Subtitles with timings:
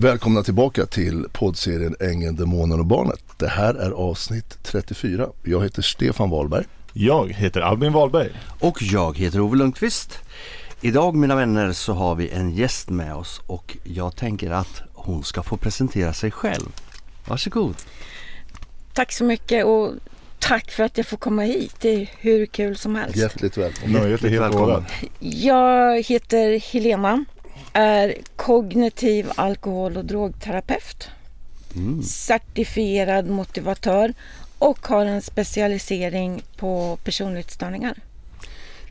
[0.00, 3.24] Välkomna tillbaka till poddserien Ängeln, Demonen och Barnet.
[3.36, 5.28] Det här är avsnitt 34.
[5.42, 6.64] Jag heter Stefan Wahlberg.
[6.92, 8.30] Jag heter Albin Wahlberg.
[8.60, 10.18] Och jag heter Ove Lundqvist.
[10.80, 15.24] Idag mina vänner så har vi en gäst med oss och jag tänker att hon
[15.24, 16.68] ska få presentera sig själv.
[17.24, 17.74] Varsågod.
[18.94, 19.92] Tack så mycket och
[20.38, 21.74] tack för att jag får komma hit.
[21.80, 23.16] Det är hur kul som helst.
[23.16, 24.02] Hjärtligt välkommen.
[24.02, 24.84] Helt välkommen.
[25.18, 27.24] Jag heter Helena,
[27.78, 31.08] är kognitiv alkohol och drogterapeut,
[31.76, 32.02] Mm.
[32.02, 34.14] certifierad motivatör
[34.58, 37.94] och har en specialisering på personlighetsstörningar.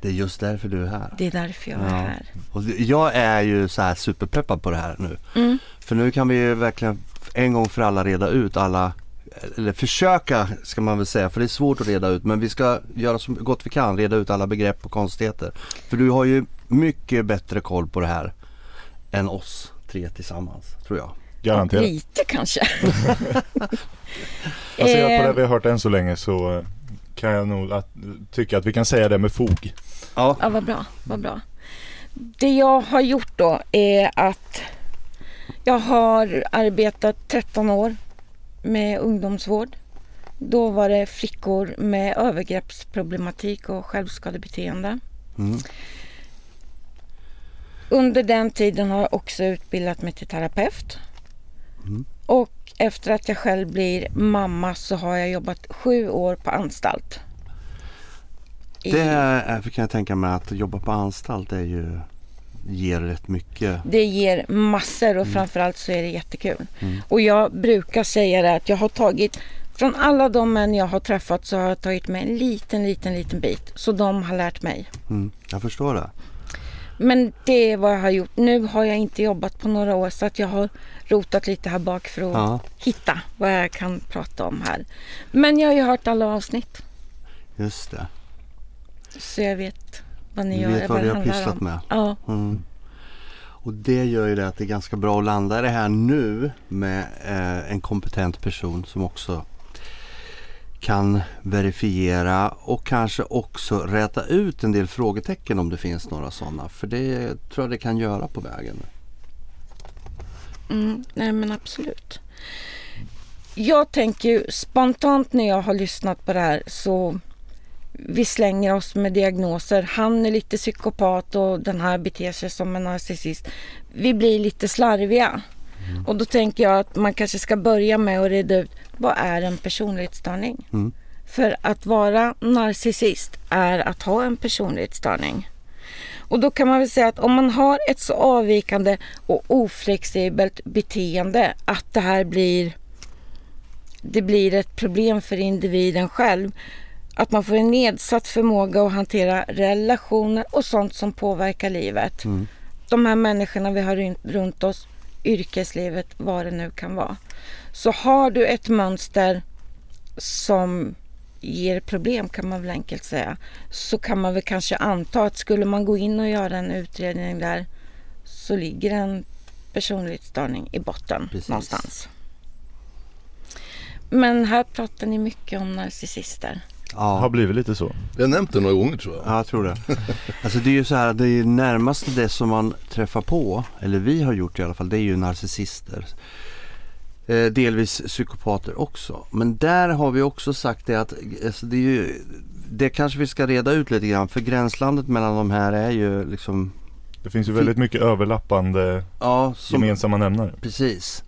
[0.01, 1.13] Det är just därför du är här.
[1.17, 1.89] Det är därför jag är Ja.
[1.95, 2.25] här.
[2.51, 5.17] Och jag är ju så här superpeppad på det här nu.
[5.35, 5.57] Mm.
[5.79, 6.99] För nu kan vi ju verkligen
[7.33, 8.91] en gång för alla reda ut alla
[9.57, 12.49] eller försöka ska man väl säga för det är svårt att reda ut men vi
[12.49, 15.51] ska göra så gott vi kan reda ut alla begrepp och konstigheter.
[15.89, 18.33] För du har ju mycket bättre koll på det här
[19.17, 21.11] än oss tre tillsammans tror jag.
[21.41, 21.83] Garanterat.
[21.83, 22.61] Lite kanske.
[24.77, 26.63] Baserat på det Eh, vi har hört än så länge så eh,
[27.15, 27.89] kan jag nog att,
[28.31, 29.73] tycka att vi kan säga det med fog.
[30.15, 31.41] Ja, Ja, vad bra, vad bra.
[32.13, 34.61] Det jag har gjort då är att
[35.63, 37.95] jag har arbetat 13 år
[38.63, 39.75] med ungdomsvård.
[40.37, 44.99] Då var det flickor med övergreppsproblematik och självskadebeteende.
[45.37, 45.57] Mm.
[47.89, 50.97] Under den tiden har jag också utbildat mig till terapeut.
[51.85, 52.05] Mm.
[52.25, 57.19] Och efter att jag själv blir mamma så har jag jobbat sju år på anstalt.
[58.83, 61.99] I- det är, kan jag tänka mig att jobba på anstalt är ju
[62.69, 63.81] ger rätt mycket.
[63.85, 66.65] Det ger massor och framförallt så är det jättekul.
[66.79, 66.97] Mm.
[67.07, 69.39] Och jag brukar säga det att jag har tagit
[69.75, 73.13] från alla de män jag har träffat så har jag tagit med en liten, liten,
[73.13, 73.71] liten bit.
[73.75, 74.89] Så de har lärt mig.
[75.09, 76.09] Mm, jag förstår det.
[76.97, 78.31] Men det är vad jag har gjort.
[78.35, 80.69] Nu har jag inte jobbat på några år så att jag har
[81.05, 84.85] rotat lite här bak för att Ja, hitta vad jag kan prata om här.
[85.31, 86.81] Men jag har ju hört alla avsnitt
[87.55, 88.07] just det.
[89.19, 90.01] så jag vet
[90.33, 91.65] vad ni Du gör, vet vad vi har pysslat om.
[91.65, 91.79] med.
[91.89, 92.63] Ja, Mm.
[93.39, 96.51] Och det gör ju det att det är ganska bra att landa det här nu
[96.67, 99.45] med eh, en kompetent person som också
[100.87, 106.69] kan verifiera och kanske också räta ut en del frågetecken om det finns några sådana.
[106.69, 108.75] För det tror jag det kan göra på vägen.
[110.69, 112.19] Mm, nej men absolut.
[113.55, 117.19] Jag tänker ju spontant när jag har lyssnat på det här så
[117.91, 119.83] vi slänger oss med diagnoser.
[119.83, 123.47] Han är lite psykopat och den här beter sig som en narcissist.
[123.93, 125.41] Vi blir lite slarviga.
[126.05, 129.41] Och då tänker jag att man kanske ska börja med att reda ut vad är
[129.41, 130.65] en personlighetsstörning?
[130.73, 130.91] Mm.
[131.27, 135.49] För att vara narcissist är att ha en personlighetsstörning.
[136.29, 140.61] Och då kan man väl säga att om man har ett så avvikande och oflexibelt
[140.63, 142.73] beteende att det här blir
[144.01, 146.51] det blir ett problem för individen själv.
[147.15, 152.25] Att man får en nedsatt förmåga att hantera relationer och sånt som påverkar livet.
[152.25, 152.47] Mm.
[152.89, 154.87] De här människorna vi har runt oss,
[155.27, 157.17] yrkeslivet, vad det nu kan vara.
[157.71, 159.41] Så har du ett mönster
[160.17, 160.95] som
[161.41, 163.37] ger problem kan man väl enkelt säga
[163.71, 167.39] så kan man väl kanske anta att skulle man gå in och göra en utredning
[167.39, 167.65] där
[168.23, 169.25] så ligger en
[169.73, 171.49] personlighetsstörning i botten Precis.
[171.49, 172.07] någonstans.
[174.09, 176.61] Men här pratar ni mycket om narcissister.
[176.93, 177.91] Har Ja, blivit lite så.
[178.15, 179.25] Jag har nämnt det några gånger tror jag.
[179.25, 179.77] ja, jag tror det.
[180.43, 183.99] Alltså det är ju så här, det är närmast det som man träffar på, eller
[183.99, 186.05] vi har gjort i alla fall, det är ju narcissister.
[187.27, 189.25] Eh, delvis psykopater också.
[189.31, 191.13] Men där har vi också sagt det att
[191.45, 192.21] alltså det, är ju,
[192.71, 196.29] det kanske vi ska reda ut lite grann för gränslandet mellan de här är ju
[196.29, 196.71] liksom
[197.23, 200.53] Det finns ju väldigt mycket överlappande Ja, som, gemensamma nämnare.
[200.61, 201.23] precis.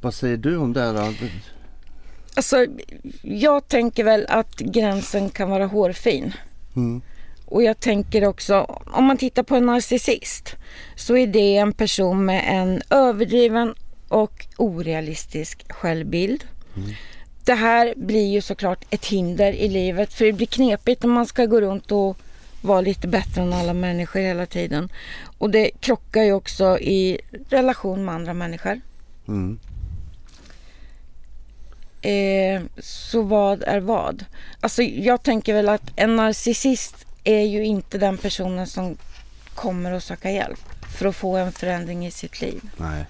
[0.00, 1.12] Vad säger du om det då?
[2.34, 2.66] Alltså,
[3.22, 6.34] jag tänker väl att gränsen kan vara hårfin.
[6.76, 7.02] Mm.
[7.46, 10.54] Och jag tänker också, om man tittar på en narcissist
[10.96, 13.74] så är det en person med en överdriven
[14.08, 16.44] och orealistisk självbild.
[17.44, 21.26] Det här blir ju såklart ett hinder i livet för det blir knepigt om man
[21.26, 22.16] ska gå runt och
[22.62, 24.88] vara lite bättre än alla människor hela tiden.
[25.38, 28.80] Och det krockar ju också i relation med andra människor.
[29.28, 29.58] Mm.
[32.04, 34.24] Eh, så vad är vad?
[34.60, 38.96] Alltså jag tänker väl att en narcissist är ju inte den personen som
[39.54, 40.60] kommer att söka hjälp
[40.98, 42.60] för att få en förändring i sitt liv.
[42.76, 43.04] Nej.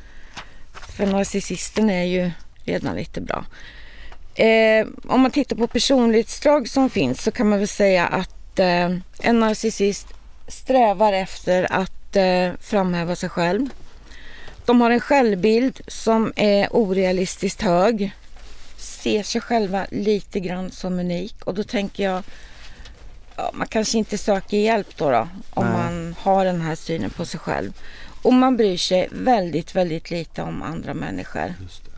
[0.96, 2.30] För narcissisten är ju
[2.64, 3.44] redan lite bra.
[4.34, 8.90] Eh, om man tittar på personlighetsdrag som finns så kan man väl säga att eh,
[9.20, 10.06] en narcissist
[10.48, 13.68] strävar efter att eh, framhäva sig själv.
[14.64, 18.12] De har en självbild som är orealistiskt hög.
[18.84, 22.22] Ser sig själva lite grann som unik och då tänker jag
[23.36, 25.72] ja, man kanske inte söker hjälp då, då om Nej.
[25.72, 27.72] man har den här synen på sig själv.
[28.22, 31.54] Och man bryr sig väldigt, väldigt lite om andra människor.
[31.62, 31.90] Just det.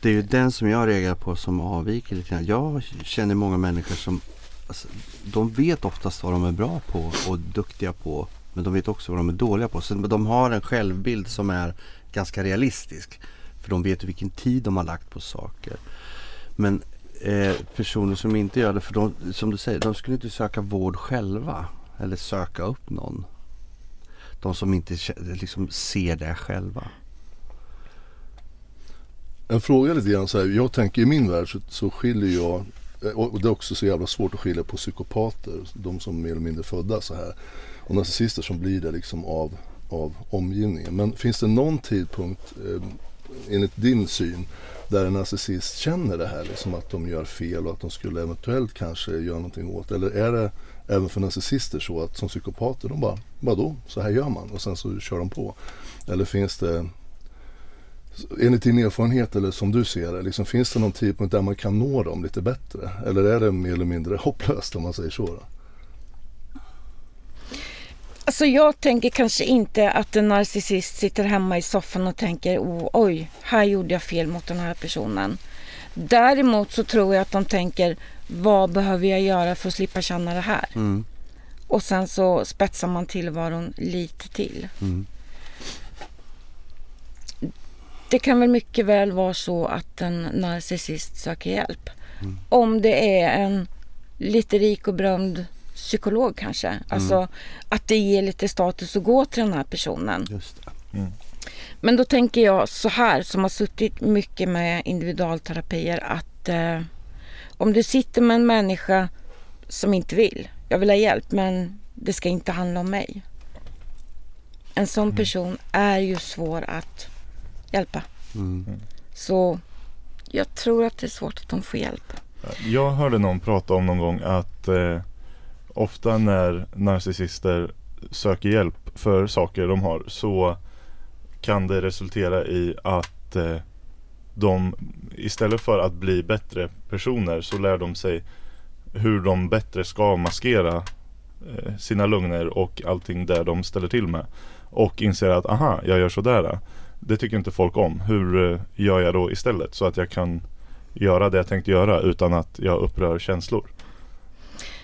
[0.00, 2.46] det är ju den som jag reagerar på som avviker lite grann.
[2.46, 4.20] Jag känner många människor som
[4.66, 4.88] alltså,
[5.24, 8.28] de vet oftast vad de är bra på och duktiga på.
[8.54, 9.80] Men de vet också vad de är dåliga på.
[9.80, 11.74] Så de har en självbild som är
[12.12, 13.20] ganska realistisk.
[13.62, 15.76] För de vet vilken tid de har lagt på saker.
[16.56, 16.82] Men
[17.20, 20.60] eh, personer som inte gör det, för de, som du säger, de skulle inte söka
[20.60, 21.66] vård själva.
[21.98, 23.24] Eller söka upp någon.
[24.42, 26.88] De som inte liksom ser det själva.
[29.48, 30.46] En fråga lite grann så här.
[30.46, 32.64] Jag tänker i min värld så, så skiljer jag
[33.02, 36.22] eh, och det är också så jävla svårt att skilja på psykopater, de som är
[36.22, 37.34] mer eller mindre födda så här
[37.80, 39.56] och narcissister som blir det liksom av,
[39.88, 40.96] av omgivningen.
[40.96, 42.82] Men finns det någon tidpunkt eh,
[43.50, 44.46] enligt din syn
[44.88, 48.22] där en narcissist känner det här liksom att de gör fel och att de skulle
[48.22, 50.50] eventuellt kanske göra någonting åt Eller är det
[50.88, 54.62] även för narcissister så att som psykopater de bara, vadå, så här gör man och
[54.62, 55.54] sen så kör de på.
[56.06, 56.86] Eller finns det
[58.40, 61.56] Enligt din erfarenhet eller som du ser det, liksom, finns det någon tidpunkt där man
[61.56, 62.90] kan nå dem lite bättre?
[63.06, 65.26] Eller är det mer eller mindre hopplöst om man säger så?
[65.26, 65.42] Då?
[68.24, 72.88] Alltså jag tänker kanske inte att en narcissist sitter hemma i soffan och tänker oh,
[72.92, 75.38] oj, här gjorde jag fel mot den här personen.
[75.94, 77.96] Däremot så tror jag att de tänker
[78.26, 80.68] vad behöver jag göra för att slippa känna det här?
[80.74, 81.04] Mm.
[81.68, 84.68] Och sen så spetsar man tillvaron lite till.
[84.80, 85.06] Mm.
[88.10, 91.90] Det kan väl mycket väl vara så att en narcissist söker hjälp.
[92.48, 93.68] Om det är en
[94.18, 96.78] lite rik och berömd psykolog kanske.
[96.88, 97.28] Alltså
[97.68, 100.26] att det ger lite status att gå till den här personen.
[100.30, 100.70] Just det.
[101.80, 106.80] Men då tänker jag så här som har suttit mycket med individualterapier att eh,
[107.56, 109.08] om du sitter med en människa
[109.68, 113.22] som inte vill, jag vill ha hjälp men det ska inte handla om mig.
[114.74, 117.06] En sån person är ju svår att
[117.70, 118.02] hjälpa.
[118.34, 118.80] Mm.
[119.14, 119.58] Så
[120.30, 122.12] jag tror att det är svårt att de får hjälp.
[122.66, 125.00] Jag hörde någon prata om någon gång att eh,
[125.74, 127.70] ofta när narcissister
[128.10, 130.56] söker hjälp för saker de har så
[131.40, 133.56] kan det resultera i att eh,
[134.34, 134.74] de
[135.16, 138.22] istället för att bli bättre personer så lär de sig
[138.92, 144.26] hur de bättre ska maskera eh, sina lögner och allting där de ställer till med.
[144.70, 146.58] Och inser att aha, jag gör sådär.
[147.00, 148.00] Det tycker inte folk om.
[148.00, 150.40] Hur eh, gör jag då istället så att jag kan
[150.94, 153.66] göra det jag tänkte göra utan att jag upprör känslor?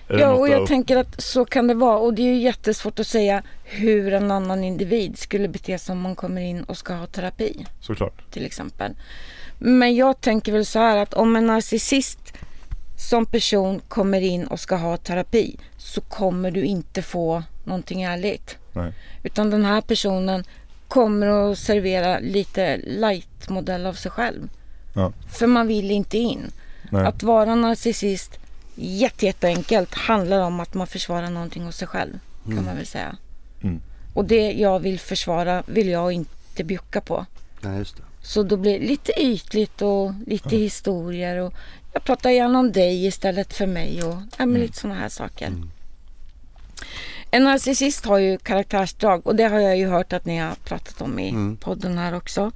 [0.09, 1.97] Ja, och jag tänker att så kan det vara.
[1.97, 6.01] Och det är ju jättesvårt att säga hur en annan individ skulle bete sig om
[6.01, 7.65] man kommer in och ska ha terapi.
[7.81, 8.31] Såklart.
[8.31, 8.95] till exempel.
[9.59, 12.33] Men jag tänker väl så här att om en narcissist
[12.97, 18.57] som person kommer in och ska ha terapi så kommer du inte få någonting ärligt.
[18.73, 18.93] Nej.
[19.23, 20.43] Utan den här personen
[20.87, 24.49] kommer att servera lite light modell av sig själv.
[24.95, 25.13] Ja.
[25.31, 26.51] För man vill inte in.
[26.91, 27.05] Nej.
[27.05, 28.39] Att vara narcissist,
[28.75, 32.19] jätte, jätteenkelt, handlar om att man försvarar någonting hos sig själv.
[32.45, 33.15] Kan man väl säga.
[33.63, 33.81] Mm.
[34.13, 37.25] Och det jag vill försvara vill jag inte bjucka på.
[37.61, 38.03] Nej, just det.
[38.21, 41.53] Så då blir det lite ytligt och lite historier och
[41.93, 45.53] jag pratar gärna om dig istället för mig och men lite sådana här saker.
[47.31, 51.01] En narcissist har ju karaktärsdrag och det har jag ju hört att ni har pratat
[51.01, 51.57] om i Mm.
[51.57, 52.51] podden här också.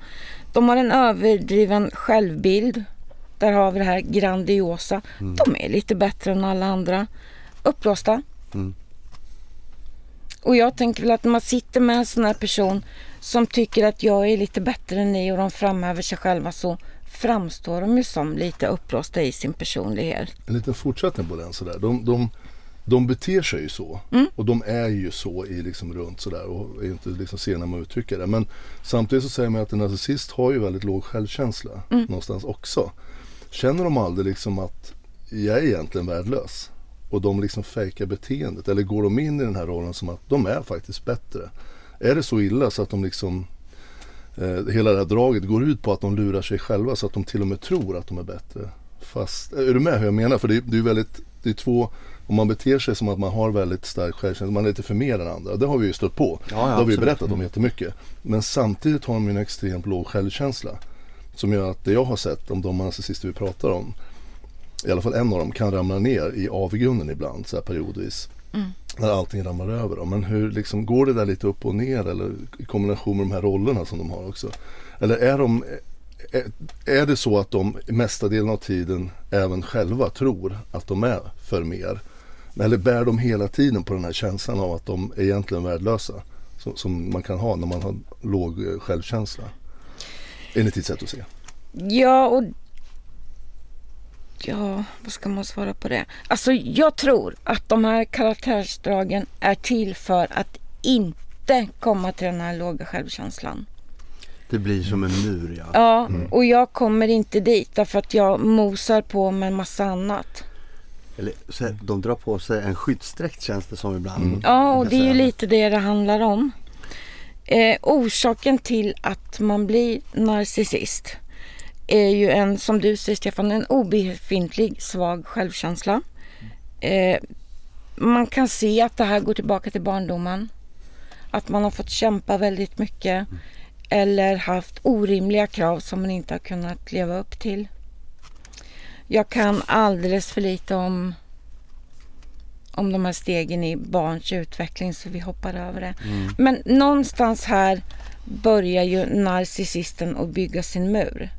[0.54, 2.84] De har en överdriven självbild.
[3.44, 5.02] Där har vi det här grandiosa.
[5.20, 7.08] De är lite bättre än alla andra.
[7.64, 8.22] Uppblåsta.
[8.54, 8.74] Mm.
[10.42, 12.86] Och jag tänker väl att när man sitter med en sån här person
[13.20, 16.78] som tycker att jag är lite bättre än ni och de framhäver sig själva så
[17.12, 20.30] framstår de ju som lite uppblåsta i sin personlighet.
[20.48, 21.80] En liten fortsättning på den sådär.
[21.80, 22.30] De, de,
[22.86, 24.00] de beter sig ju så.
[24.12, 24.28] Mm.
[24.36, 27.80] Och de är ju så i liksom runt sådär och är inte liksom sena med
[27.80, 28.28] att uttrycka det.
[28.28, 28.48] Men
[28.84, 32.06] samtidigt så säger man att en narcissist har ju väldigt låg självkänsla Mm.
[32.06, 32.92] någonstans också.
[33.54, 34.94] Känner de aldrig liksom att
[35.30, 36.72] jag är egentligen värdelös?
[37.10, 38.68] Och de liksom fejkar beteendet.
[38.68, 41.50] Eller går de in i den här rollen som att de är faktiskt bättre?
[42.00, 43.46] Är det så illa så att de liksom
[44.36, 47.14] eh, hela det här draget går ut på att de lurar sig själva så att
[47.14, 48.70] de till och med tror att de är bättre.
[49.02, 50.38] Fast, är du med hur jag menar?
[50.38, 51.90] För det, det är väldigt, det är två,
[52.28, 54.94] om man beter sig som att man har väldigt stark självkänsla, man är lite för
[54.94, 55.56] mer än andra.
[55.56, 56.40] Det har vi ju stött på.
[56.50, 57.00] Ja, ja, det har vi absolut.
[57.00, 57.94] berättat om jättemycket.
[58.22, 60.72] Men samtidigt har de en extremt låg självkänsla.
[61.36, 63.94] Som gör att det jag har sett om de narcissister vi pratar om,
[64.86, 68.30] i alla fall en av dem, kan ramla ner i avgrunden ibland så här periodvis.
[68.98, 70.10] när allting ramlar över dem.
[70.10, 73.32] Men hur liksom, går det där lite upp och ner eller i kombination med de
[73.32, 74.50] här rollerna som de har också?
[75.00, 75.64] Eller är de
[76.86, 81.22] är, det så att de mesta delen av tiden även själva tror att de är
[81.44, 82.00] för mer?
[82.60, 86.14] Eller bär de hela tiden på den här känslan av att de är egentligen värdelösa?
[86.58, 89.44] Som, som man kan ha när man har låg eh, självkänsla.
[90.56, 91.24] Enligt ditt sätt att se.
[91.72, 92.44] Ja, och
[94.46, 96.06] Ja, vad ska man svara på det?
[96.28, 102.42] Alltså jag tror att de här karaktärsdragen är till för att inte komma till den
[102.42, 103.66] här låga självkänslan.
[104.50, 105.66] Det blir som en mur ja.
[105.74, 110.44] Ja, och jag kommer inte dit därför att jag mosar på med en massa annat.
[111.18, 114.42] Eller, så här, de drar på sig en skyddsdräkt känns det som ibland.
[114.44, 116.52] Ja, och det är ju lite det det handlar om.
[117.46, 121.18] Eh, orsaken till att man blir narcissist
[121.88, 126.02] är ju en, som du säger Stefan, en obefintlig svag självkänsla.
[126.80, 127.20] Eh,
[127.96, 130.50] man kan se att det här går tillbaka till barndomen.
[131.32, 133.28] Att man har fått kämpa väldigt mycket
[133.90, 137.68] eller haft orimliga krav som man inte har kunnat leva upp till.
[139.08, 141.14] Jag kan alldeles för lite om,
[142.76, 145.94] om de här stegen i barns utveckling så vi hoppar över det.
[146.38, 147.82] Men någonstans här
[148.26, 151.30] börjar ju narcissisten att bygga sin mur.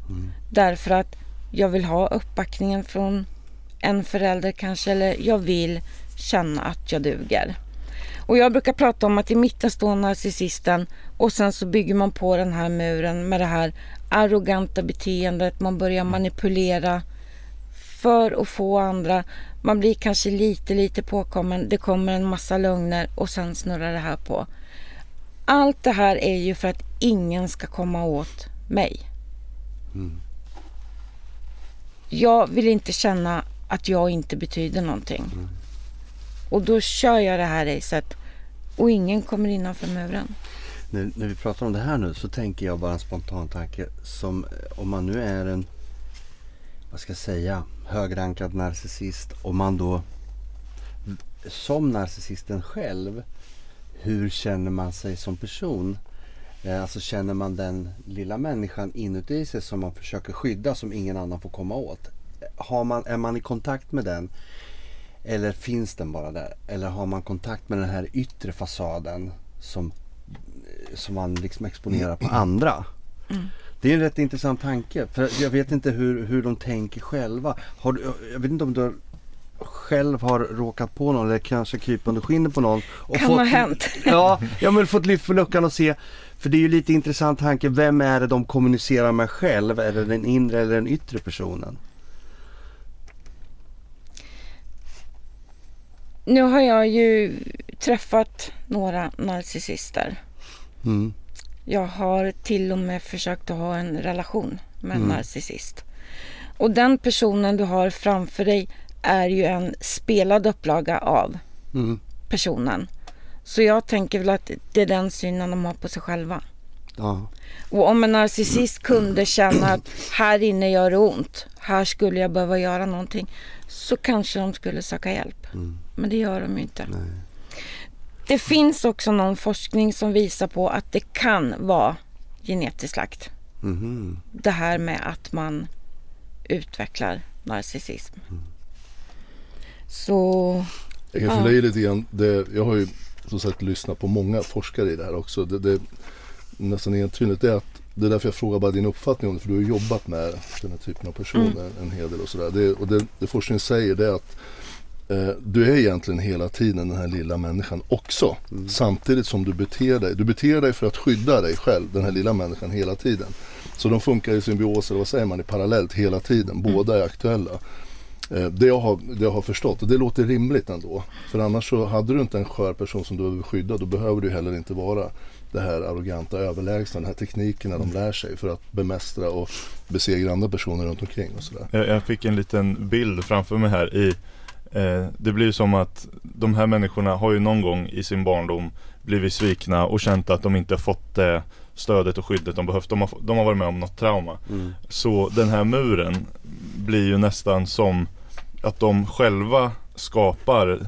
[0.51, 1.17] Därför att
[1.51, 3.27] jag vill ha uppbackningen från
[3.81, 5.81] en förälder kanske eller jag vill
[6.17, 7.55] känna att jag duger.
[8.27, 10.87] Och jag brukar prata om att i mitten står narcissisten
[11.17, 13.73] och sen så bygger man på den här muren med det här
[14.09, 15.61] arroganta beteendet.
[15.61, 17.03] Man börjar manipulera
[18.05, 19.25] för att få andra.
[19.63, 21.69] Man blir kanske lite, lite påkommen.
[21.69, 24.47] Det kommer en massa lögner och sen snurrar det här på.
[25.45, 29.01] Allt det här är ju för att ingen ska komma åt mig.
[32.09, 35.25] Jag vill inte känna att jag inte betyder någonting.
[36.51, 38.15] Och då kör jag det här racet
[38.77, 40.35] och ingen kommer innanför muren.
[40.91, 43.87] När, när vi pratar om det här nu så tänker jag bara en spontan tanke
[44.03, 44.47] som
[44.77, 45.67] om man nu är en,
[46.95, 50.03] vad ska jag säga, högrankad narcissist Om man då
[51.47, 53.23] som narcissisten själv,
[53.93, 55.99] hur känner man sig som person?
[56.63, 61.17] Eh, alltså känner man den lilla människan inuti sig som man försöker skydda som ingen
[61.17, 62.07] annan får komma åt?
[62.41, 64.29] Eh, har man, är man i kontakt med den?
[65.25, 66.55] Eller finns den bara där?
[66.67, 69.93] Eller har man kontakt med den här yttre fasaden som,
[70.95, 72.85] som man liksom exponerar på andra?
[73.31, 73.47] Mm.
[73.85, 75.07] Det är en rätt intressant tanke.
[75.13, 77.57] För jag vet inte hur, hur de tänker själva.
[77.79, 78.93] Har du, jag vet inte om du har
[79.59, 82.83] själv har råkat på någon eller kanske krypa under skinnet på någon.
[82.89, 83.89] Och Kan ha hänt.
[84.05, 85.95] Ja, jag har fått lyft för luckan och se.
[86.39, 87.69] För det är ju lite intressant tanke.
[87.69, 89.81] Vem är det de kommunicerar med själv?
[89.81, 91.79] Är det den inre eller den yttre personen?
[96.25, 97.39] Nu har jag ju
[97.79, 100.23] träffat några narcissister.
[100.85, 101.15] Mm.
[101.65, 105.17] Jag har till och med försökt att ha en relation med en Mm.
[105.17, 105.85] narcissist.
[106.59, 108.69] Och den personen du har framför dig
[109.03, 111.39] är ju en spelad upplaga av
[111.75, 112.01] Mm.
[112.29, 112.89] personen.
[113.45, 116.43] Så jag tänker väl att det är den synen de har på sig själva.
[116.97, 117.27] Ja.
[117.71, 122.31] Och om en narcissist kunde känna att här inne gör det ont, här skulle jag
[122.31, 123.31] behöva göra någonting,
[123.69, 125.47] så kanske de skulle söka hjälp.
[125.55, 125.79] Mm.
[125.95, 126.87] Men det gör de ju inte.
[126.91, 127.01] Nej.
[128.27, 131.97] Det finns också någon forskning som visar på att det kan vara
[132.43, 133.31] genetiskt lagt.
[133.61, 134.19] Mhm.
[134.33, 135.67] Det här med att man
[136.49, 138.15] utvecklar narcissism.
[139.89, 140.65] Så
[141.13, 141.51] Jag kan Ja.
[141.51, 142.07] i lite grann.
[142.11, 142.87] Det, jag har ju
[143.27, 145.45] som sagt lyssnat på många forskare i det här också.
[145.45, 145.81] Det, det
[146.57, 147.65] nästan entydigt är att
[147.95, 149.43] det är därför jag frågar bara din uppfattning om det.
[149.43, 152.51] För du har jobbat med den här typen av personer en hel del och sådär.
[152.51, 154.37] Det, och det, det forskningen säger det är att
[155.45, 158.37] du är egentligen hela tiden den här lilla människan också.
[158.69, 160.15] Samtidigt som du beter dig.
[160.15, 163.27] Du beter dig för att skydda dig själv, den här lilla människan hela tiden.
[163.77, 166.63] Så de funkar i symbios, eller vad säger man, i parallellt hela tiden.
[166.63, 167.51] Båda är aktuella.
[168.31, 171.03] Eh, Det jag, har, det jag har förstått och det låter rimligt ändå.
[171.31, 174.21] För annars så hade du inte en skör person som du behöver skydda då behöver
[174.21, 175.11] du heller inte vara
[175.53, 179.51] det här arroganta överlägsna, den här tekniken när de lär sig för att bemästra och
[179.89, 181.67] besegra andra personer runt omkring och sådär.
[181.71, 184.15] Jag, jag fick en liten bild framför mig här i
[184.75, 188.71] eh, Det blir som att de här människorna har ju någon gång i sin barndom
[189.03, 191.43] blivit svikna och känt att de inte fått det
[191.75, 192.89] stödet och skyddet de behövt.
[192.89, 194.39] De har, de har varit med om något trauma.
[194.51, 194.75] Mm.
[194.89, 196.27] Så den här muren
[196.77, 198.09] blir ju nästan som
[198.63, 200.81] att de själva skapar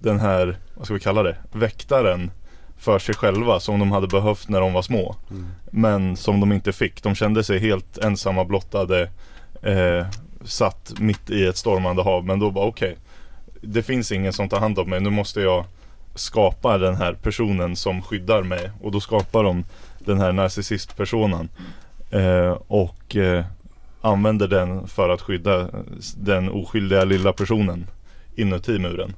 [0.00, 2.30] den här, vad ska vi kalla det, väktaren
[2.78, 5.16] för sig själva som de hade behövt när de var små.
[5.30, 5.46] Mm.
[5.64, 7.02] Men som de inte fick.
[7.02, 9.10] De kände sig helt ensamma, blottade,
[9.62, 10.06] eh,
[10.44, 12.24] satt mitt i ett stormande hav.
[12.24, 12.96] Men då bara okej,
[13.66, 15.00] det finns ingen som tar hand om mig.
[15.00, 15.64] Nu måste jag
[16.14, 19.64] skapa den här personen som skyddar mig och då skapar de
[19.98, 21.48] den här narcissistpersonen
[22.10, 23.44] eh, och eh,
[24.00, 25.68] använder den för att skydda
[26.16, 27.86] den oskyldiga lilla personen
[28.34, 29.14] inuti muren.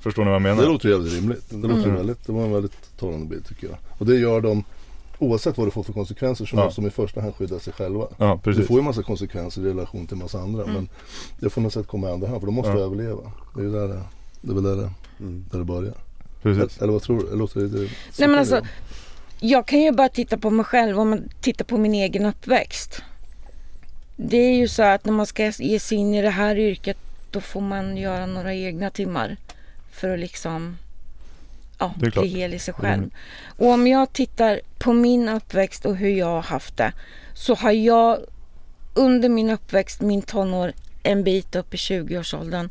[0.00, 0.62] Förstår ni vad jag menar?
[0.62, 1.44] Det låter jävligt rimligt.
[1.48, 1.94] Det, låter Mm.
[1.94, 3.76] väldigt, det var en väldigt talande bild tycker jag.
[3.98, 4.64] Och det gör de
[5.20, 6.64] oavsett vad det får för konsekvenser så Ja.
[6.64, 8.06] måste de i första hand skydda sig själva.
[8.18, 8.66] Ja, Det precis.
[8.66, 10.88] får ju en massa konsekvenser i relation till en massa andra men
[11.40, 12.78] det får något sätt komma i andra hand för de måste Ja.
[12.78, 13.32] överleva.
[13.54, 14.02] Det är ju där det,
[14.40, 15.44] det är väl där det, Mm.
[15.50, 15.94] där det börjar.
[16.42, 16.78] precis.
[16.82, 17.26] Eller vad tror du?
[17.26, 17.78] Eller Låter det, det,
[18.18, 18.60] Nej men alltså,
[19.40, 23.02] jag kan ju bara titta på mig själv om man tittar på min egen uppväxt.
[24.16, 26.96] Det är ju så att när man ska ge sig in i det här yrket
[27.30, 29.36] då får man göra några egna timmar
[29.92, 30.76] för att liksom
[31.80, 32.24] ja, Det är klart.
[32.24, 32.98] bli hel i sig själv.
[33.02, 33.10] Mm.
[33.56, 36.92] Och om jag tittar på min uppväxt och hur jag har haft det
[37.34, 38.18] så har jag
[38.94, 40.72] under min uppväxt, min tonår,
[41.02, 42.70] en bit upp i 20-årsåldern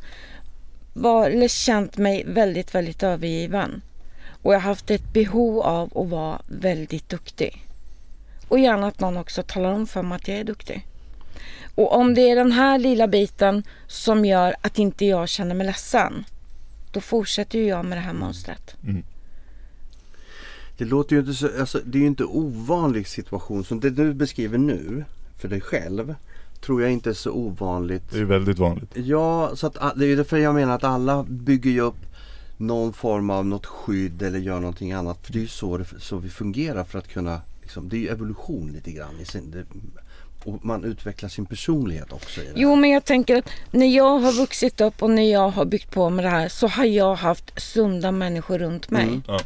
[0.94, 3.82] var, eller känt mig väldigt, väldigt övergiven.
[4.42, 7.66] Och jag har haft ett behov av att vara väldigt duktig.
[8.48, 10.86] Och gärna att någon också talar om för mig att jag är duktig.
[11.76, 15.68] Och om det är den här lilla biten som gör att inte jag känner mig
[15.68, 16.26] ledsen,
[16.92, 18.76] då fortsätter ju jag med det här mönstret.
[20.78, 24.14] Det låter ju inte så, alltså, det är ju inte ovanlig situation som det du
[24.14, 25.06] beskriver nu
[25.38, 26.16] för dig själv.
[26.62, 28.12] Tror jag inte är så ovanligt.
[28.12, 28.92] Det är väldigt vanligt.
[28.96, 32.06] Ja, så att det är därför jag menar att alla bygger ju upp
[32.58, 35.26] någon form av något skydd eller gör någonting annat.
[35.26, 38.08] För det är ju så, så vi fungerar för att kunna, liksom, det är ju
[38.08, 39.20] evolution lite grann.
[39.22, 39.66] I sin, det,
[40.44, 42.54] och man utvecklar sin personlighet också i det.
[42.56, 45.92] Jo, men jag tänker att när jag har vuxit upp och när jag har byggt
[45.92, 49.04] på med det här så har jag haft sunda människor runt mig.
[49.04, 49.24] Mm.
[49.28, 49.40] Ja.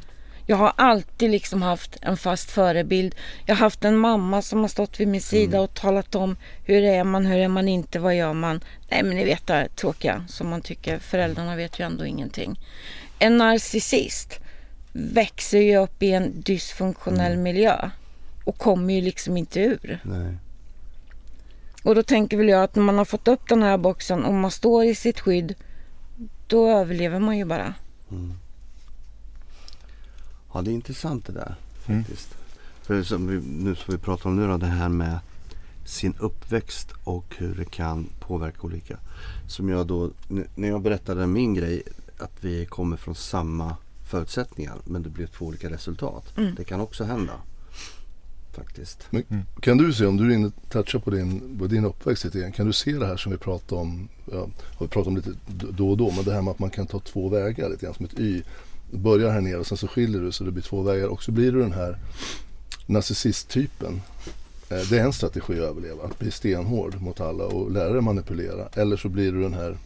[0.46, 3.16] Jag har alltid liksom haft en fast förebild.
[3.46, 6.36] Jag har haft en mamma som har stått vid min sida och talat om
[6.66, 8.64] hur är man, hur är man inte, vad gör man?
[8.90, 12.60] Nej men ni vet det här tråkiga som man tycker, föräldrarna vet ju ändå ingenting.
[13.20, 14.40] En narcissist
[14.94, 17.90] växer ju upp i en dysfunktionell miljö
[18.44, 20.00] och kommer ju liksom inte ur.
[20.04, 20.38] Nej.
[21.84, 24.34] Och då tänker väl jag att när man har fått upp den här boxen och
[24.34, 25.56] man står i sitt skydd,
[26.48, 27.74] då överlever man ju bara.
[30.54, 31.56] Ja, det är intressant det där
[31.88, 32.04] Mm.
[32.04, 32.36] faktiskt.
[32.82, 35.20] För som vi, nu som vi pratar om nu då, det här med
[35.86, 38.98] sin uppväxt och hur det kan påverka olika.
[39.48, 40.12] Som jag då,
[40.56, 41.84] när jag berättade min grej,
[42.18, 43.76] att vi kommer från samma
[44.10, 46.38] förutsättningar men det blir två olika resultat.
[46.38, 46.56] Mm.
[46.56, 47.34] Det kan också hända.
[48.54, 49.08] Faktiskt.
[49.62, 52.52] Kan du se, om du är inne touchar på din, på din uppväxt lite grann,
[52.52, 54.48] kan du se det här som vi pratar om, ja,
[54.80, 55.30] vi pratat om lite
[55.72, 57.96] då och då, men det här med att man kan ta två vägar lite grann
[57.96, 58.44] som ett Y.
[58.92, 61.24] Du börjar här nere och sen så skiljer du så det blir två vägar och
[61.24, 61.98] så blir du den här
[62.86, 64.02] narcissisttypen.
[64.70, 68.02] Eh, Det är en strategi att överleva, att bli stenhård mot alla och lära dig
[68.02, 68.68] manipulera.
[68.74, 69.78] Eller så blir du den här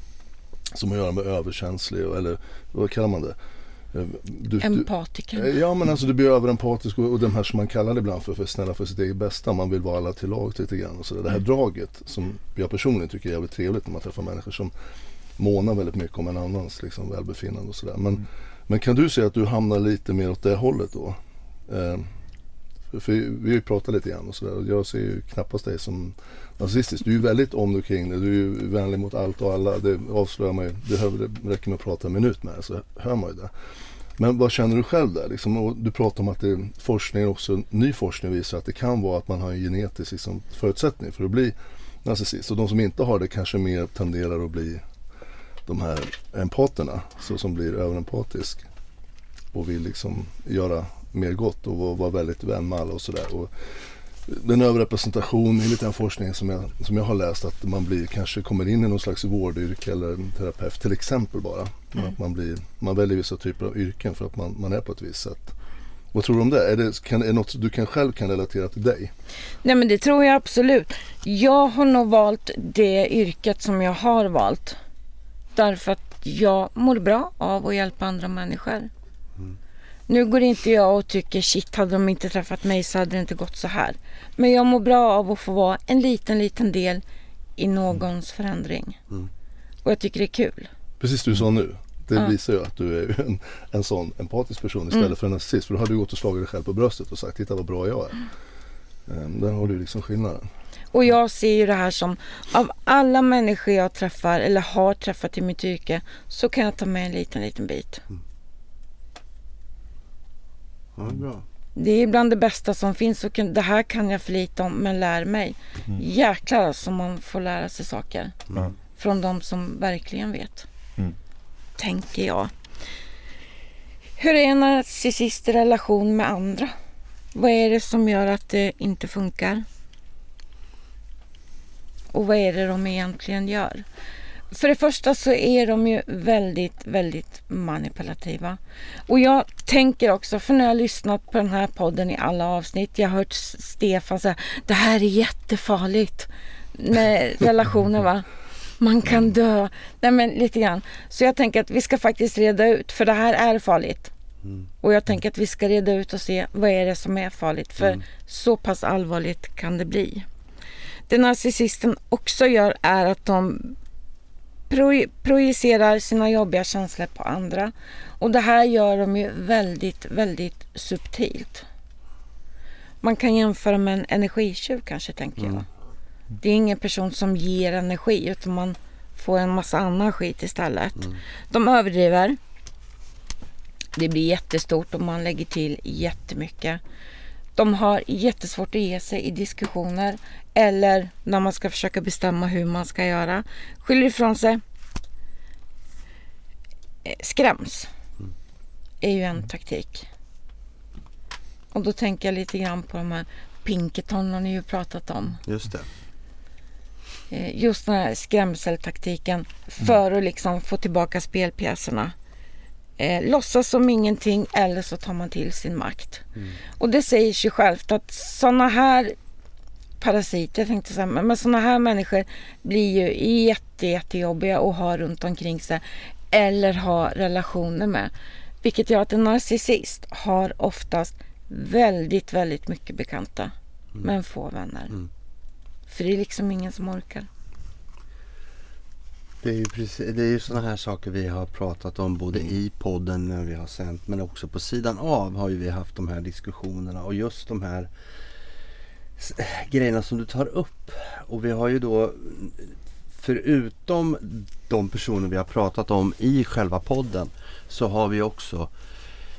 [0.73, 2.37] som har att göra med överkänslig eller
[2.71, 3.35] vad kallar man det?
[3.91, 5.45] Du, du, Empatiker.
[5.45, 7.99] Eh, Ja men alltså du blir överempatisk och, och de här som man kallar det
[7.99, 9.53] ibland för, för snälla för sitt eget bästa.
[9.53, 11.23] Man vill vara alla till lag lite grann och sådär.
[11.23, 14.71] Det här draget som jag personligen tycker är jävligt trevligt när man träffar människor som
[15.37, 17.97] månar väldigt mycket om en annans liksom, välbefinnande och sådär.
[17.97, 18.27] Men,
[18.67, 21.15] men kan du se att du hamnar lite mer åt det hållet då?
[21.71, 21.99] Eh,
[22.91, 24.69] för, för vi har ju pratat lite grann och sådär.
[24.69, 26.13] Jag ser ju knappast dig som
[26.57, 27.05] nazistiskt.
[27.05, 28.19] Du är väldigt om dig kring det.
[28.19, 29.77] Du är ju vänlig mot allt och alla.
[29.77, 30.71] Det avslöjar man ju.
[30.89, 30.95] Det
[31.49, 33.49] räcker med att prata en minut med så hör man ju det.
[34.19, 35.29] Men vad känner du själv där?
[35.29, 39.17] Liksom, du pratar om att det, forskning också, ny forskning visar att det kan vara
[39.17, 41.53] att man har en genetisk liksom, förutsättning för att bli
[42.03, 42.51] narcissist.
[42.51, 44.79] Och de som inte har det kanske mer tenderar att bli
[45.65, 45.99] de här
[46.33, 47.01] empaterna.
[47.21, 48.59] Så som blir överempatisk.
[49.53, 53.47] Och vill liksom göra mer gott och vara, vara väldigt vän med alla och sådär.
[54.27, 58.41] Den överrepresentation enligt den forskning som jag, som jag har läst att man blir, kanske
[58.41, 61.67] kommer in i någon slags vårdyrke eller en terapeut till exempel bara.
[61.91, 64.81] Men Att man, blir, man väljer vissa typer av yrken för att man, man är
[64.81, 65.53] på ett visst sätt.
[66.11, 66.71] Vad tror du om det?
[66.71, 69.13] Är det, kan, är det något du kan själv kan relatera till dig?
[69.63, 70.93] Nej men det tror jag absolut.
[71.23, 74.75] Jag har nog valt det yrket som jag har valt.
[75.55, 78.89] Därför att jag mår bra av att hjälpa andra människor.
[80.09, 83.19] Nu går inte jag och tycker shit hade de inte träffat mig så hade det
[83.19, 83.95] inte gått så här.
[84.35, 87.01] Men jag mår bra av att få vara en liten liten del
[87.55, 89.01] i någons förändring.
[89.11, 89.29] Mm.
[89.83, 90.67] Och jag tycker det är kul.
[90.99, 91.75] Precis du sa nu.
[92.07, 92.27] Det Ja.
[92.27, 93.39] visar ju att du är en,
[93.71, 95.15] en sån empatisk person istället Mm.
[95.15, 95.67] för en narcissist.
[95.67, 97.65] För då hade du gått och slagit dig själv på bröstet och sagt titta vad
[97.65, 98.15] bra jag är.
[99.23, 100.47] Um, där har du liksom skillnaden.
[100.91, 102.17] Och jag ser ju det här som
[102.53, 106.85] av alla människor jag träffar eller har träffat i mitt yrke så kan jag ta
[106.85, 108.01] med en liten liten bit.
[110.97, 111.41] Ja, det är bra.
[111.73, 114.73] Det är bland det bästa som finns och det här kan jag för lite om
[114.73, 115.55] men lär mig.
[116.01, 118.71] Jäklar som man får lära sig saker Ja.
[118.97, 120.67] från de som verkligen vet.
[120.97, 121.15] Mm.
[121.77, 122.49] Tänker jag.
[124.17, 126.69] Hur är en narcissist i relation med andra?
[127.33, 129.63] Vad är det som gör att det inte funkar?
[132.11, 133.83] Och vad är det de egentligen gör?
[134.51, 138.57] För det första så är de ju väldigt, väldigt manipulativa.
[139.07, 142.47] Och jag tänker också, för när jag har lyssnat på den här podden i alla
[142.47, 146.27] avsnitt, jag har hört Stefan säga det här är jättefarligt
[146.71, 148.23] med relationer va.
[148.77, 149.67] Man kan dö.
[150.01, 150.81] Nej men lite grann.
[151.09, 154.11] Så jag tänker att vi ska faktiskt reda ut, för det här är farligt.
[154.43, 154.67] Mm.
[154.81, 157.29] Och jag tänker att vi ska reda ut och se vad är det som är
[157.29, 157.73] farligt.
[157.73, 158.03] För mm.
[158.27, 160.23] så pass allvarligt kan det bli.
[161.07, 163.75] Det narcissisten också gör är att de
[165.23, 167.71] projicerar sina jobbiga känslor på andra.
[168.19, 171.65] Och det här gör de ju väldigt, väldigt subtilt.
[173.01, 175.51] Man kan jämföra med en energitjuv kanske, tänker jag.
[175.51, 175.63] Mm.
[176.27, 178.75] Det är ingen person som ger energi utan man
[179.15, 180.95] får en massa annan skit istället.
[180.95, 181.17] Mm.
[181.51, 182.37] De överdriver.
[183.95, 186.81] Det blir jättestort och man lägger till jättemycket.
[187.57, 190.17] De har jättesvårt att ge sig i diskussioner
[190.53, 193.43] eller när man ska försöka bestämma hur man ska göra.
[193.77, 194.59] Skyller ifrån sig.
[197.03, 197.87] Eh, skräms.
[199.01, 200.07] är ju en taktik.
[201.69, 203.25] Och då tänker jag lite grann på de här
[203.63, 205.37] Pinkerton har ni ju pratat om.
[205.45, 205.79] Just det.
[207.29, 212.11] Eh, just den här skrämseltaktiken för att liksom få tillbaka spelpjäserna.
[212.97, 216.19] Eh, låtsas som ingenting eller så tar man till sin makt.
[216.35, 216.49] Mm.
[216.77, 219.11] Och det säger sig självt att sådana här
[219.99, 222.25] parasiter, jag tänkte säga, men sådana här människor
[222.61, 225.81] blir ju jätte, jättejobbiga att ha runt omkring sig
[226.31, 228.09] eller ha relationer med.
[228.61, 231.15] Vilket gör att en narcissist har oftast
[231.49, 233.51] väldigt, väldigt mycket bekanta
[233.91, 234.05] mm.
[234.05, 234.85] men få vänner.
[234.85, 235.09] Mm.
[235.87, 237.27] För det är liksom ingen som orkar.
[239.47, 242.39] Det är ju, precis, det är ju sådana här saker vi har pratat om både
[242.39, 245.95] i podden när vi har sänt men också på sidan av har ju vi haft
[245.95, 247.89] de här diskussionerna och just de här
[249.69, 250.91] grejerna som du tar upp.
[251.27, 252.13] Och vi har ju då
[253.19, 254.17] förutom
[254.67, 257.29] de personer vi har pratat om i själva podden
[257.67, 258.69] så har vi också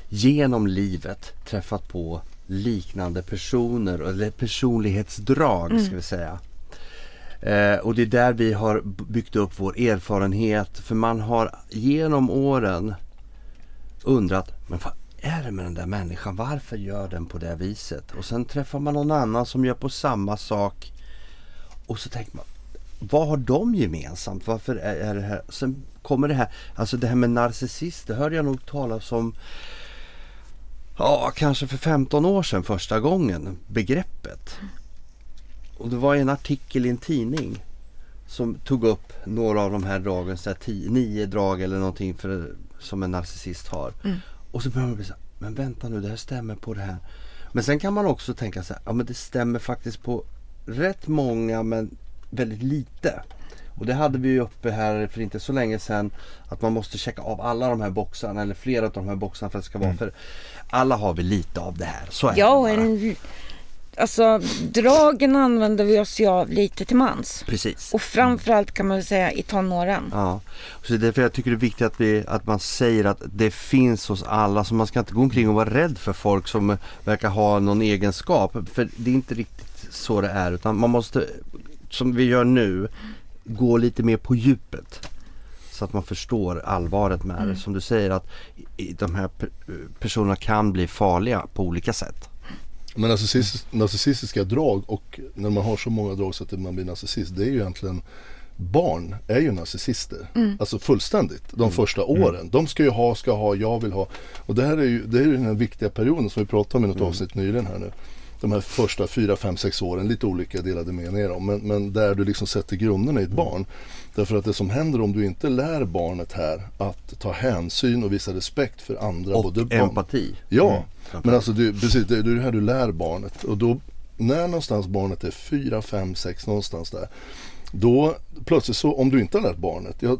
[0.09, 5.85] genom livet träffat på liknande personer eller personlighetsdrag mm.
[5.85, 6.39] ska vi säga.
[7.41, 10.77] Eh, och det är där vi har byggt upp vår erfarenhet.
[10.79, 12.93] För man har genom åren
[14.03, 16.35] undrat, men vad är det med den där människan?
[16.35, 18.11] Varför gör den på det viset?
[18.17, 20.91] Och sen träffar man någon annan som gör på samma sak.
[21.87, 22.45] Och så tänker man,
[22.99, 24.47] vad har de gemensamt?
[24.47, 25.41] Varför är, är det här?
[25.49, 29.35] Sen kommer det här, alltså det här med narcissist, det hörde jag nog talas om
[30.97, 34.59] Ja, kanske för 15 år sedan första gången, begreppet.
[35.79, 37.63] Och det var en artikel i en tidning
[38.27, 42.13] som tog upp några av de här dragen, så här tio, nio drag eller någonting
[42.13, 43.93] för, som en narcissist har.
[44.03, 44.17] Mm.
[44.51, 46.81] Och så börjar man bli så här, men vänta nu, det här stämmer på det
[46.81, 46.97] här.
[47.51, 50.23] Men sen kan man också tänka så här, ja men det stämmer faktiskt på
[50.65, 51.97] rätt många men
[52.29, 53.23] väldigt lite.
[53.79, 56.11] Och det hade vi ju uppe här för inte så länge sedan.
[56.49, 59.49] Att man måste checka av alla de här boxarna eller flera av de här boxarna
[59.49, 59.89] för att det ska vara.
[59.89, 59.97] Mm.
[59.97, 60.11] För
[60.69, 62.07] alla har vi lite av det här.
[62.09, 63.15] Så är ja, det en,
[63.99, 67.43] alltså dragen använder vi oss ju av lite till mans.
[67.47, 67.93] Precis.
[67.93, 70.09] Och framförallt kan man väl säga i tonåren.
[70.13, 70.41] Ja,
[70.83, 74.07] så därför jag tycker det är viktigt att, vi, att man säger att det finns
[74.07, 74.63] hos alla.
[74.63, 77.81] Så man ska inte gå omkring och vara rädd för folk som verkar ha någon
[77.81, 78.57] egenskap.
[78.73, 80.51] För det är inte riktigt så det är.
[80.51, 81.27] Utan man måste,
[81.89, 82.87] som vi gör nu,
[83.43, 85.09] gå lite mer på djupet.
[85.71, 87.49] Så att man förstår allvaret med mm.
[87.49, 87.55] det.
[87.55, 88.27] Som du säger att
[88.77, 89.29] de här
[89.99, 92.29] personerna kan bli farliga på olika sätt.
[92.99, 93.17] Men
[93.71, 97.35] narcissistiska drag och när man har så många drag så att man blir narcissist.
[97.35, 98.01] Det är ju egentligen
[98.55, 100.27] Barn är ju narcissister.
[100.35, 100.57] Mm.
[100.59, 101.43] Alltså fullständigt.
[101.49, 101.71] De mm.
[101.71, 102.23] första mm.
[102.23, 102.49] åren.
[102.49, 104.07] De ska ju ha, ska ha, jag vill ha.
[104.37, 106.77] Och det här är ju, det är ju den här viktiga perioden som vi pratade
[106.77, 107.07] om i något mm.
[107.07, 107.91] avsnitt nyligen här nu
[108.41, 112.15] de här första fyra, fem, sex åren, lite olika delade meningar om, men, men där
[112.15, 113.65] du liksom sätter grunderna i ett barn.
[114.15, 118.13] Därför att det som händer om du inte lär barnet här att ta hänsyn och
[118.13, 119.35] visa respekt för andra.
[119.35, 120.35] Och både empati.
[120.49, 120.69] Ja,
[121.11, 121.21] mm.
[121.23, 123.43] men alltså du, precis, det är det här du lär barnet.
[123.43, 123.77] Och då,
[124.17, 127.07] när någonstans barnet är fyra, fem, sex någonstans där.
[127.71, 130.17] Då plötsligt så om du inte har lärt barnet, ja,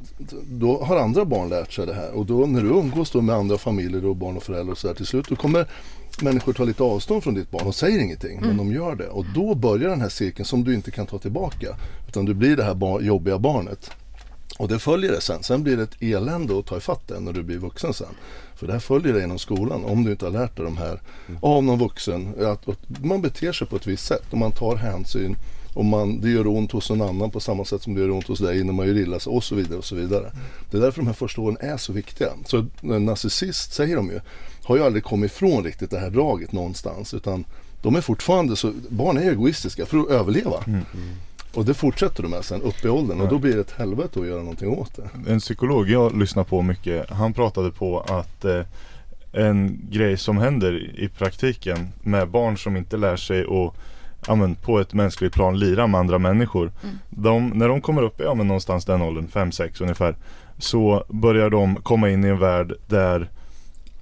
[0.49, 2.11] då har andra barn lärt sig det här.
[2.11, 4.87] Och då när du umgås då med andra familjer och barn och föräldrar och så
[4.87, 5.67] där till slut, då kommer
[6.21, 8.47] människor tar lite avstånd från ditt barn och säger ingenting mm.
[8.47, 9.07] men de gör det.
[9.07, 11.75] Och då börjar den här cirkeln som du inte kan ta tillbaka.
[12.07, 13.91] Utan du blir det här bar jobbiga barnet.
[14.59, 15.43] Och det följer det sen.
[15.43, 18.15] Sen blir det ett elände att ta ifatt det när du blir vuxen sen.
[18.55, 21.01] För det här följer dig genom skolan om du inte har lärt dig de här
[21.27, 21.39] mm.
[21.41, 22.33] av någon vuxen.
[22.39, 25.35] Att, att man beter sig på ett visst sätt och man tar hänsyn
[25.73, 28.27] Och man, det gör ont hos någon annan på samma sätt som det gör ont
[28.27, 30.31] hos dig när man gör illa sig och så vidare och så vidare.
[30.71, 32.29] Det är därför de här första åren är så viktiga.
[32.45, 34.19] Så en narcissist säger de ju,
[34.63, 37.45] har ju aldrig kommit ifrån riktigt det här draget någonstans utan
[37.81, 40.63] de är fortfarande så, barn är egoistiska för att överleva.
[40.67, 40.83] Mm.
[41.53, 44.19] Och det fortsätter de med sen upp i åldern och då blir det ett helvete
[44.19, 45.31] att göra någonting åt det.
[45.31, 48.61] En psykolog jag lyssnar på mycket, han pratade på att eh,
[49.31, 53.73] en grej som händer i praktiken med barn som inte lär sig att
[54.27, 56.71] ja, men, på ett mänskligt plan lira med andra människor.
[57.09, 60.15] De, när de kommer upp i ja, men, någonstans den åldern, 5-6 ungefär,
[60.57, 63.29] så börjar de komma in i en värld där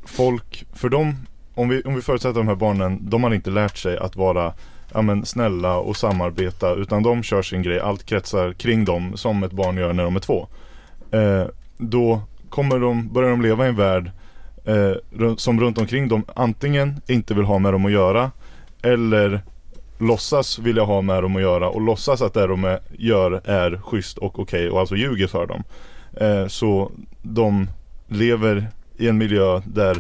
[0.06, 1.16] folk, för dem,
[1.54, 4.54] om vi, om vi förutsätter de här barnen, de har inte lärt sig att vara
[4.94, 9.44] ja, men, snälla och samarbeta utan de kör sin grej, allt kretsar kring dem som
[9.44, 10.48] ett barn gör när de är två.
[11.12, 11.46] Eh,
[11.78, 14.12] då kommer de, börjar de leva i en värld
[14.66, 18.32] eh, som runt omkring dem antingen inte vill ha med dem att göra
[18.82, 19.42] eller
[19.98, 23.82] låtsas vilja ha med dem att göra och låtsas att det de är, gör är
[23.84, 25.64] schysst och okej och alltså ljuger för dem.
[26.14, 27.68] Eh, så de
[28.08, 29.98] lever i en miljö där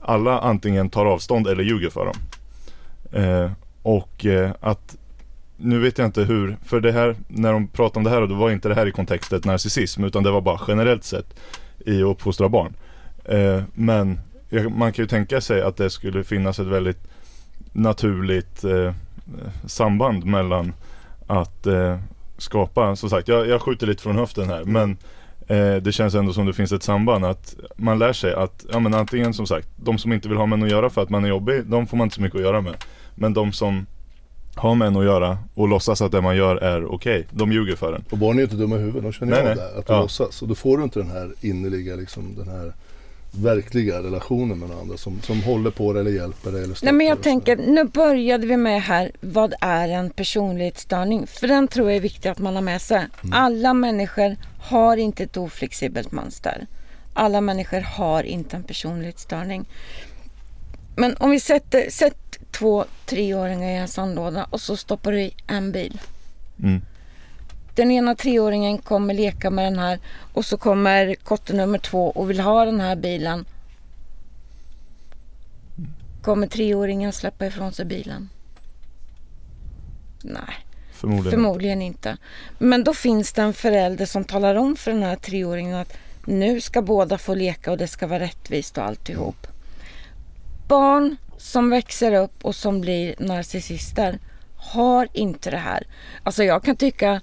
[0.00, 2.16] alla antingen tar avstånd eller ljuger för dem.
[3.22, 3.50] Eh,
[3.82, 4.96] och eh, att
[5.56, 8.34] nu vet jag inte hur, för det här, när de pratade om det här, då
[8.34, 11.34] var inte det här i kontextet narcissism utan det var bara generellt sett
[11.86, 12.74] i att uppfostra barn.
[13.24, 17.08] Eh, men jag, man kan ju tänka sig att det skulle finnas ett väldigt
[17.72, 18.94] naturligt eh,
[19.66, 20.72] samband mellan
[21.26, 21.98] att eh,
[22.38, 24.96] skapa, som sagt, jag, jag skjuter lite från höften här men
[25.46, 28.78] eh, det känns ändå som det finns ett samband att man lär sig att, ja
[28.78, 31.10] men antingen som sagt, de som inte vill ha med en att göra för att
[31.10, 32.74] man är jobbig, de får man inte så mycket att göra med.
[33.14, 33.86] Men de som
[34.54, 37.76] har med en att göra och låtsas att det man gör är okej, de ljuger
[37.76, 38.04] för en.
[38.10, 39.92] Och barn är ju inte dumma i huvudet, de känner Nej, av det, att de
[39.94, 40.00] Ja.
[40.00, 40.42] låtsas.
[40.42, 42.72] Och då får du inte den här innerliga, liksom, den här
[43.38, 47.06] verkliga relationen med andra som, som håller på dig eller hjälper dig eller Nej men
[47.06, 51.26] jag tänker, nu började vi med här, vad är en personlighetsstörning?
[51.26, 53.06] För den tror jag är viktig att man har med sig.
[53.32, 56.66] Alla människor har inte ett oflexibelt mönster.
[57.14, 59.68] Alla människor har inte en personlighetsstörning.
[60.96, 65.34] Men om vi sätter, sätt två treåringar i en sandlåda och så stoppar du i
[65.46, 66.00] en bil.
[66.62, 66.82] Mm.
[67.74, 69.98] Den ena treåringen kommer leka med den här
[70.32, 73.44] och så kommer kotte nummer två och vill ha den här bilen.
[76.22, 78.28] Kommer treåringen släppa ifrån sig bilen?
[80.22, 80.54] Nej,
[80.92, 81.30] Förmodligen.
[81.30, 82.16] förmodligen inte.
[82.58, 86.60] Men då finns det en förälder som talar om för den här treåringen att nu
[86.60, 89.46] ska båda få leka och det ska vara rättvist och alltihop.
[90.68, 94.18] Barn som växer upp och som blir narcissister
[94.56, 95.86] har inte det här.
[96.22, 97.20] Alltså jag kan tycka,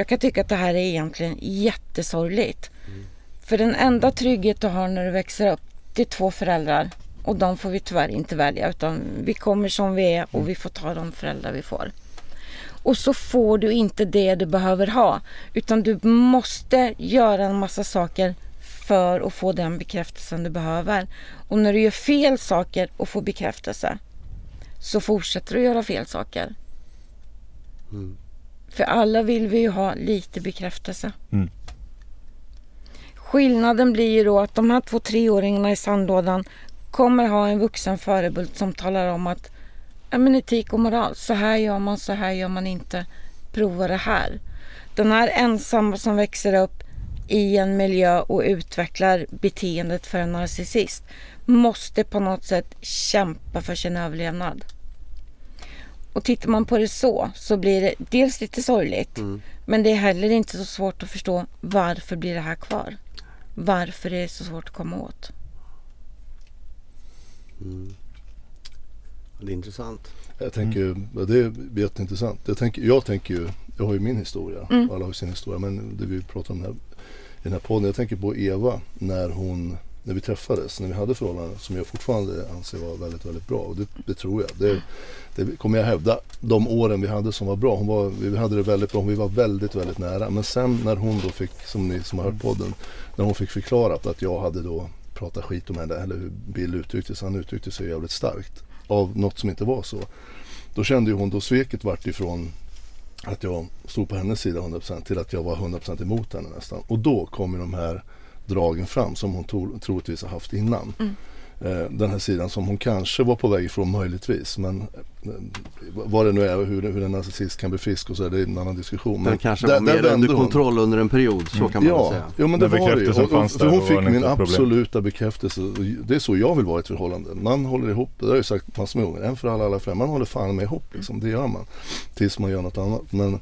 [0.00, 2.70] jag kan tycka att det här är egentligen jättesorgligt.
[3.44, 5.60] För den enda trygghet du har när du växer upp,
[5.94, 6.90] det är två föräldrar.
[7.24, 10.54] Och de får vi tyvärr inte välja utan vi kommer som vi är och vi
[10.54, 11.90] får ta de föräldrar vi får.
[12.82, 15.20] Och så får du inte det du behöver ha.
[15.54, 18.34] Utan du måste göra en massa saker
[18.86, 21.06] för att få den bekräftelsen du behöver.
[21.48, 23.98] Och när du gör fel saker och får bekräftelse
[24.78, 26.54] så fortsätter du göra fel saker.
[28.70, 31.12] För alla vill vi ju ha lite bekräftelse.
[31.32, 31.50] Mm.
[33.14, 36.44] Skillnaden blir ju då att de här två treåringarna i sandlådan
[36.90, 39.50] kommer ha en vuxen förebild som talar om att
[40.10, 43.06] ja, men etik och moral, så här gör man, så här gör man inte.
[43.52, 44.40] Prova det här.
[44.94, 46.82] Den här ensamma som växer upp
[47.28, 51.04] i en miljö och utvecklar beteendet för en narcissist
[51.44, 54.64] måste på något sätt kämpa för sin överlevnad.
[56.12, 59.18] Och tittar man på det så, så blir det dels lite sorgligt,
[59.66, 62.96] men det är heller inte så svårt att förstå varför blir det här kvar?
[63.54, 65.32] Varför är det så svårt att komma åt?
[69.40, 70.08] Det är intressant.
[70.38, 72.40] Jag tänker ja, det är jätteintressant.
[72.44, 74.90] Jag tänker, jag tänker ju, jag har ju min historia, Mm.
[74.90, 76.74] alla har sin historia, men det vi pratar om här, i
[77.42, 77.86] den här podden.
[77.86, 81.86] Jag tänker på Eva när hon, när vi träffades, när vi hade förhållanden som jag
[81.86, 83.58] fortfarande anser var väldigt, väldigt bra.
[83.58, 84.50] Och det, det tror jag.
[84.58, 84.82] Det,
[85.34, 86.18] det kommer jag hävda.
[86.40, 89.14] De åren vi hade som var bra, hon var, vi hade det väldigt bra, vi
[89.14, 90.30] var väldigt, väldigt nära.
[90.30, 92.74] Men sen när hon då fick, som ni som har hört podden,
[93.16, 96.74] när hon fick förklarat att jag hade då pratat skit om henne, eller hur Bill
[96.74, 99.98] uttryckte sig, han uttryckte sig jävligt starkt av något som inte var så.
[100.74, 102.52] Då kände ju hon, då sveket vart ifrån
[103.24, 106.82] att jag stod på hennes sida 100% till att jag var 100% emot henne nästan.
[106.86, 108.02] Och då kom ju de här
[108.50, 110.92] dragen fram som hon tro, troligtvis har haft innan.
[111.60, 114.58] eh, den här sidan som hon kanske var på väg ifrån möjligtvis.
[114.58, 115.30] Men eh,
[115.92, 118.42] vad det nu är hur, hur en narcissist kan bli frisk och så är det
[118.42, 119.24] en annan diskussion.
[119.24, 122.24] Den kanske var mer under kontroll under en period, så kan man ja, väl säga.
[122.36, 124.24] Ja, men det När var det Och, fanns där, hon fick min problem.
[124.24, 125.60] absoluta bekräftelse.
[126.04, 127.30] Det är så jag vill vara i ett förhållande.
[127.34, 129.22] Man håller ihop, det har jag ju sagt massor med gånger.
[129.22, 129.98] En för alla, alla för en.
[129.98, 131.20] Man håller fan med ihop liksom.
[131.20, 131.64] Det gör man.
[132.14, 133.02] Tills man gör något annat.
[133.12, 133.40] Men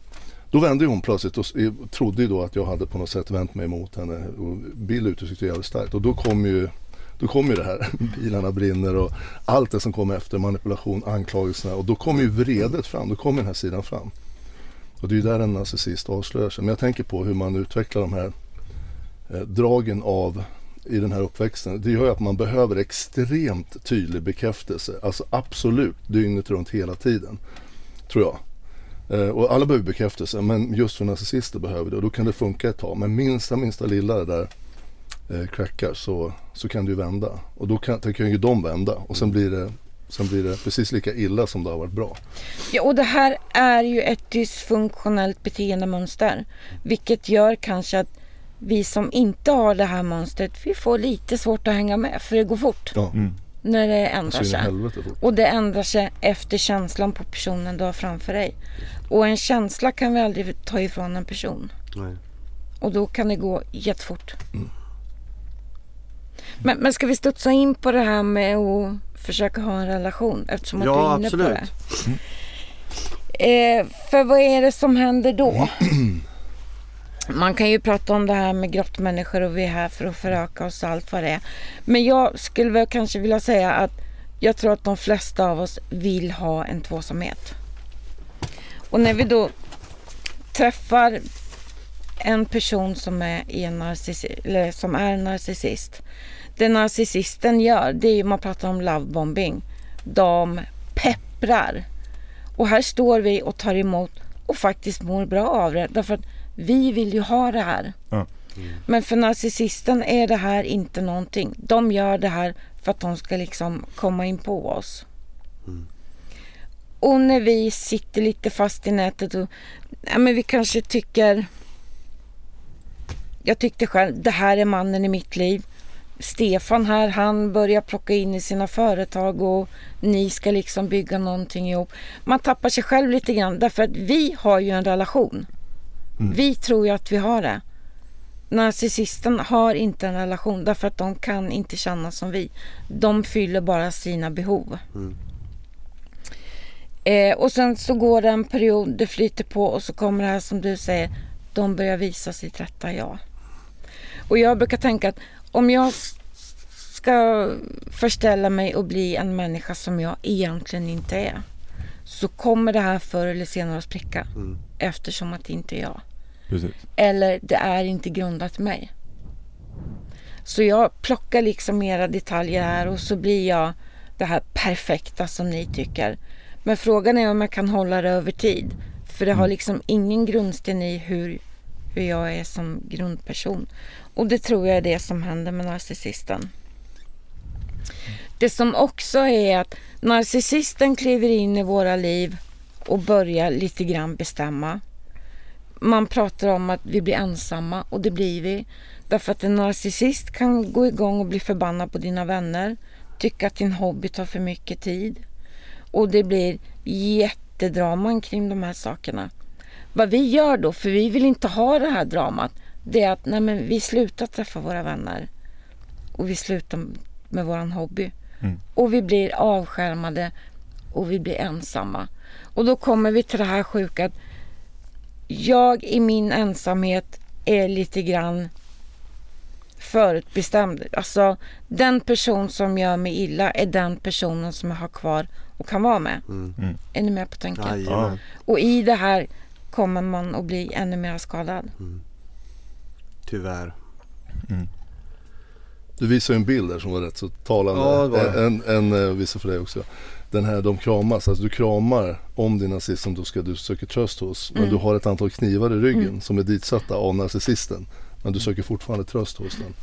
[0.51, 1.47] då vände hon plötsligt och
[1.91, 4.29] trodde ju då att jag hade på något sätt vänt mig emot henne.
[4.29, 5.95] Och Bill uttryckte det jävligt starkt.
[5.95, 6.69] Och då kom ju
[7.19, 7.89] då kom ju det här,
[8.21, 9.13] bilarna brinner och
[9.45, 13.37] allt det som kom efter, manipulation, anklagelserna och då kom ju vredet fram, då kom
[13.37, 14.11] den här sidan fram.
[15.01, 16.65] Och det är ju där en narcissist avslöjar sig.
[16.65, 18.33] Men jag tänker på hur man utvecklar de här
[19.31, 20.43] eh, dragen av
[20.85, 21.81] i den här uppväxten.
[21.81, 24.93] Det gör ju att man behöver extremt tydlig bekräftelse.
[25.03, 27.39] Alltså absolut dygnet runt hela tiden.
[28.09, 28.39] Tror jag.
[29.11, 32.33] Eh, och alla behöver bekräftelse men just för narcissister behöver det och då kan det
[32.33, 32.97] funka ett tag.
[32.97, 34.49] Men minsta minsta lilla det där
[35.31, 37.29] eh, crackar så, så kan det ju vända.
[37.57, 39.73] Och då kan, då kan ju de vända och sen blir, det,
[40.09, 42.17] sen blir det precis lika illa som det har varit bra.
[42.73, 46.45] Ja, och det här är ju ett dysfunktionellt beteendemönster.
[46.83, 48.19] Vilket gör kanske att
[48.59, 52.23] vi som inte har det här mönstret, vi får lite svårt att hänga med.
[52.23, 53.35] För det går fort Ja, Mm.
[53.63, 54.61] När det ändrar i sig.
[54.61, 55.01] helvete.
[55.21, 58.55] Och det ändrar sig efter känslan på personen du har framför dig.
[59.09, 61.73] Och en känsla kan vi aldrig ta ifrån en person.
[61.97, 62.17] Nej.
[62.81, 64.35] Och då kan det gå jättefort.
[66.63, 68.93] Men, men ska vi studsa in på det här med att
[69.25, 70.45] försöka ha en relation?
[70.49, 71.47] Eftersom att Ja, du är inne absolut.
[71.49, 71.67] på det.
[73.79, 75.69] Eh, för vad är det som händer då?
[77.35, 80.17] Man kan ju prata om det här med grottmänniskor och vi är här för att
[80.17, 81.41] föröka oss och allt vad det är.
[81.85, 83.91] Men jag skulle väl kanske vilja säga att
[84.41, 87.55] jag tror att de flesta av oss vill ha en tvåsamhet.
[88.91, 89.51] Och när vi då
[90.53, 91.21] träffar
[92.19, 96.03] en person som är, i en narcissi- eller som är en narcissist.
[96.57, 99.63] Det narcissisten gör, det är ju, man pratar om lovebombing.
[100.05, 100.61] De
[100.95, 101.85] pepprar.
[102.57, 104.11] Och här står vi och tar emot
[104.47, 105.87] och faktiskt mår bra av det.
[105.91, 106.25] Därför att
[106.61, 107.93] vi vill ju ha det här.
[108.11, 108.27] Ja.
[108.87, 111.55] Men för narcissisten är det här inte någonting.
[111.57, 115.07] De gör det här för att de ska liksom komma in på oss.
[117.01, 119.49] Och när vi sitter lite fast i nätet och
[120.03, 121.47] ja, men vi kanske tycker
[123.43, 125.63] jag tyckte själv, det här är mannen i mitt liv.
[126.19, 129.69] Stefan här, han börjar plocka in i sina företag och
[130.01, 131.93] ni ska liksom bygga någonting ihop.
[132.25, 135.47] Man tappar sig själv lite grann därför att vi har ju en relation.
[136.19, 137.61] Vi tror ju att vi har det.
[138.49, 142.51] Narcissisten har inte en relation därför att de kan inte känna som vi.
[142.89, 144.79] De fyller bara sina behov.
[147.05, 150.31] Eh, och sen så går det en period, det flyter på och så kommer det
[150.31, 151.11] här som du säger,
[151.55, 153.19] de börjar visa sitt rätta jag.
[154.29, 155.19] Och jag brukar tänka att
[155.53, 155.93] om jag
[156.95, 157.51] ska
[157.91, 161.43] förställa mig och bli en människa som jag egentligen inte är
[162.05, 164.27] så kommer det här förr eller senare att spricka
[164.79, 166.01] eftersom att det inte är jag.
[166.49, 166.71] Precis.
[166.97, 168.93] Eller det är inte grundat mig.
[170.45, 173.73] Så jag plockar liksom mera detaljer här och så blir jag
[174.19, 176.19] det här perfekta som ni tycker.
[176.63, 178.77] Men frågan är om jag kan hålla det över tid.
[179.19, 181.39] För det har liksom ingen grundsten i hur,
[181.95, 183.67] hur jag är som grundperson.
[184.15, 186.49] Och det tror jag är det som händer med narcissisten.
[188.39, 192.37] Det som också är att narcissisten kliver in i våra liv
[192.87, 194.81] och börjar lite grann bestämma
[195.81, 198.67] man pratar om att vi blir ensamma och det blir vi.
[199.09, 202.77] Därför att en narcissist kan gå igång och bli förbannad på dina vänner.
[203.19, 205.25] Tycka att din hobby tar för mycket tid.
[205.91, 209.31] Och det blir jättedraman kring de här sakerna.
[209.93, 212.53] Vad vi gör då, för vi vill inte ha det här dramat,
[212.85, 215.29] det är att nej men, vi slutar träffa våra vänner.
[216.13, 216.87] Och vi slutar
[217.29, 218.11] med våran hobby.
[218.41, 218.61] Mm.
[218.75, 220.31] Och vi blir avskärmade
[220.93, 222.09] och vi blir ensamma.
[222.55, 224.15] Och då kommer vi till det här sjuka att
[225.29, 228.49] jag i min ensamhet är lite grann
[229.79, 230.85] förutbestämd.
[230.93, 231.37] Alltså
[231.69, 235.83] den person som gör mig illa är den personen som jag har kvar och kan
[235.83, 236.21] vara med.
[236.29, 236.77] Mm.
[236.93, 237.65] Är ni med på tanken?
[237.67, 238.19] Jajamän.
[238.45, 239.27] Och i det här
[239.71, 241.71] kommer man att bli ännu mer skadad.
[243.27, 243.75] Tyvärr.
[245.99, 247.83] Du visar ju en bild där som var rätt så talande.
[247.83, 248.47] Ja, det var det.
[248.47, 249.85] En, en, en visar för dig också.
[250.31, 253.87] Den här de kramas, alltså du kramar om din nazist som du, ska, du söker
[253.87, 254.53] tröst hos.
[254.55, 254.75] Men Mm.
[254.75, 257.87] du har ett antal knivar i ryggen som är ditsatta av narcissisten.
[258.23, 259.75] Men du söker fortfarande tröst hos den.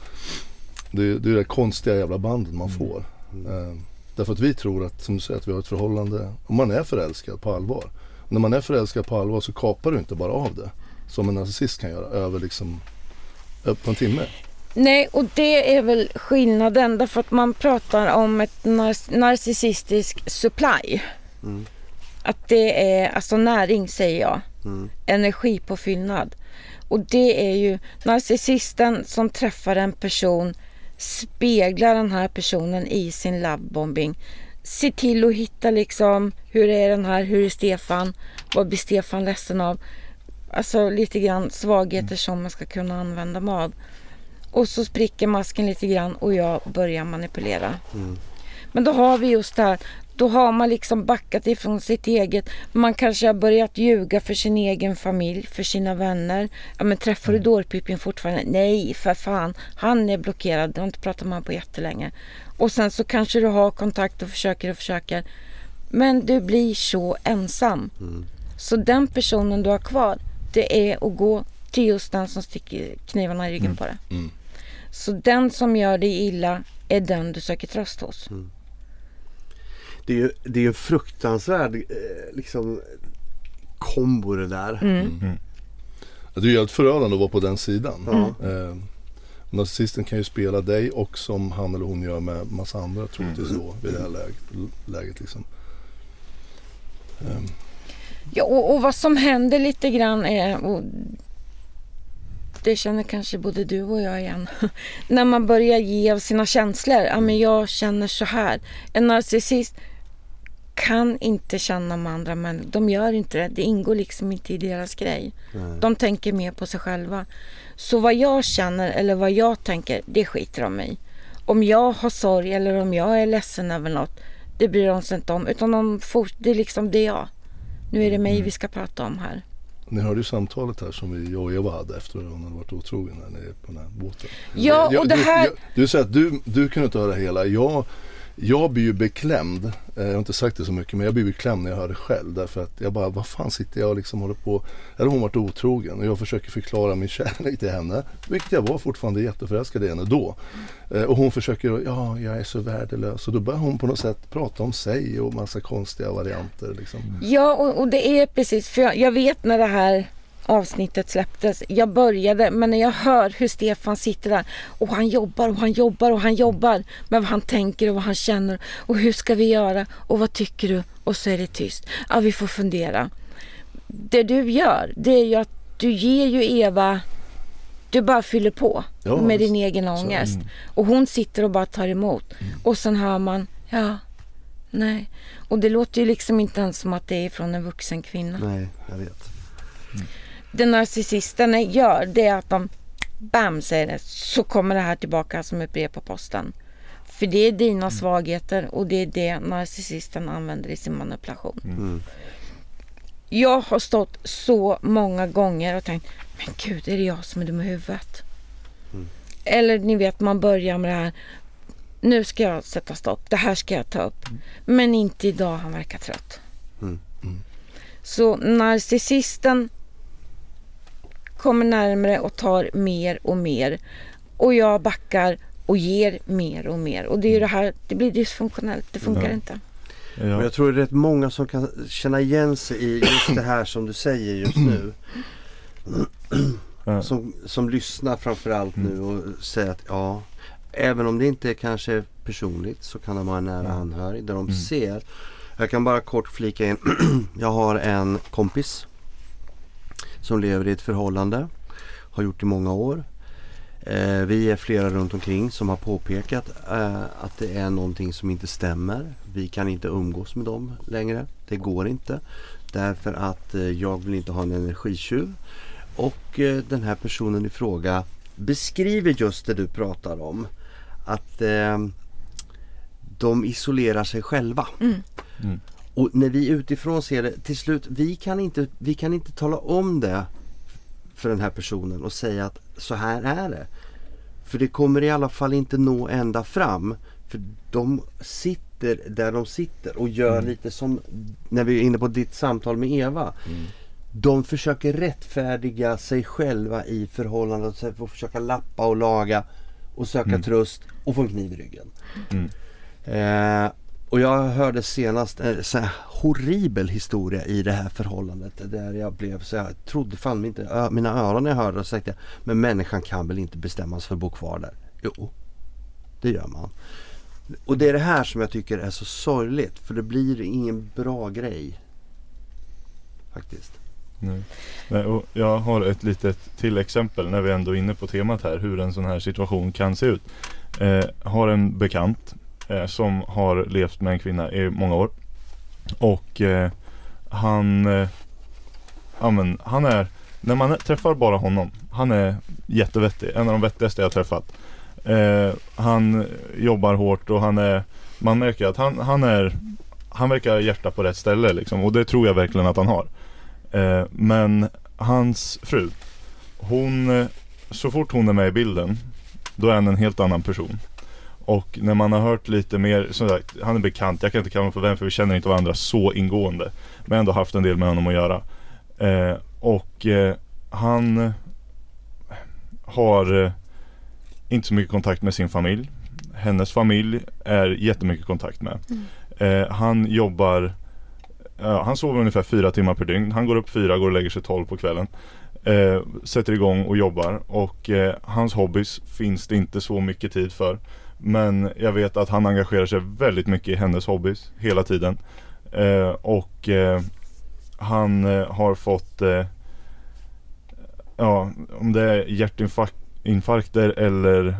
[0.91, 3.05] Det, det är det konstiga jävla bandet man får.
[3.47, 3.78] Eh,
[4.15, 6.34] därför att vi tror att, som du säger, att vi har ett förhållande.
[6.45, 7.84] Om man är förälskad på allvar.
[8.30, 10.70] När man är förälskad på allvar så kapar du inte bara av det.
[11.09, 12.80] Som en narcissist kan göra över liksom,
[13.63, 14.22] på en timme.
[14.78, 20.99] Nej, och det är väl skillnaden därför att man pratar om ett nar- narcissistisk supply.
[21.43, 21.65] Mm.
[22.23, 24.41] Att det är alltså näring säger jag.
[24.65, 24.89] Mm.
[25.05, 26.36] Energipåfyllnad.
[26.88, 30.53] Och det är ju narcissisten som träffar en person
[30.97, 34.17] speglar den här personen i sin lovebombing.
[34.63, 38.13] Se till att hitta liksom hur är den här, hur är Stefan,
[38.55, 39.80] vad blir Stefan ledsen av?
[40.51, 43.73] Alltså lite grann svagheter som man ska kunna använda mig av.
[44.56, 47.80] Och så spricker masken lite grann och jag börjar manipulera.
[47.93, 48.18] Mm.
[48.72, 49.80] Men då har vi just det här.
[50.16, 52.49] Då har man liksom backat ifrån sitt eget.
[52.72, 56.49] Man kanske har börjat ljuga för sin egen familj, för sina vänner.
[56.78, 58.43] Ja men träffar du dårpipen fortfarande?
[58.45, 59.53] Nej, för fan.
[59.76, 60.70] Han är blockerad.
[60.74, 62.12] Det har inte pratat med honom på jättelänge.
[62.58, 65.24] Och sen så kanske du har kontakt och försöker och försöker.
[65.89, 67.89] Men du blir så ensam.
[67.99, 68.26] Mm.
[68.58, 70.18] Så den personen du har kvar,
[70.53, 73.95] det är att gå till just den som sticker knivarna i ryggen på dig.
[74.96, 75.22] Mm.
[75.22, 78.30] Så den som gör dig illa är den du söker tröst hos.
[80.06, 81.82] Det är ju det är en fruktansvärd eh,
[82.34, 82.82] liksom
[83.78, 84.80] kombo det där.
[84.84, 85.38] Mm.
[86.34, 88.08] Ja, Det är ju helt förödande att vara på den sidan.
[88.43, 88.76] Eh,
[89.50, 93.50] narcissisten kan ju spela dig och som han eller hon gör med massa andra troligtvis
[93.50, 94.72] då vid det här läget.
[94.86, 95.43] läget liksom.
[97.22, 97.46] Ehm,
[98.34, 100.82] Ja, och, och vad som händer lite grann är, och
[102.66, 104.49] det känner kanske både du och jag igen,
[105.07, 107.01] när man börjar ge av sina känslor.
[107.01, 108.59] Ja, men jag känner så här.
[108.93, 109.76] En narcissist
[110.76, 112.70] kan inte känna med andra människor.
[112.72, 113.47] De gör inte det.
[113.47, 115.32] Det ingår liksom inte i deras grej.
[115.53, 115.80] Nej.
[115.80, 117.26] De tänker mer på sig själva.
[117.76, 120.97] Så vad jag känner eller vad jag tänker, det skiter de i.
[121.45, 124.20] Om jag har sorg eller om jag är ledsen över något,
[124.57, 125.47] det bryr de sig inte om.
[125.47, 127.28] Utan de fort, det är liksom det jag.
[127.91, 129.43] Nu är det mig vi ska prata om här.
[129.89, 132.55] Ni hörde ju samtalet här som vi, jag och Eva hade efter att hon hade
[132.55, 134.29] varit otrogen här nere på den här båten.
[134.55, 135.45] Ja, och det du, här...
[135.45, 137.45] jag, du säger att du, du kunde inte höra hela.
[137.45, 137.86] Jag,
[138.36, 139.65] jag blir ju beklämd.
[139.65, 141.88] Eh, jag har inte sagt det så mycket men jag blir beklämd när jag hör
[141.88, 142.33] det själv.
[142.33, 144.63] Därför att jag bara, vad fan sitter jag och liksom håller på.
[144.97, 148.03] Eller hon varit otrogen och jag försöker förklara min kärlek till henne.
[148.29, 150.36] Vilket jag var fortfarande jätteförälskad i henne då.
[150.91, 153.27] Eh, och hon försöker, ja jag är så värdelös.
[153.27, 156.99] Och då börjar hon på något sätt prata om sig och massa konstiga varianter liksom.
[157.21, 160.07] Ja, och, och det är precis, för jag, jag vet när det här
[160.46, 161.64] avsnittet släpptes.
[161.68, 164.46] Jag började, men när jag hör hur Stefan sitter där
[164.78, 168.04] och han jobbar och han jobbar och han jobbar med vad han tänker och vad
[168.04, 170.84] han känner och hur ska vi göra och vad tycker du?
[171.04, 171.88] Och så är det tyst.
[172.10, 173.10] Ja, vi får fundera.
[173.88, 177.02] Det du gör, det är ju att du ger ju Eva
[177.89, 180.39] du bara fyller på Ja, med din egen ångest.
[180.66, 182.34] Och hon sitter och bara tar emot.
[182.64, 183.98] Och sen hör man, ja,
[184.70, 185.10] nej.
[185.50, 188.38] Och det låter ju liksom inte ens som att det är från en vuxen kvinna.
[188.38, 189.30] Nej, jag vet.
[190.58, 192.70] Det narcissisterna gör det är att de
[193.18, 196.53] bam säger det så kommer det här tillbaka som ett brev på posten.
[197.06, 201.62] För det är dina svagheter och det är det narcissisten använder i sin manipulation.
[201.64, 202.03] Mm.
[203.30, 207.45] Jag har stått så många gånger och tänkt men gud är det jag som är
[207.45, 208.22] dum i huvudet?
[208.93, 209.10] Mm.
[209.43, 211.14] Eller ni vet man börjar med det här
[212.01, 214.26] nu ska jag sätta stopp, det här ska jag ta upp.
[214.66, 216.39] Men inte idag, han verkar trött.
[216.82, 216.99] Mm.
[217.24, 217.41] Mm.
[218.03, 219.70] Så narcissisten
[221.46, 223.80] kommer närmare och tar mer och mer.
[224.38, 227.06] Och jag backar och ger mer och mer.
[227.06, 229.32] Och det är ju det här, det blir dysfunktionellt, det funkar Ja.
[229.34, 229.60] inte.
[230.18, 233.41] Ja, jag tror det är rätt många som kan känna igen sig i just det
[233.41, 234.93] här som du säger just nu.
[236.86, 237.02] ja.
[237.02, 240.22] Som, som lyssnar framförallt nu och säger att ja,
[240.72, 244.34] även om det inte är kanske personligt så kan det vara en nära anhörig där
[244.34, 245.04] de ser.
[245.58, 246.78] Jag kan bara kort flika in.
[247.39, 248.88] jag har en kompis
[250.26, 251.47] som lever i ett förhållande.
[252.11, 253.03] Har gjort i många år.
[253.82, 258.30] Eh, vi är flera runt omkring som har påpekat eh, att det är någonting som
[258.30, 259.13] inte stämmer.
[259.34, 261.26] Vi kan inte umgås med dem längre.
[261.47, 262.19] Det går inte.
[262.73, 265.34] Därför att eh, jag vill inte ha en energitjuv.
[265.95, 268.03] Och eh, den här personen i fråga
[268.36, 270.47] beskriver just det du pratar om.
[271.05, 271.88] Att eh,
[273.19, 274.67] de isolerar sig själva.
[274.80, 275.01] Mm.
[275.96, 279.58] Och när vi utifrån ser det, till slut, vi kan, inte, vi kan inte tala
[279.58, 280.26] om det
[281.16, 283.68] för den här personen och säga att så här är det.
[284.46, 286.96] För det kommer i alla fall inte nå ända fram.
[287.28, 287.41] För
[287.72, 291.02] de sitter där de sitter och gör lite som
[291.50, 293.34] när vi är inne på ditt samtal med Eva.
[294.12, 299.43] De försöker rättfärdiga sig själva i förhållandet och försöka lappa och laga
[299.96, 301.88] och söka tröst och få en kniv i ryggen.
[302.30, 302.50] Mm.
[303.06, 303.72] Eh,
[304.10, 309.14] och jag hörde senast en sån här horribel historia i det här förhållandet där jag
[309.14, 311.95] blev så jag trodde fan inte ö- mina öron när jag hörde det och så
[311.95, 314.74] tänkte jag, men människan kan väl inte bestämmas för att bo kvar där?
[315.01, 315.30] Jo,
[316.22, 316.70] det gör man.
[317.66, 320.91] Och det är det här som jag tycker är så sorgligt för det blir ingen
[320.95, 321.80] bra grej.
[323.34, 323.72] Faktiskt.
[324.20, 324.41] Nej.
[324.89, 328.43] Nej, och jag har ett litet till exempel när vi ändå är inne på temat
[328.43, 330.22] här hur en sån här situation kan se ut.
[330.80, 332.36] Eh, har en bekant
[332.68, 335.09] eh, som har levt med en kvinna i många år.
[335.97, 336.72] Och eh,
[337.30, 338.07] han, eh,
[339.20, 340.07] ja, men, han är,
[340.41, 342.36] när man träffar bara honom, han är
[342.66, 344.51] jättevettig, en av de vettigaste jag har träffat.
[345.05, 346.26] Eh, han
[346.57, 347.84] jobbar hårt och han är,
[348.20, 349.53] man märker att han, han är,
[350.09, 352.88] han verkar ha hjärta på rätt ställe liksom och det tror jag verkligen att han
[352.88, 353.07] har.
[353.72, 355.89] Eh, men hans fru,
[356.57, 357.28] hon, eh,
[357.72, 358.97] så fort hon är med i bilden,
[359.55, 360.80] då är han en helt annan person.
[361.46, 364.50] Och när man har hört lite mer, som sagt, han är bekant, jag kan inte
[364.50, 366.72] kalla honom för vän för vi känner inte varandra så ingående.
[367.06, 368.41] Men ändå haft en del med honom att göra.
[368.98, 370.36] Eh, och eh,
[370.70, 371.34] han
[372.86, 373.52] har eh,
[374.50, 375.89] inte så mycket kontakt med sin familj.
[376.34, 378.80] Hennes familj är jättemycket kontakt med.
[379.38, 380.74] Eh, han jobbar
[381.58, 383.32] Ja, han sover ungefär fyra timmar per dygn.
[383.32, 385.08] Han går upp fyra, går och lägger sig tolv på kvällen.
[385.64, 390.52] Eh, sätter igång och jobbar och eh, hans hobbys finns det inte så mycket tid
[390.52, 390.80] för.
[391.18, 395.18] Men jag vet att han engagerar sig väldigt mycket i hennes hobbys hela tiden.
[395.72, 397.01] Eh, och eh,
[397.78, 399.45] han eh, har fått eh,
[401.18, 404.57] Ja, om det är hjärtinfarkter eller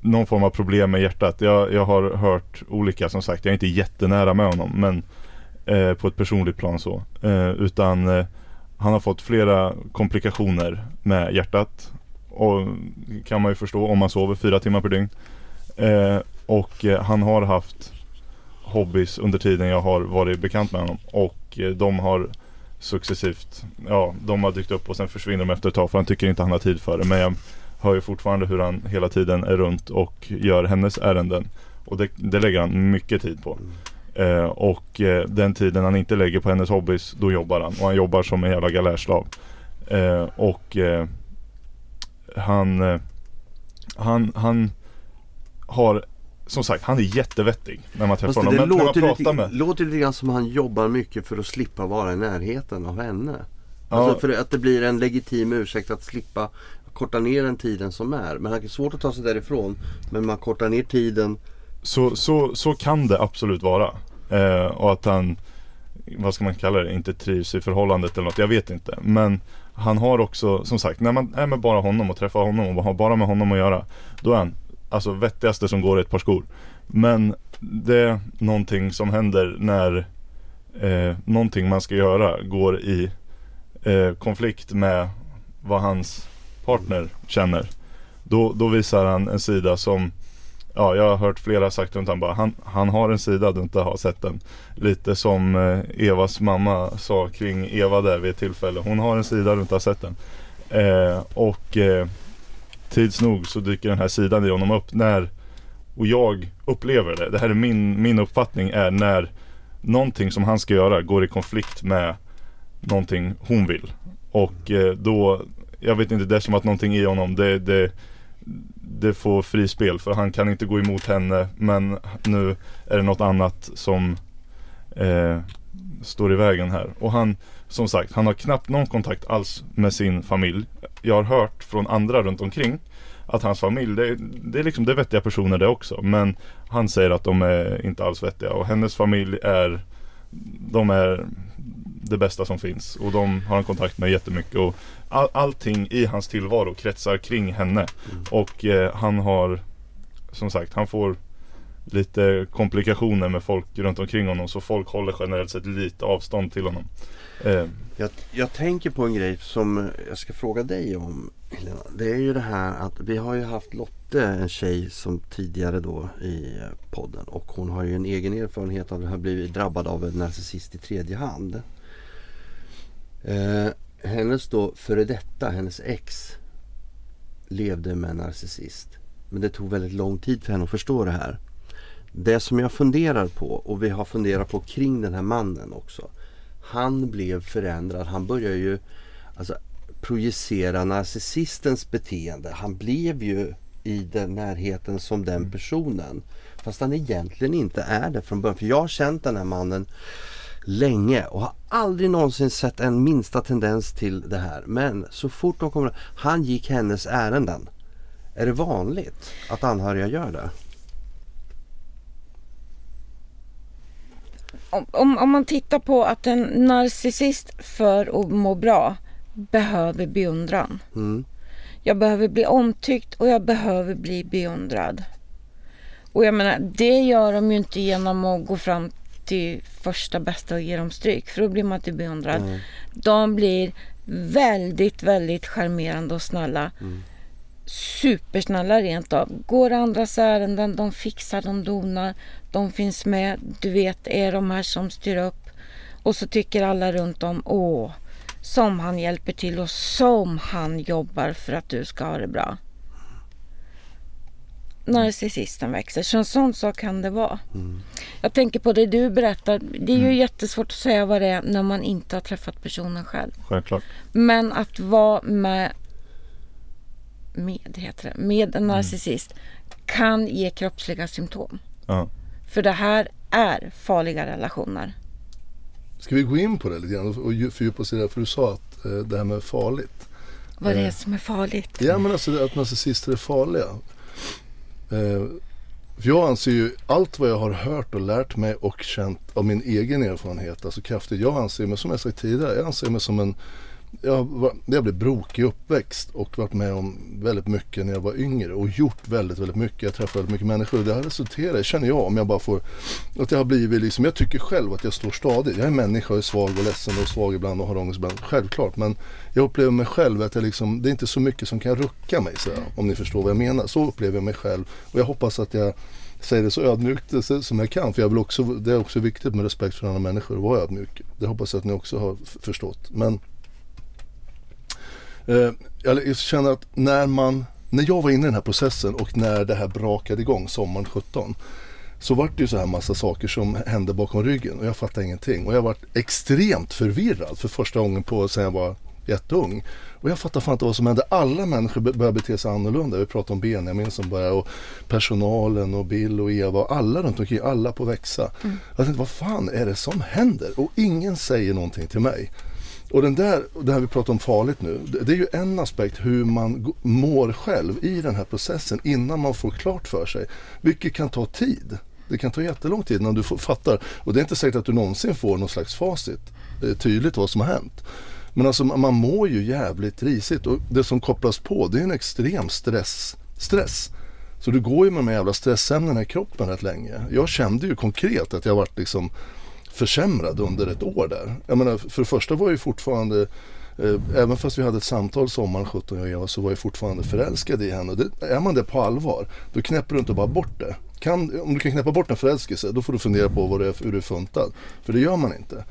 [0.00, 1.40] någon form av problem med hjärtat.
[1.40, 3.44] Jag, jag har hört olika som sagt.
[3.44, 5.02] Jag är inte jättenära med honom men
[5.66, 7.02] eh, på ett personligt plan så.
[7.22, 8.26] Eh, utan eh,
[8.76, 11.92] han har fått flera komplikationer med hjärtat.
[12.28, 12.68] Och
[13.24, 15.08] kan man ju förstå om man sover fyra timmar per dygn.
[15.78, 17.92] Eh, och eh, han har haft
[18.62, 20.98] hobbys under tiden jag har varit bekant med honom.
[21.12, 22.28] Och eh, de har
[22.78, 26.04] successivt, ja de har dykt upp och sen försvinner de efter ett tag för han
[26.04, 27.04] tycker inte han har tid för det.
[27.04, 27.34] Men jag
[27.80, 31.48] hör ju fortfarande hur han hela tiden är runt och gör hennes ärenden.
[31.84, 33.58] Och det, det lägger han mycket tid på.
[34.14, 37.72] Eh, och eh, den tiden han inte lägger på hennes hobbys, då jobbar han.
[37.80, 39.26] Och han jobbar som en jävla galärslav.
[39.86, 41.06] Eh, och eh,
[42.36, 43.00] han, eh,
[43.96, 44.70] han, han
[45.68, 46.04] har,
[46.46, 48.54] som sagt, han är jättevettig när man träffar Fast honom.
[48.54, 51.38] Men när man låter pratar lite, med låter lite grann som han jobbar mycket för
[51.38, 53.36] att slippa vara i närheten av henne.
[53.88, 53.96] Ja.
[53.96, 56.50] Alltså för att det blir en legitim ursäkt att slippa
[56.92, 58.38] korta ner den tiden som är.
[58.38, 59.76] Men det är svårt att ta sig därifrån.
[60.10, 61.38] Men man kortar ner tiden.
[61.82, 63.90] Så, så, så kan det absolut vara.
[64.30, 65.36] Eh, och att han,
[66.18, 68.38] vad ska man kalla det, inte trivs i förhållandet eller något.
[68.38, 68.98] Jag vet inte.
[69.02, 69.40] Men
[69.74, 72.84] han har också, som sagt, när man är med bara honom och träffar honom och
[72.84, 73.84] har bara med honom att göra.
[74.20, 74.54] Då är han
[74.88, 76.44] alltså vettigaste som går i ett par skor.
[76.86, 80.06] Men det är någonting som händer när
[80.80, 83.10] eh, någonting man ska göra går i
[83.82, 85.08] eh, konflikt med
[85.62, 86.28] vad hans
[86.64, 87.68] partner känner.
[88.22, 90.12] Då, då visar han en sida som
[90.74, 93.60] Ja, jag har hört flera sagt runt han bara han, han har en sida du
[93.60, 94.40] inte har sett den.
[94.74, 98.80] Lite som eh, Evas mamma sa kring Eva där vid ett tillfälle.
[98.80, 100.16] Hon har en sida du inte har sett den.
[100.70, 102.06] Eh, och eh,
[102.90, 105.30] tids nog så dyker den här sidan i honom upp när
[105.96, 107.30] och jag upplever det.
[107.30, 109.30] Det här är min, min uppfattning är när
[109.80, 112.14] någonting som han ska göra går i konflikt med
[112.80, 113.92] någonting hon vill.
[114.30, 115.42] Och eh, då,
[115.80, 117.92] jag vet inte, det är som att någonting i honom, det, det,
[118.74, 123.20] det får frispel för han kan inte gå emot henne men nu är det något
[123.20, 124.16] annat som
[124.96, 125.40] eh,
[126.02, 126.90] står i vägen här.
[126.98, 127.36] Och han,
[127.68, 130.66] som sagt, han har knappt någon kontakt alls med sin familj.
[131.02, 132.78] Jag har hört från andra runt omkring
[133.26, 136.02] att hans familj, det, det är liksom det är vettiga personer det också.
[136.02, 136.36] Men
[136.68, 138.52] han säger att de är inte alls vettiga.
[138.52, 139.80] Och hennes familj är
[140.70, 141.26] de är
[142.02, 142.96] det bästa som finns.
[142.96, 144.54] Och de har han kontakt med jättemycket.
[144.54, 144.76] Och
[145.08, 147.86] all, allting i hans tillvaro kretsar kring henne.
[148.30, 149.60] Och eh, han har
[150.32, 151.16] som sagt, han får
[151.84, 154.48] lite komplikationer med folk runt omkring honom.
[154.48, 156.84] Så folk håller generellt sett lite avstånd till honom.
[157.44, 157.66] Eh.
[157.96, 161.80] Jag, jag tänker på en grej som jag ska fråga dig om Helena.
[161.96, 165.80] Det är ju det här att vi har ju haft Lotte, en tjej som tidigare
[165.80, 166.58] då i
[166.90, 167.24] podden.
[167.24, 170.74] Och hon har ju en egen erfarenhet av att ha blivit drabbad av en narcissist
[170.74, 171.62] i tredje hand.
[173.24, 173.68] Eh,
[174.02, 176.36] hennes då före detta, hennes ex
[177.48, 178.88] levde med en narcissist.
[179.30, 181.38] Men det tog väldigt lång tid för henne att förstå det här.
[182.12, 186.10] Det som jag funderar på och vi har funderat på kring den här mannen också.
[186.70, 188.06] Han blev förändrad.
[188.06, 188.78] Han började ju
[189.36, 189.54] alltså,
[190.00, 192.52] projicera narcissistens beteende.
[192.52, 193.54] Han blev ju
[193.84, 196.22] i den närheten som den personen.
[196.56, 198.58] Fast han egentligen inte är det från början.
[198.58, 199.86] För jag har känt den här mannen
[200.64, 204.62] länge och har aldrig någonsin sett en minsta tendens till det här.
[204.66, 205.96] Men så fort de kommer...
[206.16, 207.68] Han gick hennes ärenden.
[208.34, 210.50] Är det vanligt att anhöriga gör det?
[214.70, 218.96] Om, om, man tittar på att en narcissist för att må bra
[219.34, 220.82] behöver beundran.
[220.94, 221.24] Mm.
[221.82, 225.04] Jag behöver bli omtyckt och jag behöver bli beundrad.
[226.12, 228.90] Och jag menar, det gör de ju inte genom att gå fram
[229.24, 231.28] till första bästa och ge dem stryk.
[231.28, 232.42] För då blir man inte beundrad.
[232.42, 232.58] Mm.
[232.92, 233.72] De blir
[234.32, 236.70] väldigt, väldigt charmerande och snälla.
[236.80, 237.02] Mm.
[237.68, 239.42] Supersnälla rent av.
[239.46, 242.14] Går andras ärenden, de fixar, de donar.
[242.52, 243.40] De finns med.
[243.60, 245.50] Du vet, är de här som styr upp.
[246.02, 247.92] Och så tycker alla runt om, åh,
[248.40, 252.56] som han hjälper till och som han jobbar för att du ska ha det bra.
[254.84, 257.38] Narcissisten växer, så en sån sak kan det vara.
[257.54, 257.80] Mm.
[258.22, 259.60] Jag tänker på det du berättar.
[259.80, 263.04] Det är ju jättesvårt att säga vad det är när man inte har träffat personen
[263.04, 263.30] själv.
[263.48, 263.82] Självklart.
[264.12, 265.72] Men att vara med,
[267.44, 269.34] med, heter det, med en narcissist
[269.86, 271.58] kan ge kroppsliga symptom.
[271.86, 272.08] Ja.
[272.50, 274.92] För det här är farliga relationer.
[275.98, 278.08] Ska vi gå in på det lite grann och ju- fördjupa oss i det?
[278.08, 280.08] För du sa att eh, det här med farligt.
[280.58, 280.90] Vad det är Eh.
[280.92, 281.70] som är farligt.
[281.80, 283.64] Ja men alltså att narcissister är farliga.
[284.90, 285.26] Eh,
[285.98, 289.44] för jag anser ju allt vad jag har hört och lärt mig och känt av
[289.44, 291.20] min egen erfarenhet, alltså kraftigt.
[291.20, 293.34] Jag anser mig, som jag sagt tidigare, jag anser mig som en
[294.02, 298.20] jag, var, jag blev brokig uppväxt och varit med om väldigt mycket när jag var
[298.20, 299.82] yngre och gjort väldigt, väldigt mycket.
[299.82, 302.60] Jag träffade väldigt mycket människor och det har resulterat, känner jag, om jag bara får,
[303.20, 305.56] att jag har blivit liksom, jag tycker själv att jag står stadigt.
[305.56, 308.20] Jag är människa och är svag och ledsen och svag ibland och har ångest ibland,
[308.20, 308.76] självklart.
[308.76, 308.96] Men
[309.32, 312.20] jag upplever mig själv att jag liksom, det är inte så mycket som kan rucka
[312.20, 313.66] mig, så, om ni förstår vad jag menar.
[313.66, 315.74] Så upplever jag mig själv och jag hoppas att jag
[316.20, 317.94] säger det så ödmjukt eh, som jag kan.
[317.94, 320.60] För jag vill också, det är också viktigt med respekt för andra människor och vara
[320.60, 321.02] ödmjuk.
[321.18, 322.90] Det hoppas jag att ni också har förstått.
[322.90, 323.20] Men
[325.82, 329.44] jag känner att när man, när jag var inne i den här processen och när
[329.44, 331.34] det här brakade igång sommaren 17
[332.00, 335.06] så var det ju så här massa saker som hände bakom ryggen och jag fattade
[335.06, 335.46] ingenting.
[335.46, 338.76] Och jag var extremt förvirrad för första gången på sen jag var
[339.06, 339.64] jätteung.
[340.00, 341.02] Och jag fattade fan inte vad som hände.
[341.08, 342.98] Alla människor började bete sig annorlunda.
[342.98, 344.48] Vi pratade om Benjamin som började och
[344.88, 348.30] personalen och Bill och Eva och alla runt omkring, alla på växa.
[348.76, 350.50] Jag tänkte, vad fan är det som händer?
[350.56, 352.30] Och ingen säger någonting till mig.
[352.90, 356.00] Och den där, det här vi pratar om farligt nu, det, är ju en aspekt
[356.00, 360.26] hur man mår själv i den här processen innan man får klart för sig.
[360.60, 361.78] Vilket kan ta tid.
[362.08, 363.82] Det kan ta jättelång tid innan du får, fattar.
[363.84, 366.20] Och det är inte säkert att du någonsin får någon slags facit.
[366.62, 367.84] Eh, tydligt vad som har hänt.
[368.34, 371.82] Men alltså man man mår ju jävligt risigt och det som kopplas på det är
[371.82, 373.16] en extrem stress.
[373.38, 373.90] stress.
[374.40, 377.00] Så du går ju med de här jävla stressämnena i kroppen rätt länge.
[377.10, 379.10] Jag kände ju konkret att jag varit liksom
[379.72, 381.34] försämrad under ett år där.
[381.46, 383.26] Jag menar, för det första var jag ju fortfarande
[383.78, 386.58] eh, Även fast vi hade ett samtal sommaren 17 jag och Eva så var jag
[386.58, 387.92] fortfarande förälskad i henne.
[387.92, 390.76] Och det, är man det på allvar då knäpper du inte bara bort det.
[390.98, 393.68] Kan, om du kan knäppa bort en förälskelse då får du fundera på vad det
[393.68, 394.52] är, hur du är funtad.
[394.82, 395.64] För det gör man inte.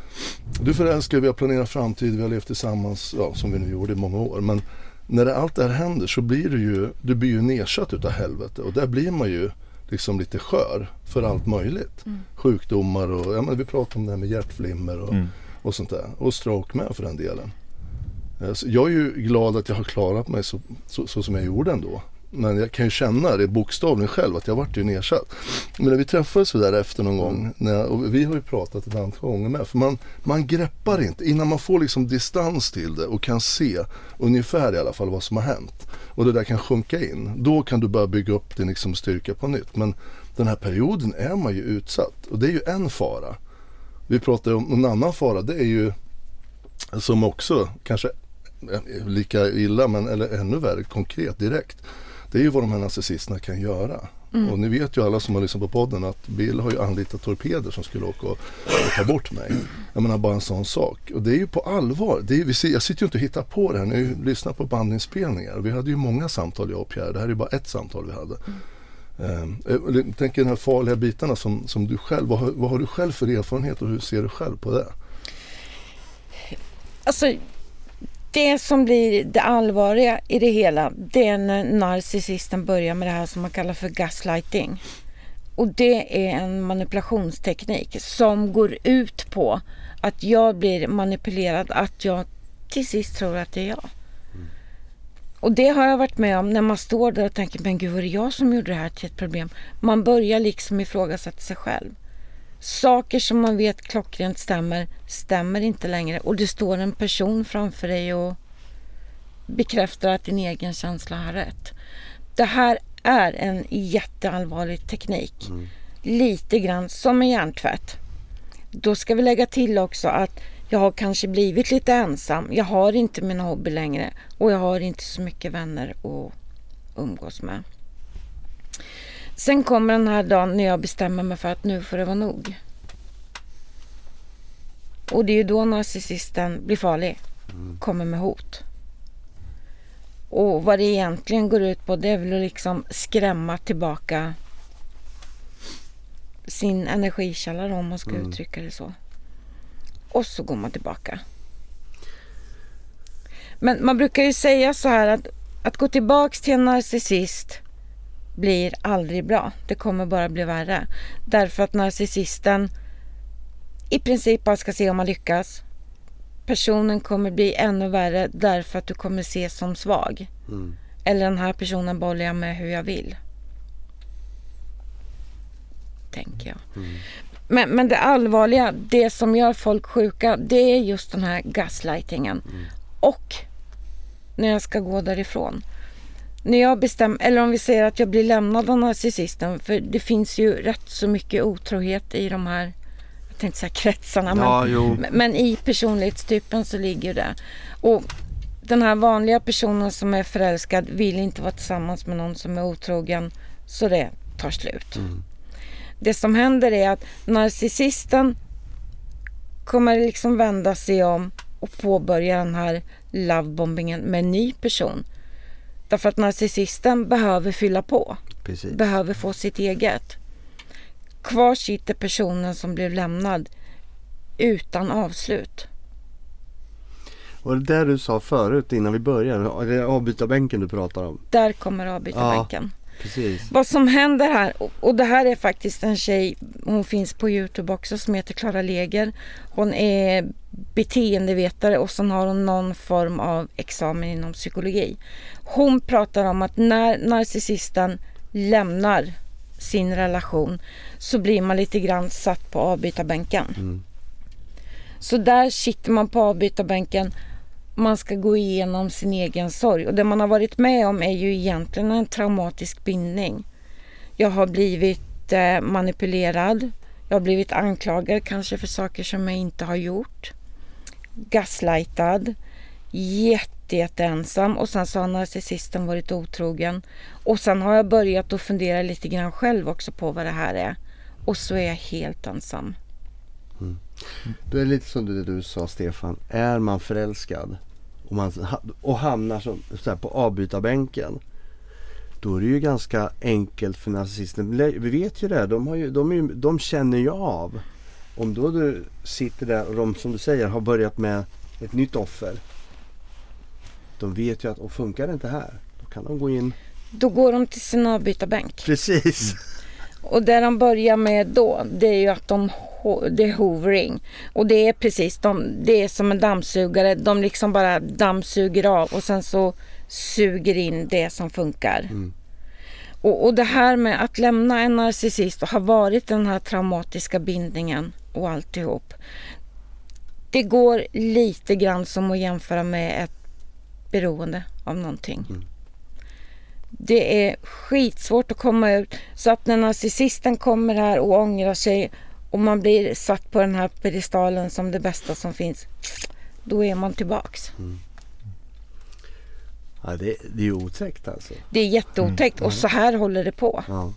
[0.62, 3.94] Du förälskar vi har planerat framtid, vi har levt tillsammans ja, som vi nu gjorde
[3.94, 4.42] i många år.
[4.42, 4.62] Men
[5.08, 8.12] när det, allt det här händer så blir du ju, du blir ju nedsatt utav
[8.12, 9.50] helvete och där blir man ju
[9.88, 12.06] liksom lite skör för allt möjligt.
[12.36, 15.28] Sjukdomar och, ja men vi pratar om det här med hjärtflimmer och, Mm.
[15.62, 16.06] och sånt där.
[16.18, 17.52] Och stroke med för den delen.
[18.42, 21.36] Eh, så Jag är ju glad att jag har klarat mig så, så, så som
[21.36, 22.02] jag gjorde ändå.
[22.30, 25.34] Men jag kan ju känna det bokstavligen själv att jag vart ju nedsatt.
[25.78, 28.88] Men när vi träffades så där efter någon gång, när, och vi har ju pratat
[28.88, 32.96] ett antal gånger med, för man, man greppar inte innan man får liksom distans till
[32.96, 33.80] det och kan se
[34.18, 35.88] ungefär i alla fall vad som har hänt.
[35.92, 37.44] Och det där kan sjunka in.
[37.44, 39.76] Då kan du börja bygga upp din liksom styrka på nytt.
[39.76, 39.96] Men
[40.36, 43.36] den här perioden är man ju utsatt och det är ju en fara.
[44.08, 45.94] Vi pratar om en annan fara, det är ju
[47.00, 48.10] som också kanske
[48.62, 51.78] är lika illa men eller ännu värre konkret direkt.
[52.32, 54.08] Det är ju vad de här narcissisterna kan göra.
[54.52, 57.22] Och ni vet ju alla som har lyssnat på podden att Bill har ju anlitat
[57.22, 58.32] torpeder som skulle åka och,
[58.66, 59.52] och ta bort mig.
[59.94, 61.12] Jag menar bara en sån sak.
[61.16, 62.22] Och det är ju på allvar.
[62.24, 63.86] Det är, vi jag sitter ju inte och hittar på det här.
[63.86, 65.60] Ni har ju lyssnat på bandinspelningar.
[65.60, 67.12] Vi hade ju många samtal jag och Pierre.
[67.12, 68.36] Det här är ju bara ett samtal vi hade.
[69.76, 72.86] Um, tänker de här farliga bitarna som, som du själv, vad, har- vad har du
[72.88, 74.88] själv för erfarenhet och hur ser du själv på det?
[77.04, 77.34] Alltså,
[78.32, 83.12] det som blir det allvarliga i det hela, det är när narcissisten börjar med det
[83.12, 84.82] här som man kallar för gaslighting.
[85.56, 89.62] Och det är en manipulationsteknik som går ut på
[90.02, 92.26] att jag blir manipulerad, att jag
[92.70, 93.90] till sist tror att det är jag.
[95.40, 97.92] Och det har jag varit med om när man står där och tänker, men gud
[97.92, 99.50] var det jag som gjorde det här till ett problem?
[99.80, 101.96] Man börjar liksom ifrågasätta sig själv.
[102.60, 106.20] Saker som man vet klockrent stämmer, stämmer inte längre.
[106.20, 108.36] Och det står en person framför dig och
[109.46, 111.74] bekräftar att din egen känsla har rätt.
[112.36, 115.48] Det här är en jätteallvarlig teknik.
[115.50, 115.68] Mm.
[116.02, 117.98] Lite grann som en hjärntvätt.
[118.72, 120.40] Då ska vi lägga till också att
[120.70, 122.50] jag har kanske blivit lite ensam.
[122.52, 126.34] Jag har inte min hobby längre och jag har inte så mycket vänner att
[126.98, 127.64] umgås med.
[129.38, 132.16] Sen kommer den här dagen när jag bestämmer mig för att nu får det vara
[132.16, 132.58] nog.
[135.12, 137.20] Och det är ju då narcissisten blir farlig.
[137.80, 138.64] Kommer med hot.
[140.30, 144.34] Och vad det egentligen går ut på det är väl att liksom skrämma tillbaka
[146.48, 148.30] sin energikälla då, om man ska Mm.
[148.30, 148.94] uttrycka det så.
[150.10, 151.20] Och så går man tillbaka.
[153.60, 155.28] Men man brukar ju säga så här att
[155.64, 157.60] att gå tillbaks till en narcissist
[158.38, 159.52] blir aldrig bra.
[159.68, 160.88] Det kommer bara bli värre.
[161.26, 162.70] Därför att narcissisten
[163.90, 165.62] i princip bara ska se om man lyckas.
[166.46, 170.28] Personen kommer bli ännu värre därför att du kommer ses som svag.
[170.48, 170.76] Mm.
[171.04, 173.16] Eller den här personen bollar jag med hur jag vill.
[176.12, 176.84] Tänker jag.
[176.84, 176.98] Mm.
[177.48, 182.42] Men, men det allvarliga, det som gör folk sjuka, det är just den här gaslightingen.
[183.00, 183.36] Och
[184.36, 185.64] när jag ska gå därifrån.
[186.48, 190.00] När jag bestämmer, eller om vi säger att jag blir lämnad av narcissisten, för det
[190.00, 192.74] finns ju rätt så mycket otrohet i de här,
[193.30, 197.36] jag tänkte säga kretsarna, men Ja, men- Men i personlighetstypen så ligger det.
[197.82, 198.04] Och
[198.62, 202.64] den här vanliga personen som är förälskad vill inte vara tillsammans med någon som är
[202.64, 203.32] otrogen.
[203.66, 204.96] Så det tar slut.
[204.96, 205.24] Mm.
[206.00, 208.38] Det som händer är att narcissisten
[209.66, 212.82] kommer liksom vända sig om och påbörja den här
[213.12, 215.04] lovebombingen med en ny person.
[215.88, 218.74] Därför att narcissisten behöver fylla på Precis.
[218.74, 220.16] behöver få sitt eget.
[221.22, 223.50] Kvar sitter personen som blev lämnad
[224.38, 225.68] utan avslut.
[227.44, 231.20] Och det där du sa förut innan vi började, det är avbytarbänken du pratar om.
[231.30, 232.72] Där kommer avbytarbänken.
[233.02, 233.52] Precis.
[233.52, 237.74] Vad som händer här, och- det här är faktiskt en tjej, hon finns på Youtube
[237.74, 239.12] också, som heter Klara Leger.
[239.50, 240.26] Hon är
[240.74, 244.98] beteendevetare och sen har hon någon form av examen inom psykologi.
[245.44, 248.00] Hon pratar om att när narcissisten
[248.32, 249.14] lämnar
[249.60, 250.60] sin relation
[250.98, 253.46] så blir man lite grann satt på avbytarbänken.
[253.58, 253.84] Mm.
[255.00, 257.14] Så där sitter man på avbytarbänken.
[257.80, 259.88] Man ska gå igenom sin egen sorg.
[259.88, 263.46] Och det man har varit med om är ju egentligen en traumatisk bindning.
[264.16, 266.72] Jag har blivit eh, manipulerad.
[267.10, 270.32] Jag har blivit anklagad kanske för saker som jag inte har gjort.
[271.16, 272.34] Gaslightad.
[272.92, 274.58] Jätte, jätteensam.
[274.58, 276.82] Och sen så har narcissisten varit otrogen.
[277.24, 280.56] Och sen har jag börjat att fundera lite grann själv också på vad det här
[280.56, 280.76] är.
[281.26, 282.76] Och så är jag helt ensam.
[283.62, 283.80] Mm.
[284.52, 286.20] Det är lite som det du sa Stefan.
[286.30, 287.58] Är man förälskad
[288.08, 288.32] och, man,
[288.82, 291.20] och hamnar som, så här, på avbytarbänken.
[292.20, 294.58] Då är det ju ganska enkelt för narcissisten.
[294.58, 295.48] Vi vet ju det.
[295.48, 297.60] De, har ju, de, är ju, de känner ju av.
[298.16, 301.24] Om då du sitter där och de som du säger har börjat med
[301.62, 302.34] ett nytt offer.
[304.00, 305.54] De vet ju att och funkar det inte här.
[305.80, 306.54] Då kan de gå in.
[306.92, 308.66] Då går de till sin avbytarbänk.
[308.66, 309.36] Precis.
[310.10, 312.52] Och det de börjar med då, det är ju att de
[313.12, 314.02] det är hovering.
[314.34, 316.96] Och det är precis, de, det är som en dammsugare.
[316.96, 319.54] De liksom bara dammsuger av och sen så
[319.88, 321.80] suger in det som funkar.
[321.80, 322.14] Mm.
[323.02, 327.20] Och, och det här med att lämna en narcissist och ha varit den här traumatiska
[327.20, 328.94] bindningen och alltihop.
[330.32, 333.12] Det går lite grann som att jämföra med ett
[333.92, 335.26] beroende av någonting.
[335.30, 335.44] Mm.
[336.70, 338.96] Det är skitsvårt att komma ut.
[339.16, 341.92] Så att när narcissisten kommer här och ångrar sig
[342.30, 345.66] och man blir satt på den här pedestalen som det bästa som finns.
[346.44, 347.52] Då är man tillbaks.
[349.84, 351.34] Ja, det, det är otäckt alltså.
[351.50, 353.64] Det är jätteotäckt och så här håller det på.
[353.68, 353.94] Ja.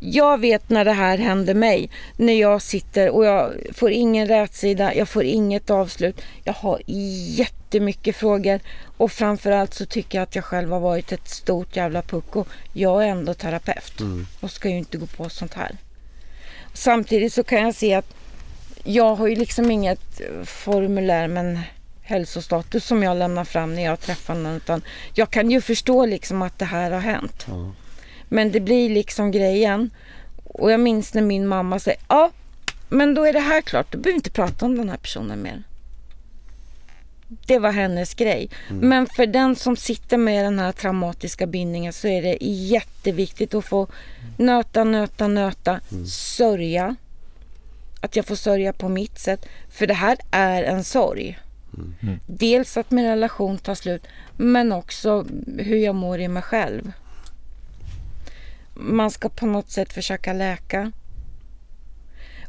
[0.00, 1.90] Jag vet när det här händer mig.
[2.16, 6.20] När jag sitter och jag får ingen rätsida, jag får inget avslut.
[6.44, 6.82] Jag har
[7.36, 8.60] jättemycket frågor
[8.96, 12.44] och framförallt så tycker jag att jag själv har varit ett stort jävla pucko.
[12.72, 14.26] Jag är ändå terapeut Mm.
[14.40, 15.76] och ska ju inte gå på sånt här.
[16.74, 18.14] Samtidigt så kan jag se att
[18.84, 21.60] jag har ju liksom inget formulär med en
[22.02, 24.56] hälsostatus som jag lämnar fram när jag träffar någon.
[24.56, 24.82] Utan
[25.14, 27.46] jag kan ju förstå liksom att det här har hänt.
[27.48, 27.72] Ja.
[28.28, 29.90] Men det blir liksom grejen.
[30.44, 32.30] Och jag minns när min mamma säger ja,
[32.88, 33.92] men då är det här klart.
[33.92, 35.62] Du behöver inte prata om den här personen mer.
[37.46, 38.50] Det var hennes grej.
[38.68, 43.64] Men för den som sitter med den här traumatiska bindningen så är det jätteviktigt att
[43.64, 43.86] få
[44.36, 46.96] nöta, nöta, nöta, sörja.
[48.00, 49.46] Att jag får sörja på mitt sätt.
[49.70, 51.38] För det här är en sorg.
[52.26, 54.06] Dels att min relation tar slut
[54.36, 55.26] men också
[55.58, 56.92] hur jag mår i mig själv.
[58.80, 60.92] Man ska på något sätt försöka läka.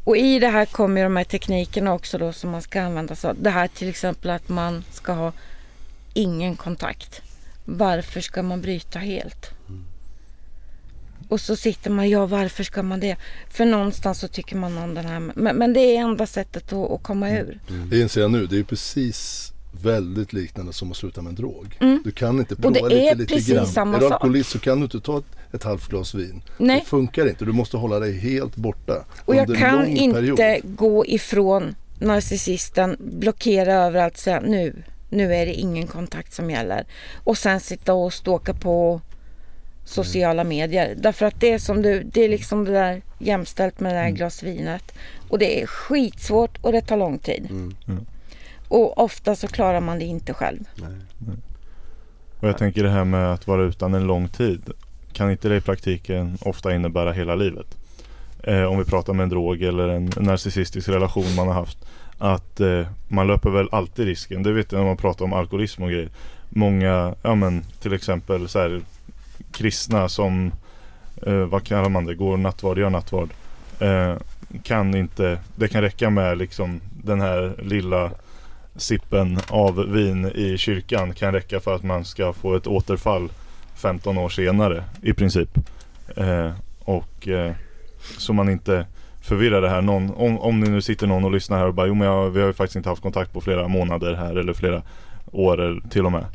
[0.03, 3.30] Och i det här kommer de här teknikerna också då som man ska använda sig
[3.30, 3.41] av.
[3.41, 5.34] Det här till exempel att man ska ha
[6.13, 7.21] ingen kontakt.
[7.65, 9.49] Varför ska man bryta helt?
[11.30, 13.15] Och så sitter man, ja varför ska man det?
[13.49, 15.19] För någonstans så tycker man om den här.
[15.19, 17.59] Men, men det är enda sättet att, att komma ur.
[17.89, 21.78] Det inser jag nu, det är precis väldigt liknande som att sluta med en drog.
[21.80, 22.01] Mm.
[22.05, 23.67] Du kan inte Och prova det är lite, lite precis grann.
[23.67, 24.13] samma är du sak.
[24.13, 26.41] alkoholist så kan du inte ta ett, ett halvt glas vin.
[26.57, 26.80] Nej.
[26.80, 29.05] Det funkar inte, du måste hålla dig helt borta.
[29.26, 30.76] Och jag kan inte period.
[30.76, 36.86] gå ifrån narcissisten, blockera överallt och säga nu, nu är det ingen kontakt som gäller.
[37.24, 39.01] Och sen sitta och ståka på
[39.86, 40.95] sociala medier.
[40.97, 44.09] Därför att det är som du, det är liksom det där jämställt med det där
[44.09, 44.84] glas vinet.
[45.30, 47.47] Och det är skitsvårt och det tar lång tid.
[47.49, 47.76] Mm.
[48.70, 50.59] Och ofta så klarar man det inte själv.
[50.76, 51.36] Nej.
[52.39, 54.70] Och jag tänker det här med att vara utan en lång tid.
[55.13, 57.78] Kan inte det i praktiken ofta innebära hela livet?
[58.43, 61.78] Eh, om vi pratar med en drog eller en narcissistisk relation man har haft.
[62.17, 64.43] Att eh, man löper väl alltid risken.
[64.43, 66.09] Det vet jag när man pratar om alkoholism och grejer.
[66.49, 68.82] Många, ja men till exempel så här
[69.51, 70.51] kristna som,
[71.26, 73.30] eh, vad kallar man det, går nattvard, gör nattvard.
[73.80, 74.15] Eh,
[74.63, 78.11] kan inte, det kan räcka med liksom den här lilla
[78.80, 83.30] sippen av vin i kyrkan kan räcka för att man ska få ett återfall
[83.75, 85.49] 15 år senare i princip.
[86.15, 87.51] Eh, och eh,
[88.17, 88.86] så man inte
[89.21, 89.82] förvirrar det här.
[89.82, 92.30] Någon, om, om det nu sitter någon och lyssnar här och bara jo men jag,
[92.30, 94.82] vi har ju faktiskt inte haft kontakt på flera månader här eller flera
[95.32, 96.25] år till och med.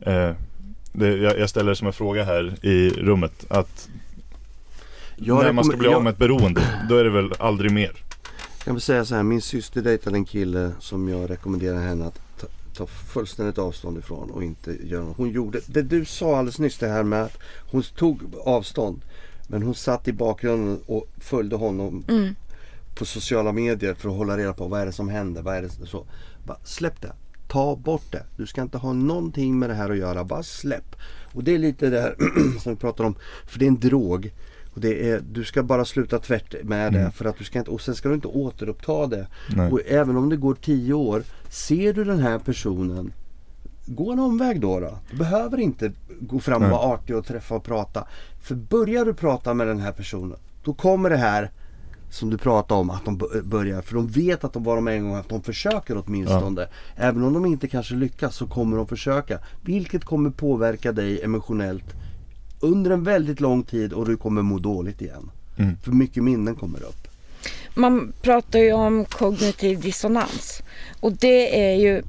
[0.00, 0.34] Eh,
[0.92, 3.88] det, jag, jag ställer det som en fråga här i rummet att
[5.16, 7.92] Jag när man ska bli av med ett beroende då är det väl aldrig mer.
[8.66, 12.20] Jag vill säga så här, min syster dejtade en kille som jag rekommenderar henne att
[12.40, 12.46] ta,
[12.76, 15.16] ta fullständigt avstånd ifrån och inte göra något.
[15.16, 17.38] Hon gjorde, det du sa alldeles nyss det här med att
[17.70, 19.00] hon tog avstånd.
[19.48, 22.34] Men hon satt i bakgrunden och följde honom Mm.
[22.94, 25.42] på sociala medier för att hålla reda på vad är det som händer.
[25.42, 26.06] Vad är det så.
[26.46, 27.12] Bara, släpp det.
[27.48, 28.26] Ta bort det.
[28.36, 30.24] Du ska inte ha någonting med det här att göra.
[30.24, 30.96] Bara släpp.
[31.34, 32.16] Och det är lite det här
[32.60, 33.14] som vi pratar om.
[33.46, 34.32] För det är en drog.
[34.74, 36.98] Och det är, du ska bara sluta tvärt med det.
[36.98, 37.12] Mm.
[37.12, 39.26] För att du ska inte, och sen ska du inte återuppta det.
[39.56, 39.72] Nej.
[39.72, 41.22] Och även om det går tio år.
[41.48, 43.12] Ser du den här personen
[43.86, 44.80] Gå en omväg då.
[44.80, 44.98] då.
[45.10, 48.06] Du behöver inte gå fram och vara artig och träffa och prata.
[48.42, 50.38] För börjar du prata med den här personen.
[50.64, 51.50] Då kommer det här
[52.10, 53.82] som du pratade om att de börjar.
[53.82, 56.66] För de vet att de var med en gång att de försöker åtminstone.
[56.96, 59.38] Även om de inte kanske lyckas så kommer de försöka.
[59.62, 61.94] Vilket kommer påverka dig emotionellt
[62.62, 65.30] under en väldigt lång tid och du kommer må dåligt igen.
[65.58, 65.76] Mm.
[65.84, 67.08] För mycket minnen kommer upp.
[67.74, 70.62] Man pratar ju om kognitiv dissonans.
[71.00, 72.02] Och det är ju,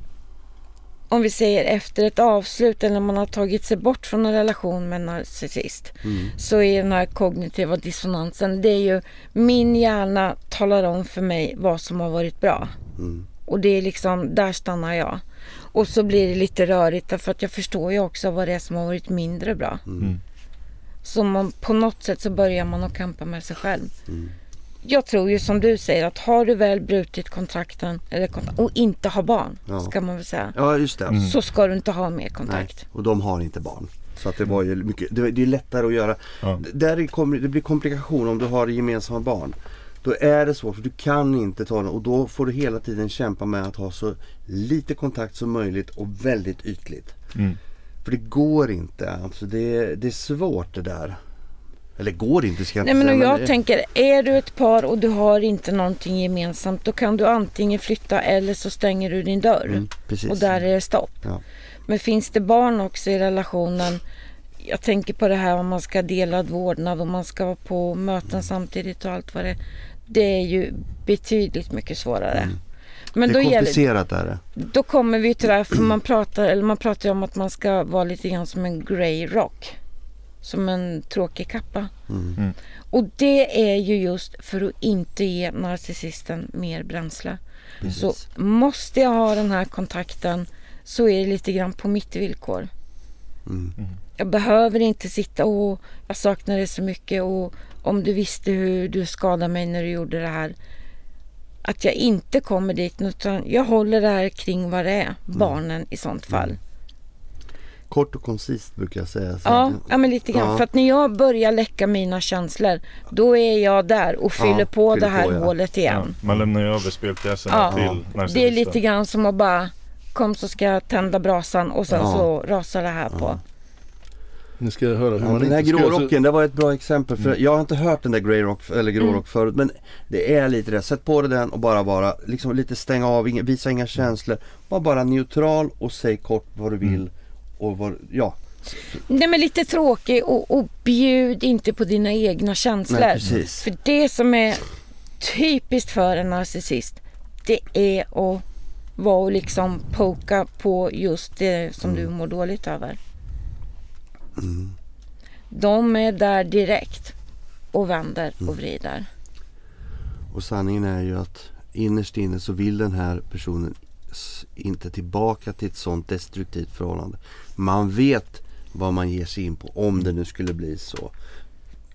[1.10, 4.34] om vi säger efter ett avslut eller när man har tagit sig bort från en
[4.34, 5.94] relation med en narcissist.
[6.38, 9.02] Så är den här kognitiva dissonansen, det är ju
[9.34, 12.68] min hjärna talar om för mig vad som har varit bra.
[12.98, 13.28] Mm.
[13.46, 15.20] Och det är liksom, där stannar jag.
[15.56, 18.60] Och så blir det lite rörigt därför att jag förstår ju också vad det är
[18.60, 19.80] som har varit mindre bra.
[19.86, 20.20] Mm.
[21.04, 23.90] Så man, på något sätt så börjar man att kampa med sig själv.
[24.08, 24.30] Mm.
[24.86, 28.70] Jag tror ju som du säger att har du väl brutit kontrakten eller kont- och
[28.74, 29.80] inte har barn Ja.
[29.80, 30.54] ska man väl säga.
[30.56, 31.06] Ja just det.
[31.06, 31.22] Mm.
[31.22, 32.86] Så ska du inte ha mer Nej, kontakt.
[32.92, 33.88] och de har inte barn.
[34.18, 36.16] Så att det var ju mycket, det, det är lättare att göra.
[36.42, 36.60] Ja.
[36.74, 39.56] Där kommer, det blir komplikation om du har gemensamma barn.
[40.04, 42.80] Då är det svårt för du kan inte ta den och då får du hela
[42.80, 44.14] tiden kämpa med att ha så
[44.46, 47.14] lite kontakt som möjligt och väldigt ytligt.
[47.36, 47.58] Mm.
[48.04, 49.10] För det går inte.
[49.12, 51.16] Alltså det, det är svårt det där.
[51.98, 53.30] Eller går inte ska jag Nej inte men säga.
[53.32, 57.18] jag det- tänker, är du ett par och du har inte någonting gemensamt då kan
[57.18, 59.66] du antingen flytta eller så stänger du din dörr.
[59.66, 60.30] mm, precis.
[60.32, 61.12] Och där är det stopp.
[61.24, 61.42] Ja.
[61.88, 64.00] Men finns det barn också i relationen
[64.58, 67.96] jag tänker på det här om man ska dela vårdnad och man ska vara på
[67.96, 69.58] möten samtidigt och allt vad det är.
[70.06, 70.74] Det är ju
[71.06, 72.48] betydligt mycket svårare.
[73.14, 74.38] Men det då, är gäller, komplicerat är det.
[74.54, 77.36] då kommer vi till det här, för man pratar, eller man pratar ju om att
[77.36, 79.78] man ska vara lite grann som en grey rock.
[80.42, 81.88] Som en tråkig kappa.
[82.10, 82.36] Mm.
[82.38, 82.54] Mm.
[82.90, 87.38] Och det är ju just för att inte ge narcissisten mer bränsle.
[87.92, 88.28] Så Precis.
[88.36, 90.46] måste jag ha den här kontakten
[90.84, 92.68] så är det lite grann på mitt villkor.
[93.46, 93.72] Mm.
[94.18, 98.90] Jag behöver inte sitta och jag saknar dig så mycket och om du visste hur
[98.90, 100.56] du skadade mig när du gjorde det här.
[101.64, 105.16] Att jag inte kommer dit utan jag håller det här kring vad det är, Mm.
[105.26, 106.58] barnen i sånt fall.
[107.90, 109.32] Kort och koncist brukar jag säga.
[109.34, 110.50] Så Ja, att- ja men lite grann.
[110.50, 110.58] Ja.
[110.58, 114.66] För att när jag börjar läcka mina känslor då är jag där och fyller Ja,
[114.66, 115.40] på fyller det här på, ja.
[115.40, 116.16] hålet Ja, igen.
[116.22, 117.72] man lämnar ju över spelpjäserna Ja.
[117.72, 118.42] till narcissisten.
[118.42, 119.70] Det är lite grann som att bara
[120.14, 122.12] kom så ska jag tända brasan och sen Ja.
[122.12, 123.40] så rasar det här på.
[124.58, 125.80] Ni ska höra hur Ja, man den här göra.
[125.82, 127.18] Så- grårocken, det var ett bra exempel.
[127.18, 129.24] För Jag har inte hört den där grey rock, eller grå Mm.
[129.24, 129.56] förut.
[129.56, 129.72] Men
[130.08, 130.82] det är lite det.
[130.82, 134.38] Sätt på dig den och bara vara, liksom lite stänga av, inga, visa inga känslor.
[134.70, 137.10] Var bara neutral och säg kort vad du vill.
[137.58, 138.36] Och vad, ja,
[139.08, 143.00] Nej men lite tråkig och, och bjud inte på dina egna känslor.
[143.00, 143.62] nej, precis.
[143.64, 144.58] För det som är
[145.36, 146.96] typiskt för en narcissist
[147.46, 148.42] det är att
[148.96, 152.98] vara och liksom poka på just det som du mår dåligt över.
[155.50, 157.14] De är där direkt
[157.72, 159.06] och vänder och vrider.
[160.34, 163.76] Och sanningen är ju att innerst inne så vill den här personen
[164.56, 167.18] inte tillbaka till ett sånt destruktivt förhållande.
[167.56, 171.12] Man vet vad man ger sig in på om det nu skulle bli så.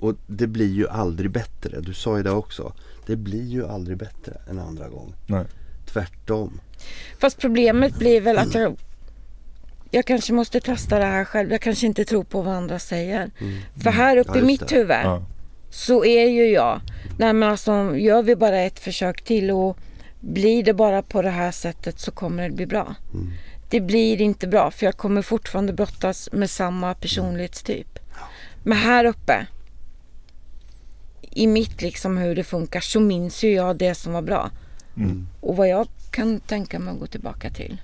[0.00, 1.80] Och det blir ju aldrig bättre.
[1.80, 2.72] Du sa ju det också.
[3.06, 5.14] Det blir ju aldrig bättre en andra gång.
[5.26, 5.44] Nej.
[5.86, 6.60] Tvärtom.
[7.18, 8.56] Fast problemet blir väl att
[9.90, 11.52] jag, kanske måste testa det här själv.
[11.52, 13.30] Jag kanske inte tror på vad andra säger.
[13.82, 14.40] För här uppe Mm.
[14.40, 14.76] Ja, i mitt det.
[14.76, 15.22] huvud Ja.
[15.70, 16.80] så är ju jag,
[17.18, 19.78] nej men alltså gör vi bara ett försök till och
[20.20, 22.94] blir det bara på det här sättet så kommer det bli bra.
[23.14, 23.32] Mm.
[23.70, 27.98] Det blir inte bra för jag kommer fortfarande brottas med samma personlighetstyp.
[28.62, 29.46] Men här uppe
[31.30, 34.50] i mitt liksom hur det funkar så minns ju jag det som var bra.
[34.96, 35.28] Mm.
[35.40, 37.80] Och vad jag kan tänka mig att gå tillbaka till.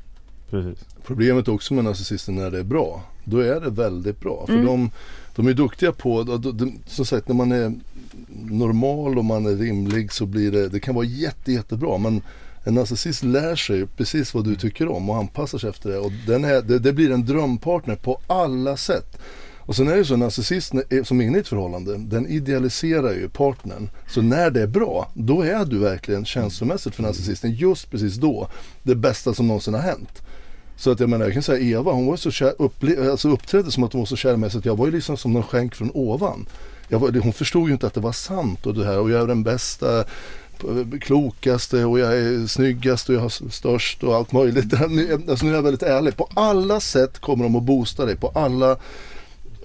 [0.50, 0.84] Precis.
[1.06, 3.02] Problemet också med narcissister när det är bra.
[3.24, 4.46] Då är det väldigt bra.
[4.46, 4.66] För Mm.
[4.66, 4.90] de,
[5.36, 7.74] de är duktiga på, de, som sagt när man är
[8.50, 11.98] normal och man är rimlig så blir det, det kan vara jätte, jättebra.
[11.98, 12.22] Men
[12.64, 15.98] en narcissist lär sig precis vad du tycker om och anpassar sig efter det.
[15.98, 19.18] Och den är, det, det blir en drömpartner på alla sätt.
[19.66, 20.72] Och sen är det så, en narcissist
[21.04, 23.88] som är inne i ett förhållande, den idealiserar ju partnern.
[24.08, 28.48] Så när det är bra, då är du verkligen känslomässigt för narcissisten just precis då
[28.82, 30.22] det bästa som någonsin har hänt.
[30.76, 33.70] Så att jag menar, jag kan säga Eva, hon var så kär, upple- alltså uppträdde
[33.70, 35.42] som att hon var så kär med sig att jag var ju liksom som någon
[35.42, 36.46] skänk från ovan.
[36.88, 39.26] Var, hon förstod ju inte att det var sant och det här och jag är
[39.26, 40.04] den bästa
[41.00, 44.74] klokaste och jag är snyggast och jag har störst och allt möjligt.
[45.28, 46.16] Alltså nu är jag väldigt ärlig.
[46.16, 48.16] På alla sätt kommer de att boosta dig.
[48.16, 48.76] På alla,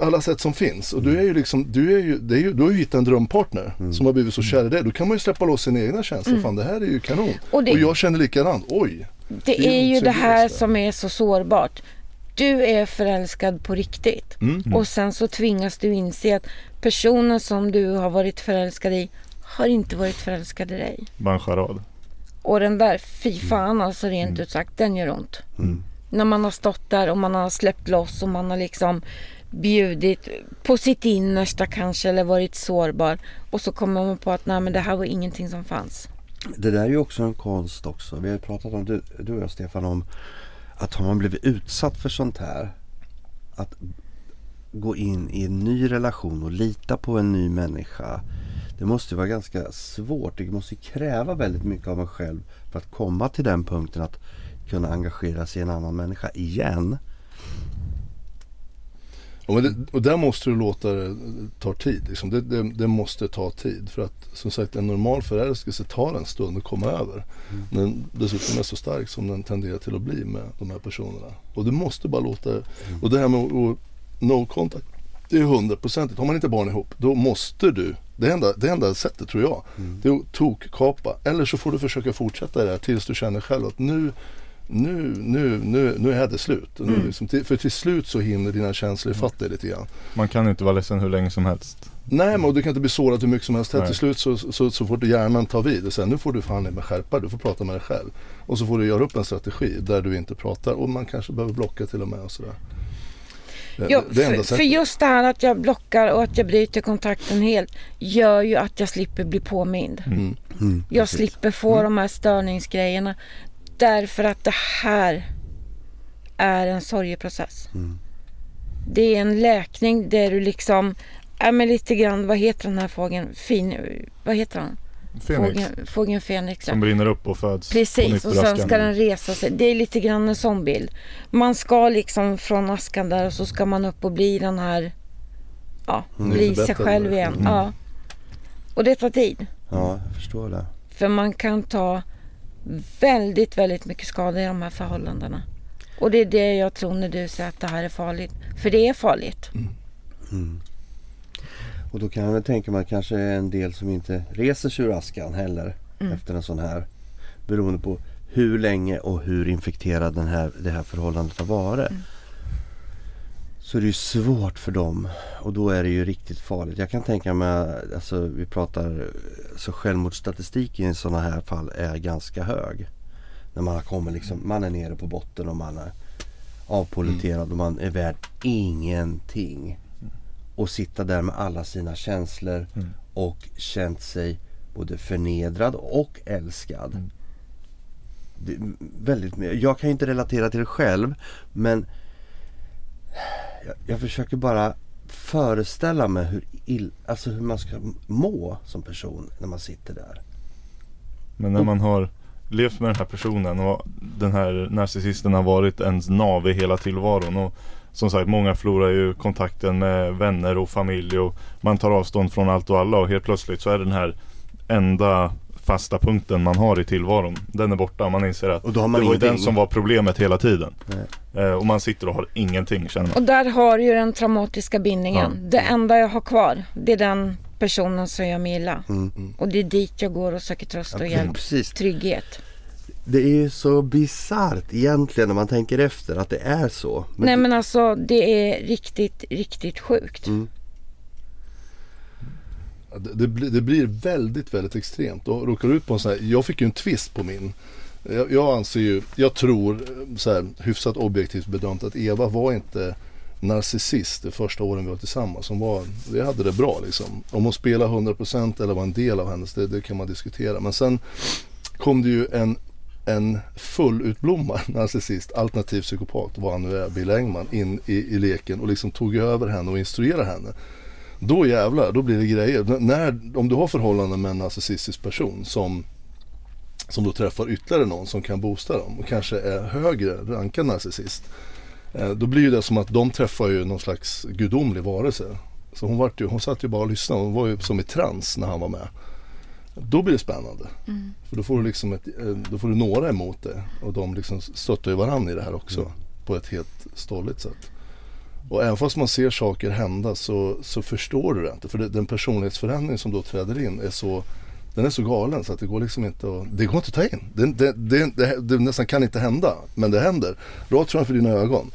[0.02, 0.94] alla sätt som finns.
[0.94, 2.94] Och du är ju liksom, du är ju, det är ju, du har ju hittat
[2.98, 4.84] en drömpartner som har blivit så kär i dig.
[4.84, 6.40] Då kan man ju släppa loss sina egna känslor.
[6.42, 7.30] Fan det här är ju kanon.
[7.50, 8.66] Och Och, det- jag känner likadant.
[8.70, 9.08] Oj!
[9.30, 10.50] Det Det är är ju det här det.
[10.50, 11.82] som är så sårbart.
[12.36, 14.42] Du är förälskad på riktigt.
[14.42, 14.76] Mm.
[14.76, 16.48] Och sen så tvingas du inse att
[16.82, 19.10] personen som du har varit förälskad i
[19.44, 21.04] har inte varit förälskad i dig.
[21.18, 21.82] Bara en charad.
[22.42, 25.42] Och den där, fy fan alltså rent ut sagt, den gör ont.
[25.60, 25.84] Mm.
[26.10, 29.02] När man har stått där och man har släppt loss och man har liksom
[29.50, 30.28] bjudit
[30.64, 33.18] på sitt innersta kanske eller varit sårbar.
[33.52, 36.09] Och så kommer man på att nej men det här var ingenting som fanns.
[36.58, 38.16] Det där är ju också en konst också.
[38.16, 40.06] Vi har ju pratat om, du, du och jag Stefan, om
[40.76, 42.76] att har man blivit utsatt för sånt här.
[43.56, 43.76] Att
[44.72, 48.22] gå in i en ny relation och lita på en ny människa.
[48.78, 50.38] Det måste ju vara ganska svårt.
[50.38, 54.02] Det måste ju kräva väldigt mycket av en själv för att komma till den punkten
[54.02, 54.20] att
[54.70, 56.98] kunna engagera sig i en annan människa igen.
[59.50, 61.16] Ja, det, och där måste du låta det
[61.60, 62.06] ta tid.
[62.10, 62.30] Liksom.
[62.30, 63.90] Det, det, det måste ta tid.
[63.90, 67.26] För att som sagt en normal förälskelse tar en stund att komma över.
[67.72, 71.34] Den dessutom är så stark som den tenderar till att bli med de här personerna.
[71.54, 72.64] Och du måste bara låta det.
[73.02, 73.78] Och det här med att
[74.22, 74.86] no contact.
[75.30, 76.20] Det är hundraprocentigt.
[76.20, 77.96] Har man inte barn ihop då måste du.
[78.18, 79.64] Det enda, det enda sättet tror jag.
[80.02, 81.16] Det är att tokkapa.
[81.24, 84.12] Eller så får du försöka fortsätta det här tills du känner själv att nu
[84.72, 86.70] nu, nu, nu, nu är det slut.
[86.78, 89.88] Nu, liksom, till, för till slut så hinner dina känslor ifatt dig lite grann.
[90.14, 91.92] Man kan inte vara ledsen hur länge som helst.
[92.06, 93.74] Nej men du kan inte bli sårad hur mycket som helst.
[93.74, 93.86] Nej.
[93.86, 96.42] Till slut så, så, så får du hjärnan ta vid och säga nu får du
[96.42, 98.10] fan med skärpa Du får prata med dig själv.
[98.46, 101.34] Och så får du göra upp en strategi där du inte pratar och man kanske
[101.34, 102.54] behöver blocka till och med och sådär.
[103.78, 107.72] Enda för, för just det här att jag blockar och att jag bryter kontakten helt
[108.00, 110.04] gör ju att jag slipper bli påmind.
[110.06, 110.36] Mm.
[110.62, 111.18] Mm, Jag precis.
[111.18, 113.16] slipper få de här störningsgrejerna
[113.80, 114.54] därför att det
[114.84, 115.26] här
[116.38, 117.70] är en sorgeprocess.
[117.74, 118.00] Mm.
[118.88, 120.96] Det är en läkning där du liksom,
[121.40, 123.30] ja men lite grann, vad heter den här fågeln?
[123.36, 123.76] Fin,
[124.24, 124.78] vad heter den?
[125.22, 125.60] Fenix.
[125.62, 126.68] Fågeln, fågeln Fenix.
[126.68, 126.72] ja.
[126.72, 129.50] Som brinner upp och föds Precis, och ur sen ska den resa sig.
[129.52, 130.92] Det är lite grann en sån bild.
[131.32, 134.92] Man ska liksom från askan där och så ska man upp och bli den här,
[135.88, 136.32] ja, Mm.
[136.32, 137.34] bli sig själv igen.
[137.34, 137.46] Mm.
[137.46, 137.74] Ja.
[138.74, 139.46] Och det tar tid.
[139.72, 140.66] Ja, jag förstår det.
[140.90, 142.02] För man kan ta
[143.00, 145.44] väldigt, väldigt mycket skada i de här förhållandena.
[146.00, 148.32] Och det är det jag tror när du säger att det här är farligt.
[148.62, 149.50] För det är farligt.
[150.32, 150.62] Mm.
[151.92, 154.86] Och då kan jag väl tänka mig att kanske en del som inte reser sig
[154.86, 156.14] ur askan heller Mm.
[156.14, 156.86] efter en sån här.
[157.48, 157.98] Beroende på
[158.32, 161.90] hur länge och hur infekterad den här, det här förhållandet har varit.
[161.90, 162.02] Mm.
[163.60, 165.08] Så det är ju svårt för dem
[165.42, 166.78] och då är det ju riktigt farligt.
[166.78, 169.08] Jag kan tänka mig, alltså vi pratar,
[169.60, 172.88] så självmordsstatistiken i sådana här fall är ganska hög.
[173.54, 175.92] När man kommit liksom, man är nere på botten och man är
[176.68, 179.80] avpoliterad och man är värd ingenting.
[180.56, 182.90] Och sitta där med alla sina känslor Mm.
[183.14, 184.40] och känt sig
[184.74, 186.94] både förnedrad och älskad.
[186.94, 187.10] Mm.
[188.38, 188.58] Det,
[189.04, 191.16] väldigt, jag kan ju inte relatera till det själv
[191.54, 191.86] men
[193.66, 194.74] jag, jag försöker bara
[195.12, 200.22] föreställa mig hur, ill, alltså hur man ska må som person när man sitter där.
[201.38, 202.10] Men när man har
[202.50, 203.82] levt med den här personen och
[204.20, 207.54] den här narcissisten har varit ens nav i hela tillvaron och
[207.92, 212.50] som sagt många förlorar ju kontakten med vänner och familj och man tar avstånd från
[212.50, 214.16] allt och alla och helt plötsligt så är den här
[214.68, 215.32] enda
[215.70, 218.10] fasta punkten man har i tillvaron den är borta.
[218.10, 219.46] Man inser att Och då har man det var ju den ingenting.
[219.46, 220.74] som var problemet hela tiden.
[221.34, 221.46] Nej.
[221.46, 223.16] Eh, och man sitter och har ingenting känner man.
[223.18, 225.32] Och där har du ju den traumatiska bindningen.
[225.36, 225.50] Ja.
[225.50, 228.84] Det enda jag har kvar, det är den personen som gör mig illa.
[228.90, 229.34] Mm.
[229.38, 231.34] Och det är dit jag går och söker tröst och hjälp.
[231.34, 231.70] Precis.
[231.70, 232.40] Trygghet.
[233.06, 237.06] Det är ju så bisarrt egentligen när man tänker efter att det är så.
[237.16, 240.28] Men Nej det- men alltså det är riktigt, riktigt sjukt.
[240.28, 240.48] Mm.
[242.98, 245.28] Det, det, blir, väldigt, väldigt extremt.
[245.28, 247.54] Och råkar du ut på en sån här, jag fick ju en twist på min.
[248.04, 252.54] Jag, jag anser ju, jag tror eh, så här, hyfsat objektivt bedömt att Eva var
[252.54, 252.96] inte
[253.40, 255.50] narcissist de första åren vi var tillsammans.
[255.50, 257.24] Hon var, vi hade det bra liksom.
[257.32, 260.60] Om hon spelade 100% eller var en del av hennes, det, det kan man diskutera.
[260.60, 261.00] Men sen
[261.78, 262.58] kom det ju en,
[263.06, 268.60] en fullutblommad narcissist, alternativ psykopat, vad han nu är, Bill Engman, in i, i leken
[268.60, 270.54] och liksom tog över henne och instruerade henne.
[271.20, 272.60] Då jävlar, då blir det grejer.
[272.60, 275.86] N- När, om du har förhållanden med en narcissistisk person som,
[276.90, 281.24] som då träffar ytterligare någon som kan boosta dem och kanske är högre rankad narcissist.
[281.94, 285.38] Eh, då blir ju det som att de träffar ju någon slags gudomlig varelse.
[285.74, 287.84] Så hon, vart ju, hon satt ju bara och lyssnade, hon var ju som i
[287.84, 288.88] trans när han var med.
[289.76, 290.68] Då blir det spännande.
[291.30, 294.14] För då får du liksom ett, eh, då får du några emot det och de
[294.14, 295.92] liksom stöttar ju varandra i det här också.
[296.26, 297.69] På ett helt stolligt sätt.
[298.50, 301.68] Och även fast man ser saker hända så, så förstår du det inte.
[301.68, 304.24] För det, den personlighetsförändring som då träder in är så
[304.76, 306.94] den är så galen så att det går liksom inte att, det går inte att
[306.94, 307.24] ta in.
[307.34, 310.36] Det, det, det, det, det nästan kan inte hända, men det händer.
[310.70, 311.72] Rakt framför dina ögon.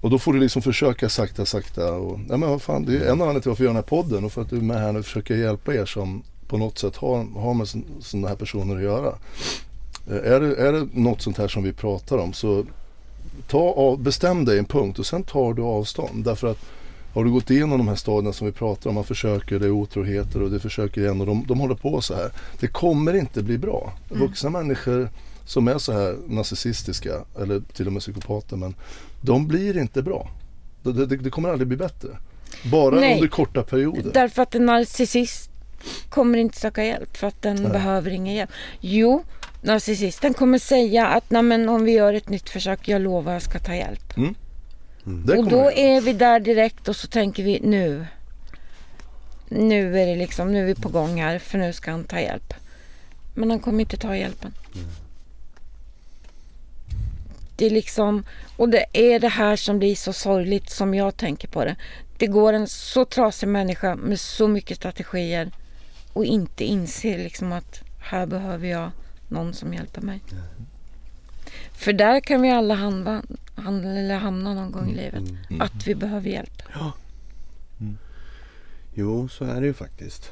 [0.00, 3.00] Och då får du liksom försöka sakta, sakta och, ja men vad fan, det är
[3.00, 4.60] en av anledningarna till varför jag gör den här podden och för att du är
[4.60, 7.68] med här nu och försöker hjälpa er som på något sätt har, har med
[8.00, 9.14] sådana här personer att göra.
[10.10, 12.64] Eh, är det, är det något sånt här som vi pratar om så
[13.46, 16.24] ta av, bestäm dig en punkt och sen tar du avstånd.
[16.24, 16.58] Därför att
[17.14, 19.70] har du gått igenom de här stadierna som vi pratar om, man försöker, det är
[19.70, 22.30] otroheter och det försöker igen och de, de håller på så här.
[22.60, 23.92] Det kommer inte bli bra.
[24.08, 25.08] Vuxna människor
[25.44, 28.74] som är så här narcissistiska eller till och med psykopater men
[29.20, 30.30] de blir inte bra.
[30.82, 32.08] Det, det, det kommer aldrig bli bättre.
[32.64, 33.14] Bara Nej.
[33.14, 34.10] under korta perioder.
[34.14, 35.50] Därför att en narcissist
[36.08, 37.72] kommer inte söka hjälp för att den Nej.
[37.72, 38.50] behöver ingen hjälp.
[38.80, 39.24] Jo,
[39.60, 43.42] narcissisten kommer säga att Nej, men om vi gör ett nytt försök, jag lovar jag
[43.42, 44.14] ska ta hjälp.
[45.04, 48.06] Det och kommer då är vi där direkt och så tänker vi nu.
[49.48, 52.20] Nu är det liksom, nu är vi på gång här för nu ska han ta
[52.20, 52.54] hjälp.
[53.34, 54.54] Men han kommer inte ta hjälpen.
[57.56, 58.24] Det är liksom,
[58.56, 61.76] och det är det här som blir så sorgligt som jag tänker på det.
[62.18, 65.50] Det går en så trasig människa med så mycket strategier
[66.12, 68.90] och inte inser liksom att här behöver jag
[69.30, 70.20] någon som hjälper mig.
[71.72, 73.22] För där kan vi alla hamna,
[73.54, 75.24] hamna, hamna någon gång i livet.
[75.50, 75.60] Mm.
[75.60, 76.62] Att vi behöver hjälp.
[78.94, 80.30] Jo, så är det ju faktiskt.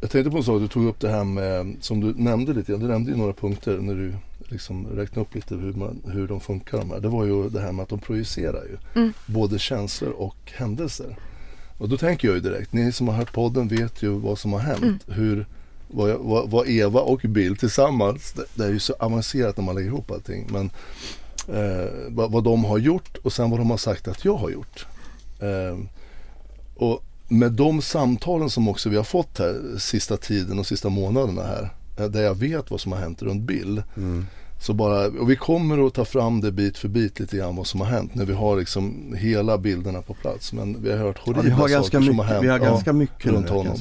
[0.00, 2.72] Jag tänkte på en sak, du tog upp det här med, som du nämnde lite
[2.72, 4.14] grann, du nämnde ju några punkter när du
[4.48, 7.00] liksom räknade upp lite hur, man, hur de funkar de här.
[7.00, 9.12] Det var ju det här med att de projicerar ju Mm.
[9.26, 11.16] både känslor och händelser.
[11.78, 14.52] Och då tänker jag ju direkt, ni som har hört podden vet ju vad som
[14.52, 14.82] har hänt.
[14.82, 14.98] Mm.
[15.06, 15.46] Hur,
[15.96, 19.74] vad, vad, vad Eva och Bill tillsammans, det, det är ju så avancerat när man
[19.74, 20.46] lägger ihop allting.
[20.52, 20.70] Men
[21.48, 24.50] eh, vad, vad de har gjort och sen vad de har sagt att jag har
[24.50, 24.86] gjort.
[25.40, 25.78] Eh,
[26.76, 31.42] och med de samtalen som också vi har fått här sista tiden och sista månaderna
[31.42, 31.70] här.
[31.98, 33.82] eh, Där jag vet vad som har hänt runt Bill.
[33.96, 34.26] Mm.
[34.60, 37.66] Så bara, och vi kommer att ta fram det bit för bit lite grann vad
[37.66, 40.52] som har hänt när vi har liksom hela bilderna på plats.
[40.52, 42.48] Men vi har hört Ja, horribla vi har saker ganska som har mycket, hänt vi
[42.48, 43.76] har ja, ganska mycket nu, runt jag honom.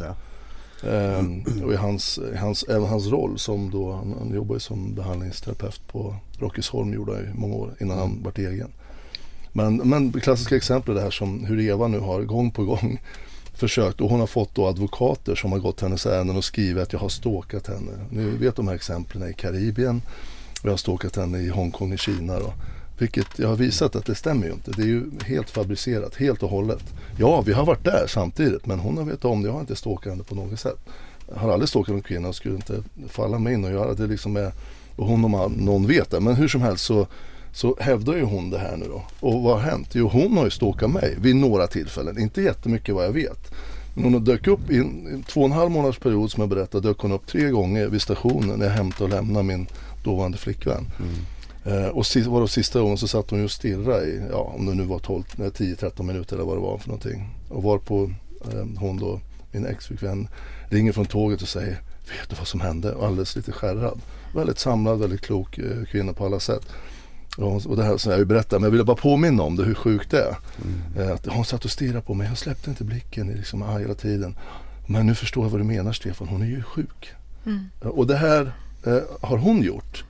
[0.85, 4.95] Um, och i hans, hans, även hans roll som då, han, han jobbar ju som
[4.95, 8.71] behandlingsterapeut på Rockesholm gjorde han ju i många år innan han vart egen.
[9.51, 13.01] Men, men klassiska exempel är det här som hur Eva nu har gång på gång
[13.53, 16.93] försökt och hon har fått då advokater som har gått hennes ärenden och skrivit att
[16.93, 17.91] jag har stalkat henne.
[18.09, 20.01] Ni vet de här exemplen i Karibien
[20.61, 22.53] och jag har stalkat henne i Hongkong i Kina då.
[22.97, 24.71] Vilket jag har visat att det stämmer ju inte.
[24.71, 26.83] Det är ju helt fabricerat, helt och hållet.
[27.19, 29.47] Ja, vi har varit där samtidigt men hon har vetat om det.
[29.47, 30.79] Jag har inte stalkat henne på något sätt.
[31.33, 34.07] Jag har aldrig stalkat en kvinna och skulle inte falla mig in och göra det.
[34.07, 34.51] Liksom är,
[34.95, 36.19] och hon om någon vet det.
[36.19, 37.07] Men hur som helst så,
[37.53, 39.03] så hävdar ju hon det här nu då.
[39.19, 39.87] Och vad har hänt?
[39.91, 42.19] Jo, hon har ju stalkat mig vid några tillfällen.
[42.19, 43.51] Inte jättemycket vad jag vet.
[43.93, 46.87] Men hon dök upp i en två och en halv månaders period som jag berättade
[46.87, 49.67] dök hon upp tre gånger vid stationen när jag hämtade och lämnade min
[50.03, 50.87] dåvarande flickvän.
[50.99, 51.15] Mm.
[51.65, 54.53] Eh, och sist, var det sista gången så satt hon ju och stirrade i, ja
[54.57, 57.29] om det nu var 12, nej, 10-13 minuter eller vad det var för någonting.
[57.49, 58.11] Och var på
[58.51, 59.19] eh, hon då,
[59.51, 60.27] min exflickvän,
[60.69, 61.81] ringer från tåget och säger
[62.19, 62.93] Vet du vad som hände?
[62.93, 63.99] Och alldeles lite skärrad.
[64.35, 66.67] Väldigt samlad, väldigt klok eh, kvinna på alla sätt.
[67.37, 69.63] Och, och det här som jag ju berättar, men jag ville bara påminna om det,
[69.63, 70.35] hur sjukt det är.
[71.01, 73.93] Eh, att hon satt och stirrade på mig, jag släppte inte blicken liksom, ah, hela
[73.93, 74.35] tiden.
[74.87, 77.11] Men nu förstår jag vad du menar Stefan, hon är ju sjuk.
[77.81, 78.51] Eh, Och det här
[78.85, 80.03] eh, har hon gjort.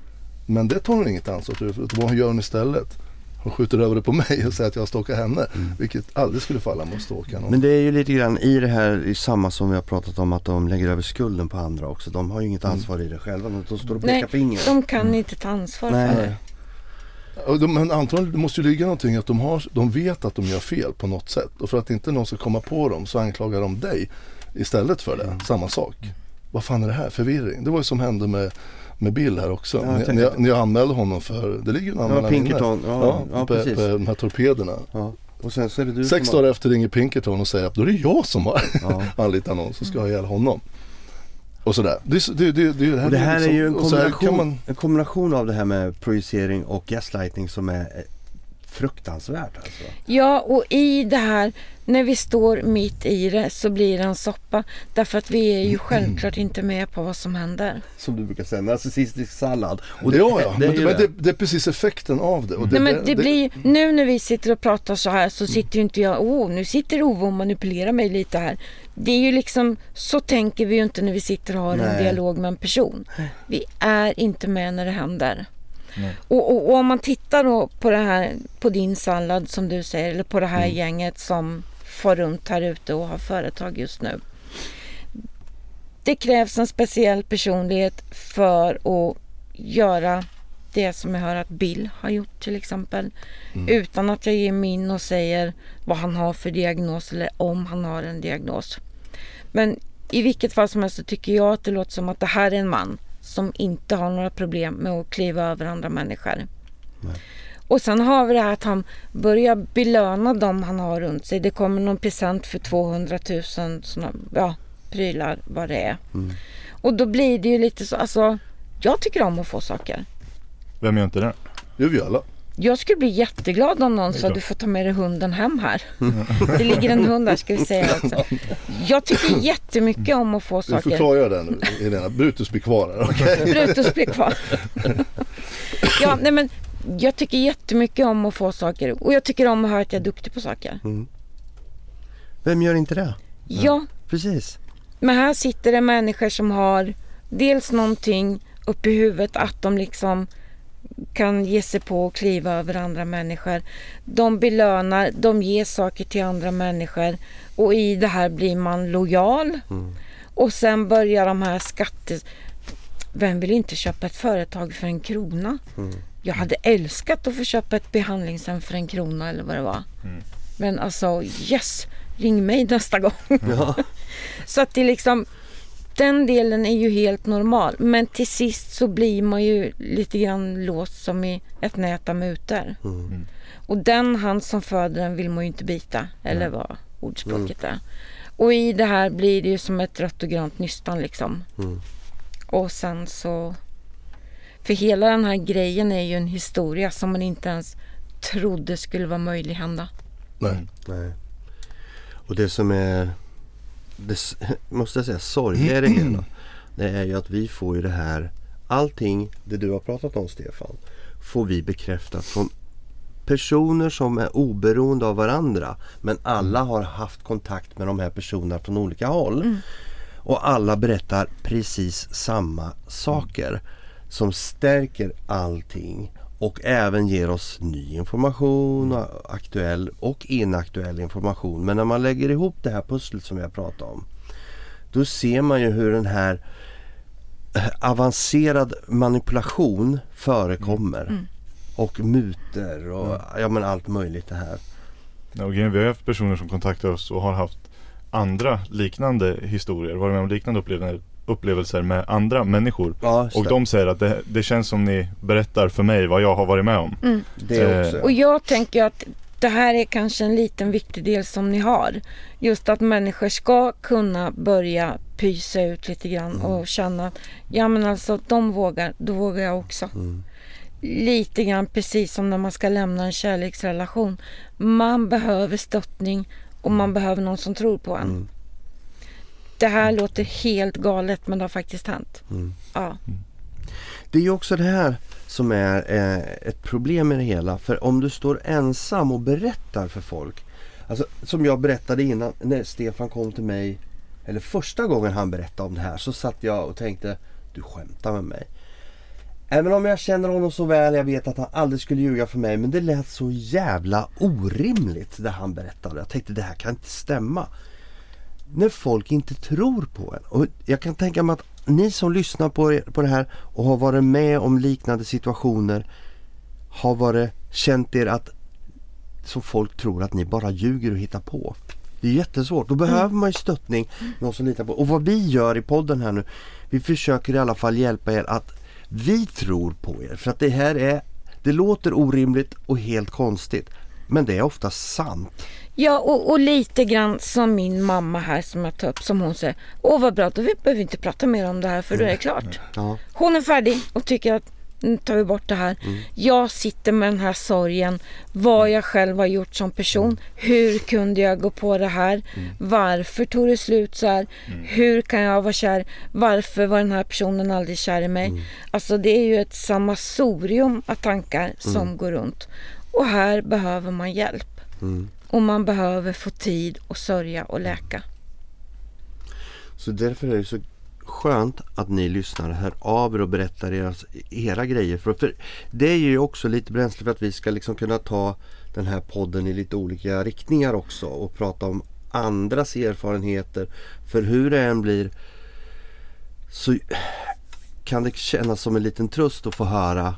[0.46, 1.74] Men det tar hon inget ansvar för.
[1.98, 2.98] Vad hon gör hon istället?
[3.44, 5.48] Hon skjuter över det på mig och säger att jag stalkar henne.
[5.80, 7.52] Vilket aldrig skulle falla mig att stalka någon.
[7.52, 10.20] Men det är ju lite grann i det här, i samma som vi har pratat
[10.20, 12.10] om att de lägger över skulden på andra också.
[12.10, 13.50] De har ju inget ansvar i det själva.
[13.50, 14.60] De de står och pekar Nej, finger.
[14.66, 16.16] de kan inte ta ansvar Nej.
[16.16, 16.36] för det.
[17.60, 20.46] De, men antagligen det måste ju ligga någonting att de, har, de vet att de
[20.46, 21.52] gör fel på något sätt.
[21.60, 24.10] Och för att inte någon ska komma på dem så anklagar de dig
[24.56, 25.46] istället för det.
[25.46, 25.96] Samma sak.
[26.52, 27.10] Vad fan är det här?
[27.10, 27.64] Förvirring.
[27.64, 28.52] Det var ju som hände med,
[28.98, 29.78] med Bill här också.
[29.86, 32.44] Ja, jag när, jag, när jag anmälde honom för, det ligger en anmälan inne.
[32.46, 32.82] Pinkerton.
[32.88, 33.76] Ja, ja, på, precis.
[33.76, 34.74] på de här torpederna.
[34.92, 35.14] Ja.
[35.42, 36.44] Och sen så är det du Sex som har...
[36.44, 39.04] dagar efter ringer Pinkerton och säger att då är det jag som har Ja.
[39.24, 40.60] anlitat någon som ska ha ihjäl honom.
[41.64, 41.98] Och sådär.
[42.04, 44.10] Det, är det, det, det, här Och det här är liksom- ju en så här
[44.10, 47.88] kombination, man, en kombination av det här med projicering och gaslighting som är
[48.76, 49.84] fruktansvärt alltså.
[50.06, 51.54] Ja, och i det här,
[51.86, 54.64] när vi står mitt i det så blir det en soppa.
[54.94, 57.82] Därför att vi är ju självklart inte med på vad som händer.
[57.98, 59.82] Som du brukar säga, narcissistisk sallad.
[60.04, 60.56] Och det, ja, ja.
[60.60, 61.08] det men, ju men det.
[61.08, 62.56] det, det är precis effekten av det.
[62.56, 65.76] Och Nej, men det blir, nu när vi sitter och pratar så här så sitter
[65.76, 68.58] ju inte jag, åh nu sitter Ove och manipulerar mig lite här.
[68.94, 71.80] Det är ju liksom, så tänker vi ju inte när vi sitter och har en
[71.80, 72.04] Nej.
[72.04, 73.06] dialog med en person.
[73.48, 75.46] Vi är inte med när det händer.
[75.98, 76.16] Nej.
[76.28, 79.84] Och, och, och om man tittar då på det här, på din sallad som du
[79.84, 84.02] säger, eller på det här gänget som far runt här ute och har företag just
[84.02, 84.20] nu.
[86.04, 89.18] Det krävs en speciell personlighet för att
[89.54, 90.24] göra
[90.74, 93.12] det som jag hör att Bill har gjort till exempel.
[93.68, 95.54] Utan att jag ger mig in och säger
[95.86, 98.78] vad han har för diagnos eller om han har en diagnos.
[99.52, 99.80] Men
[100.12, 102.52] i vilket fall som helst så tycker jag att det låter som att det här
[102.52, 106.48] är en man som inte har några problem med att kliva över andra människor.
[107.68, 111.40] Och sen har vi det här att han börjar belöna dem han har runt sig.
[111.40, 114.56] Det kommer någon present för 200 000 såna, ja,
[114.92, 115.98] prylar, vad det är.
[116.82, 118.38] Och då blir det ju lite så, alltså
[118.82, 120.06] jag tycker om att få saker.
[120.80, 121.34] Vem gör inte det?
[121.78, 122.22] Det gör vi alla.
[122.58, 125.82] Jag skulle bli jätteglad om någon sa du får ta med dig hunden hem här.
[126.58, 128.24] Det ligger en hund här ska vi säga också.
[128.88, 130.98] Jag tycker jättemycket om att få Du får saker.
[130.98, 132.10] klargöra det nu Helena.
[132.10, 133.04] Brutus blir kvar här.
[133.10, 133.46] okej?
[133.66, 134.34] Brutus blir kvar.
[136.02, 136.50] ja, nej men
[137.00, 140.00] jag tycker jättemycket om att få saker och jag tycker om att höra att jag
[140.00, 140.80] är duktig på saker.
[142.44, 143.16] Vem gör inte det?
[143.48, 144.60] Ja, Precis.
[145.00, 146.94] men här sitter det människor som har
[147.30, 150.28] dels någonting uppe i huvudet att de liksom
[151.14, 153.62] kan ge sig på och kliva över andra människor.
[154.06, 157.18] De belönar, de ger saker till andra människor
[157.56, 159.60] och i det här blir man lojal.
[160.34, 162.20] Och sen börjar de här skatte...
[163.14, 165.58] Vem vill inte köpa ett företag för en krona?
[166.22, 169.84] Jag hade älskat att få köpa ett behandlingshem för en krona eller vad det var.
[170.58, 173.12] Men alltså yes, ring mig nästa gång.
[173.28, 173.76] Ja.
[174.46, 175.26] Så att det liksom
[175.98, 177.76] den delen är ju helt normal.
[177.80, 182.16] Men till sist så blir man ju lite grann låst som i ett nät av
[182.16, 182.76] mutor.
[182.84, 183.28] Mm.
[183.68, 186.08] Och den hand som föder den vill man ju inte bita.
[186.24, 187.80] Eller vad ordspråket är.
[188.38, 191.44] Och i det här blir det ju som ett rött och grönt nystan liksom.
[191.58, 191.82] Mm.
[192.48, 193.56] Och sen så...
[194.64, 197.76] För hela den här grejen är ju en historia som man inte ens
[198.32, 199.90] trodde skulle vara möjlig hända.
[200.40, 200.68] Nej.
[200.88, 201.12] Nej.
[202.28, 203.10] Och det som är,
[203.96, 204.36] det,
[204.70, 206.26] måste jag säga, sorgliga i det hela.
[206.76, 208.32] Det är ju att vi får ju det här,
[208.68, 210.78] allting det du har pratat om Stefan,
[211.22, 212.50] får vi bekräftat från
[213.26, 215.76] personer som är oberoende av varandra.
[216.02, 219.58] Men alla har haft kontakt med de här personerna från olika håll.
[220.18, 223.62] Och alla berättar precis samma saker
[224.10, 226.12] som stärker allting
[226.46, 231.66] och även ger oss ny information, och aktuell och inaktuell information.
[231.66, 234.06] Men när man lägger ihop det här pusslet som jag pratade om
[234.96, 236.40] då ser man ju hur den här
[237.56, 241.06] eh, avancerad manipulation förekommer.
[241.06, 241.28] Mm.
[241.76, 244.58] Och muter och ja men allt möjligt det här.
[245.34, 247.58] Ja, vi har haft personer som kontaktar oss och har haft
[248.12, 252.96] andra liknande historier, varit med om liknande upplevelser, upplevelser med andra människor.
[253.02, 256.36] Ja, Och de säger att det, det känns som ni berättar för mig vad jag
[256.36, 256.96] har varit med om.
[257.04, 257.24] Mm.
[257.36, 257.98] det eh, också.
[258.00, 259.04] Och jag tänker att
[259.40, 261.94] det här är kanske en liten viktig del som ni har.
[262.40, 266.46] Just att människor ska kunna börja pysa ut lite grann Mm.
[266.46, 267.20] och känna att
[267.52, 269.90] ja men alltså de vågar, då vågar jag också.
[269.96, 270.24] Mm.
[270.82, 274.18] Lite grann precis som när man ska lämna en kärleksrelation.
[274.58, 276.30] Man behöver stöttning
[276.62, 278.30] och man behöver någon som tror på en.
[279.60, 279.74] Mm.
[279.74, 282.24] Det här låter helt galet men det har faktiskt hänt.
[282.30, 282.54] Mm.
[282.74, 282.98] Ja.
[284.12, 284.96] Det är ju också det här
[285.28, 287.58] som är eh, ett problem med det hela.
[287.58, 290.46] För om du står ensam och berättar för folk.
[290.88, 293.80] Alltså som jag berättade innan när Stefan kom till mig.
[294.26, 297.18] Eller första gången han berättade om det här så satt jag och tänkte
[297.54, 298.48] Du skämtar med mig.
[299.50, 302.38] Även om jag känner honom så väl, jag vet att han aldrig skulle ljuga för
[302.38, 302.58] mig.
[302.58, 306.00] Men det lät så jävla orimligt det han berättade.
[306.00, 307.48] Jag tänkte det här kan inte stämma.
[308.54, 310.24] När folk inte tror på en.
[310.30, 313.64] Och jag kan tänka mig att ni som lyssnar på, er, på det här och
[313.64, 315.86] har varit med om liknande situationer
[316.70, 318.30] har varit, känt er att
[319.26, 321.56] så folk tror att ni bara ljuger och hittar på.
[322.02, 322.70] Det är jättesvårt.
[322.70, 323.90] Då behöver man ju stöttning,
[324.20, 324.74] någon som litar på.
[324.74, 326.24] Och vad vi gör i podden här nu,
[326.70, 328.52] vi försöker i alla fall hjälpa er att
[328.90, 330.16] vi tror på er.
[330.16, 331.02] För att det här är,
[331.44, 333.70] det låter orimligt och helt konstigt.
[334.08, 335.30] Men det är ofta sant.
[335.76, 339.36] Ja, och, och lite grann som min mamma här som jag tar upp, som hon
[339.36, 339.56] säger.
[339.82, 342.08] Åh vad bra, då vi- behöver inte prata mer om det här för då är
[342.08, 342.60] det klart.
[342.76, 342.98] Ja.
[343.14, 345.76] Hon är färdig och tycker att nu tar vi bort det här.
[346.16, 348.00] Jag sitter med den här sorgen.
[348.34, 350.18] Vad jag själv har gjort som person.
[350.36, 352.22] Hur kunde jag gå på det här?
[352.60, 354.28] Varför tog det slut så här?
[354.64, 355.86] Hur kan jag vara kär?
[356.12, 358.28] Varför var den här personen aldrig kär i mig?
[358.72, 362.48] Alltså det är ju ett sammelsurium av tankar som går runt.
[362.92, 364.48] Och här behöver man hjälp.
[364.82, 365.10] Mm.
[365.36, 368.04] Och man behöver få tid att sörja och läka.
[369.76, 370.60] Så därför är det så
[371.00, 373.94] skönt att ni lyssnar hör av er och berättar era,
[374.30, 374.98] era grejer.
[374.98, 375.36] För, för
[375.72, 378.36] det är ju också lite bränsle för att vi ska liksom kunna ta
[378.74, 383.68] den här podden i lite olika riktningar också och prata om andras erfarenheter.
[384.08, 385.10] För hur det än blir
[386.52, 386.78] så
[387.84, 390.16] kan det kännas som en liten tröst att få höra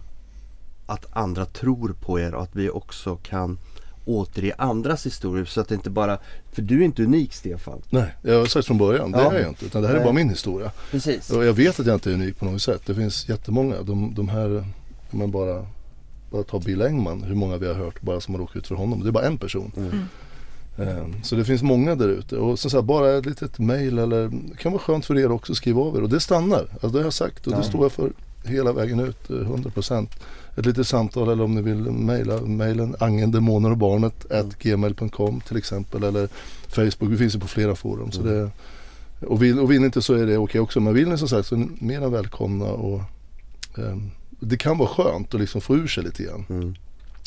[0.86, 3.58] att andra tror på er och att vi också kan
[4.08, 6.18] återge andras historier så att det inte bara,
[6.52, 7.82] för du är inte unik Stefan.
[7.90, 9.32] Nej, jag har sagt från början, det Ja.
[9.34, 9.66] är jag inte.
[9.66, 10.06] Utan det här är Nej.
[10.06, 10.72] bara min historia.
[10.92, 11.30] Precis.
[11.30, 12.82] Och jag vet att jag inte är unik på något sätt.
[12.86, 13.82] Det finns jättemånga.
[13.82, 14.58] De, de här,
[15.12, 15.66] om man bara,
[16.32, 18.76] bara tar Bill Engman, hur många vi har hört bara som har råkat ut för
[18.76, 19.04] honom.
[19.04, 19.72] Det är bara en person.
[19.78, 20.00] Mm.
[20.78, 22.38] Eh, Så det finns många där ute.
[22.38, 25.52] Och som sagt, bara ett litet mail eller det kan vara skönt för er också
[25.52, 26.02] att skriva av er.
[26.04, 26.68] Och det stannar.
[26.72, 27.58] Alltså det har jag sagt och Ja.
[27.58, 28.12] det står jag för
[28.44, 30.10] hela vägen ut, eh, 100%.
[30.58, 34.48] Ett litet samtal eller om ni vill mejla mejlen angendemoner och barnet Mm.
[34.48, 36.04] at gmail.com till exempel.
[36.04, 36.30] Eller
[36.68, 38.12] Facebook, vi finns ju på flera forum.
[38.12, 38.34] Så Mm.
[38.34, 38.50] det,
[39.28, 40.80] och, vill, och vill ni inte så är det okej också.
[40.80, 42.66] Men vill ni som sagt så är ni mer än välkomna.
[42.66, 43.02] Och,
[43.78, 46.46] ehm, det kan vara skönt att liksom få ur sig lite grann.
[46.50, 46.76] Mm.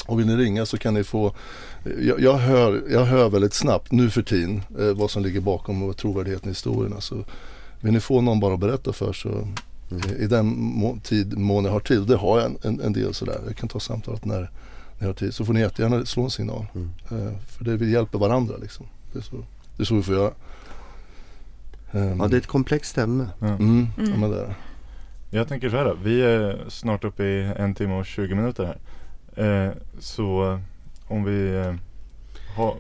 [0.07, 1.35] Och vill ni ringa så kan ni få,
[2.01, 5.83] jag, jag, hör, jag hör väldigt snabbt nu för tiden eh, vad som ligger bakom
[5.83, 7.01] och trovärdigheten i historierna.
[7.01, 7.25] Så
[7.81, 9.49] vill ni få någon bara att berätta för så
[9.91, 12.81] eh, i den må, tid, mån jag har tid, och det har jag en, en,
[12.81, 14.49] en del sådär, jag kan ta samtalet när, när
[14.99, 16.67] jag har tid, så får ni jättegärna slå en signal.
[16.75, 16.91] Mm.
[17.11, 18.87] Eh, för det, vi hjälper varandra liksom.
[19.13, 19.37] Det är så,
[19.77, 20.33] det är så vi får göra.
[21.93, 23.29] Ehm, Ja, det är ett komplext ämne.
[23.41, 24.55] mm, ja, men det är det.
[25.31, 25.97] Jag tänker så här då.
[26.05, 29.67] Vi är snart uppe i en timme och 20 minuter här.
[29.67, 30.61] Eh, så eh,
[31.07, 31.75] om vi eh,
[32.57, 32.77] har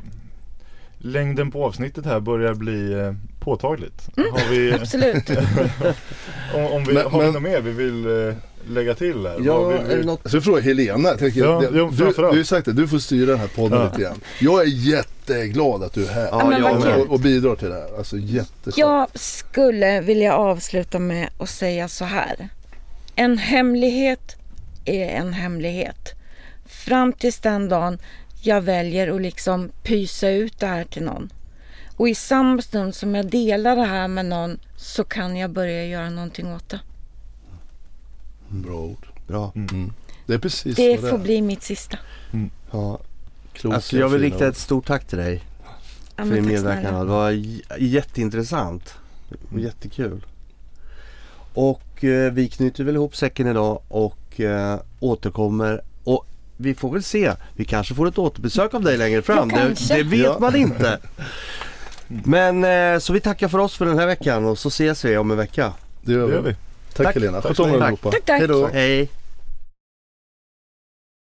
[0.98, 2.94] Längden på avsnittet här börjar bli
[3.40, 4.08] påtagligt.
[4.16, 5.30] Har vi, Absolut.
[6.54, 8.34] om, om vi, Men- har vi men- något mer vi vill eh,
[8.68, 9.36] lägga till här?
[9.44, 10.30] Ja, vi- är det något?
[10.30, 12.88] Så jag frågar Helena, jag tänker, Ja, det- jo, du, du ju sagt det, du
[12.88, 13.84] får styra den här podden Ja.
[13.84, 14.20] lite grann.
[14.40, 16.28] Jag är jätteglad att du är här.
[16.32, 16.92] Ja, jag kul.
[17.06, 17.98] och, och bidrar till det här.
[17.98, 18.76] Alltså jätteskönt.
[18.76, 22.48] Jag skulle vilja avsluta med att säga så här.
[23.14, 24.36] En hemlighet
[24.84, 26.14] är en hemlighet.
[26.66, 27.98] Fram tills den dagen
[28.42, 31.30] jag väljer att liksom pysa ut det här till någon.
[32.01, 35.86] Och i samma stund som jag delar det här med någon så kan jag börja
[35.86, 36.81] göra någonting åt det.
[38.48, 39.06] Bra ord.
[39.27, 39.52] Bra.
[39.55, 39.93] Mm.
[40.27, 41.18] Det är precis Det får är.
[41.18, 41.98] bli mitt sista.
[42.70, 42.98] Ja.
[43.52, 45.43] Kloka, Alltså jag vill rikta ett stort tack till dig
[46.16, 46.94] Ja, för din medverkan.
[46.94, 47.31] Det var
[47.78, 48.94] jätteintressant.
[49.48, 50.27] Var jättekul.
[51.55, 55.82] Och eh, vi knyter väl ihop säcken idag och eh, återkommer.
[56.05, 57.32] Och vi får väl se.
[57.56, 59.51] Vi kanske får ett återbesök av dig längre fram.
[59.51, 59.56] Ja,
[59.89, 60.36] Det, det vet Ja.
[60.40, 60.98] man inte.
[62.24, 65.16] Men eh, så vi tackar för oss för den här veckan och så ses vi
[65.16, 65.72] om en vecka.
[66.02, 66.54] Det gör vi.
[66.94, 67.14] Tack, Tack.
[67.14, 67.40] Helena.
[67.40, 68.10] Tack Sköt om er allihopa.
[68.10, 68.38] Tack, tack.
[68.38, 68.66] Hej då.
[68.66, 69.08] Hej!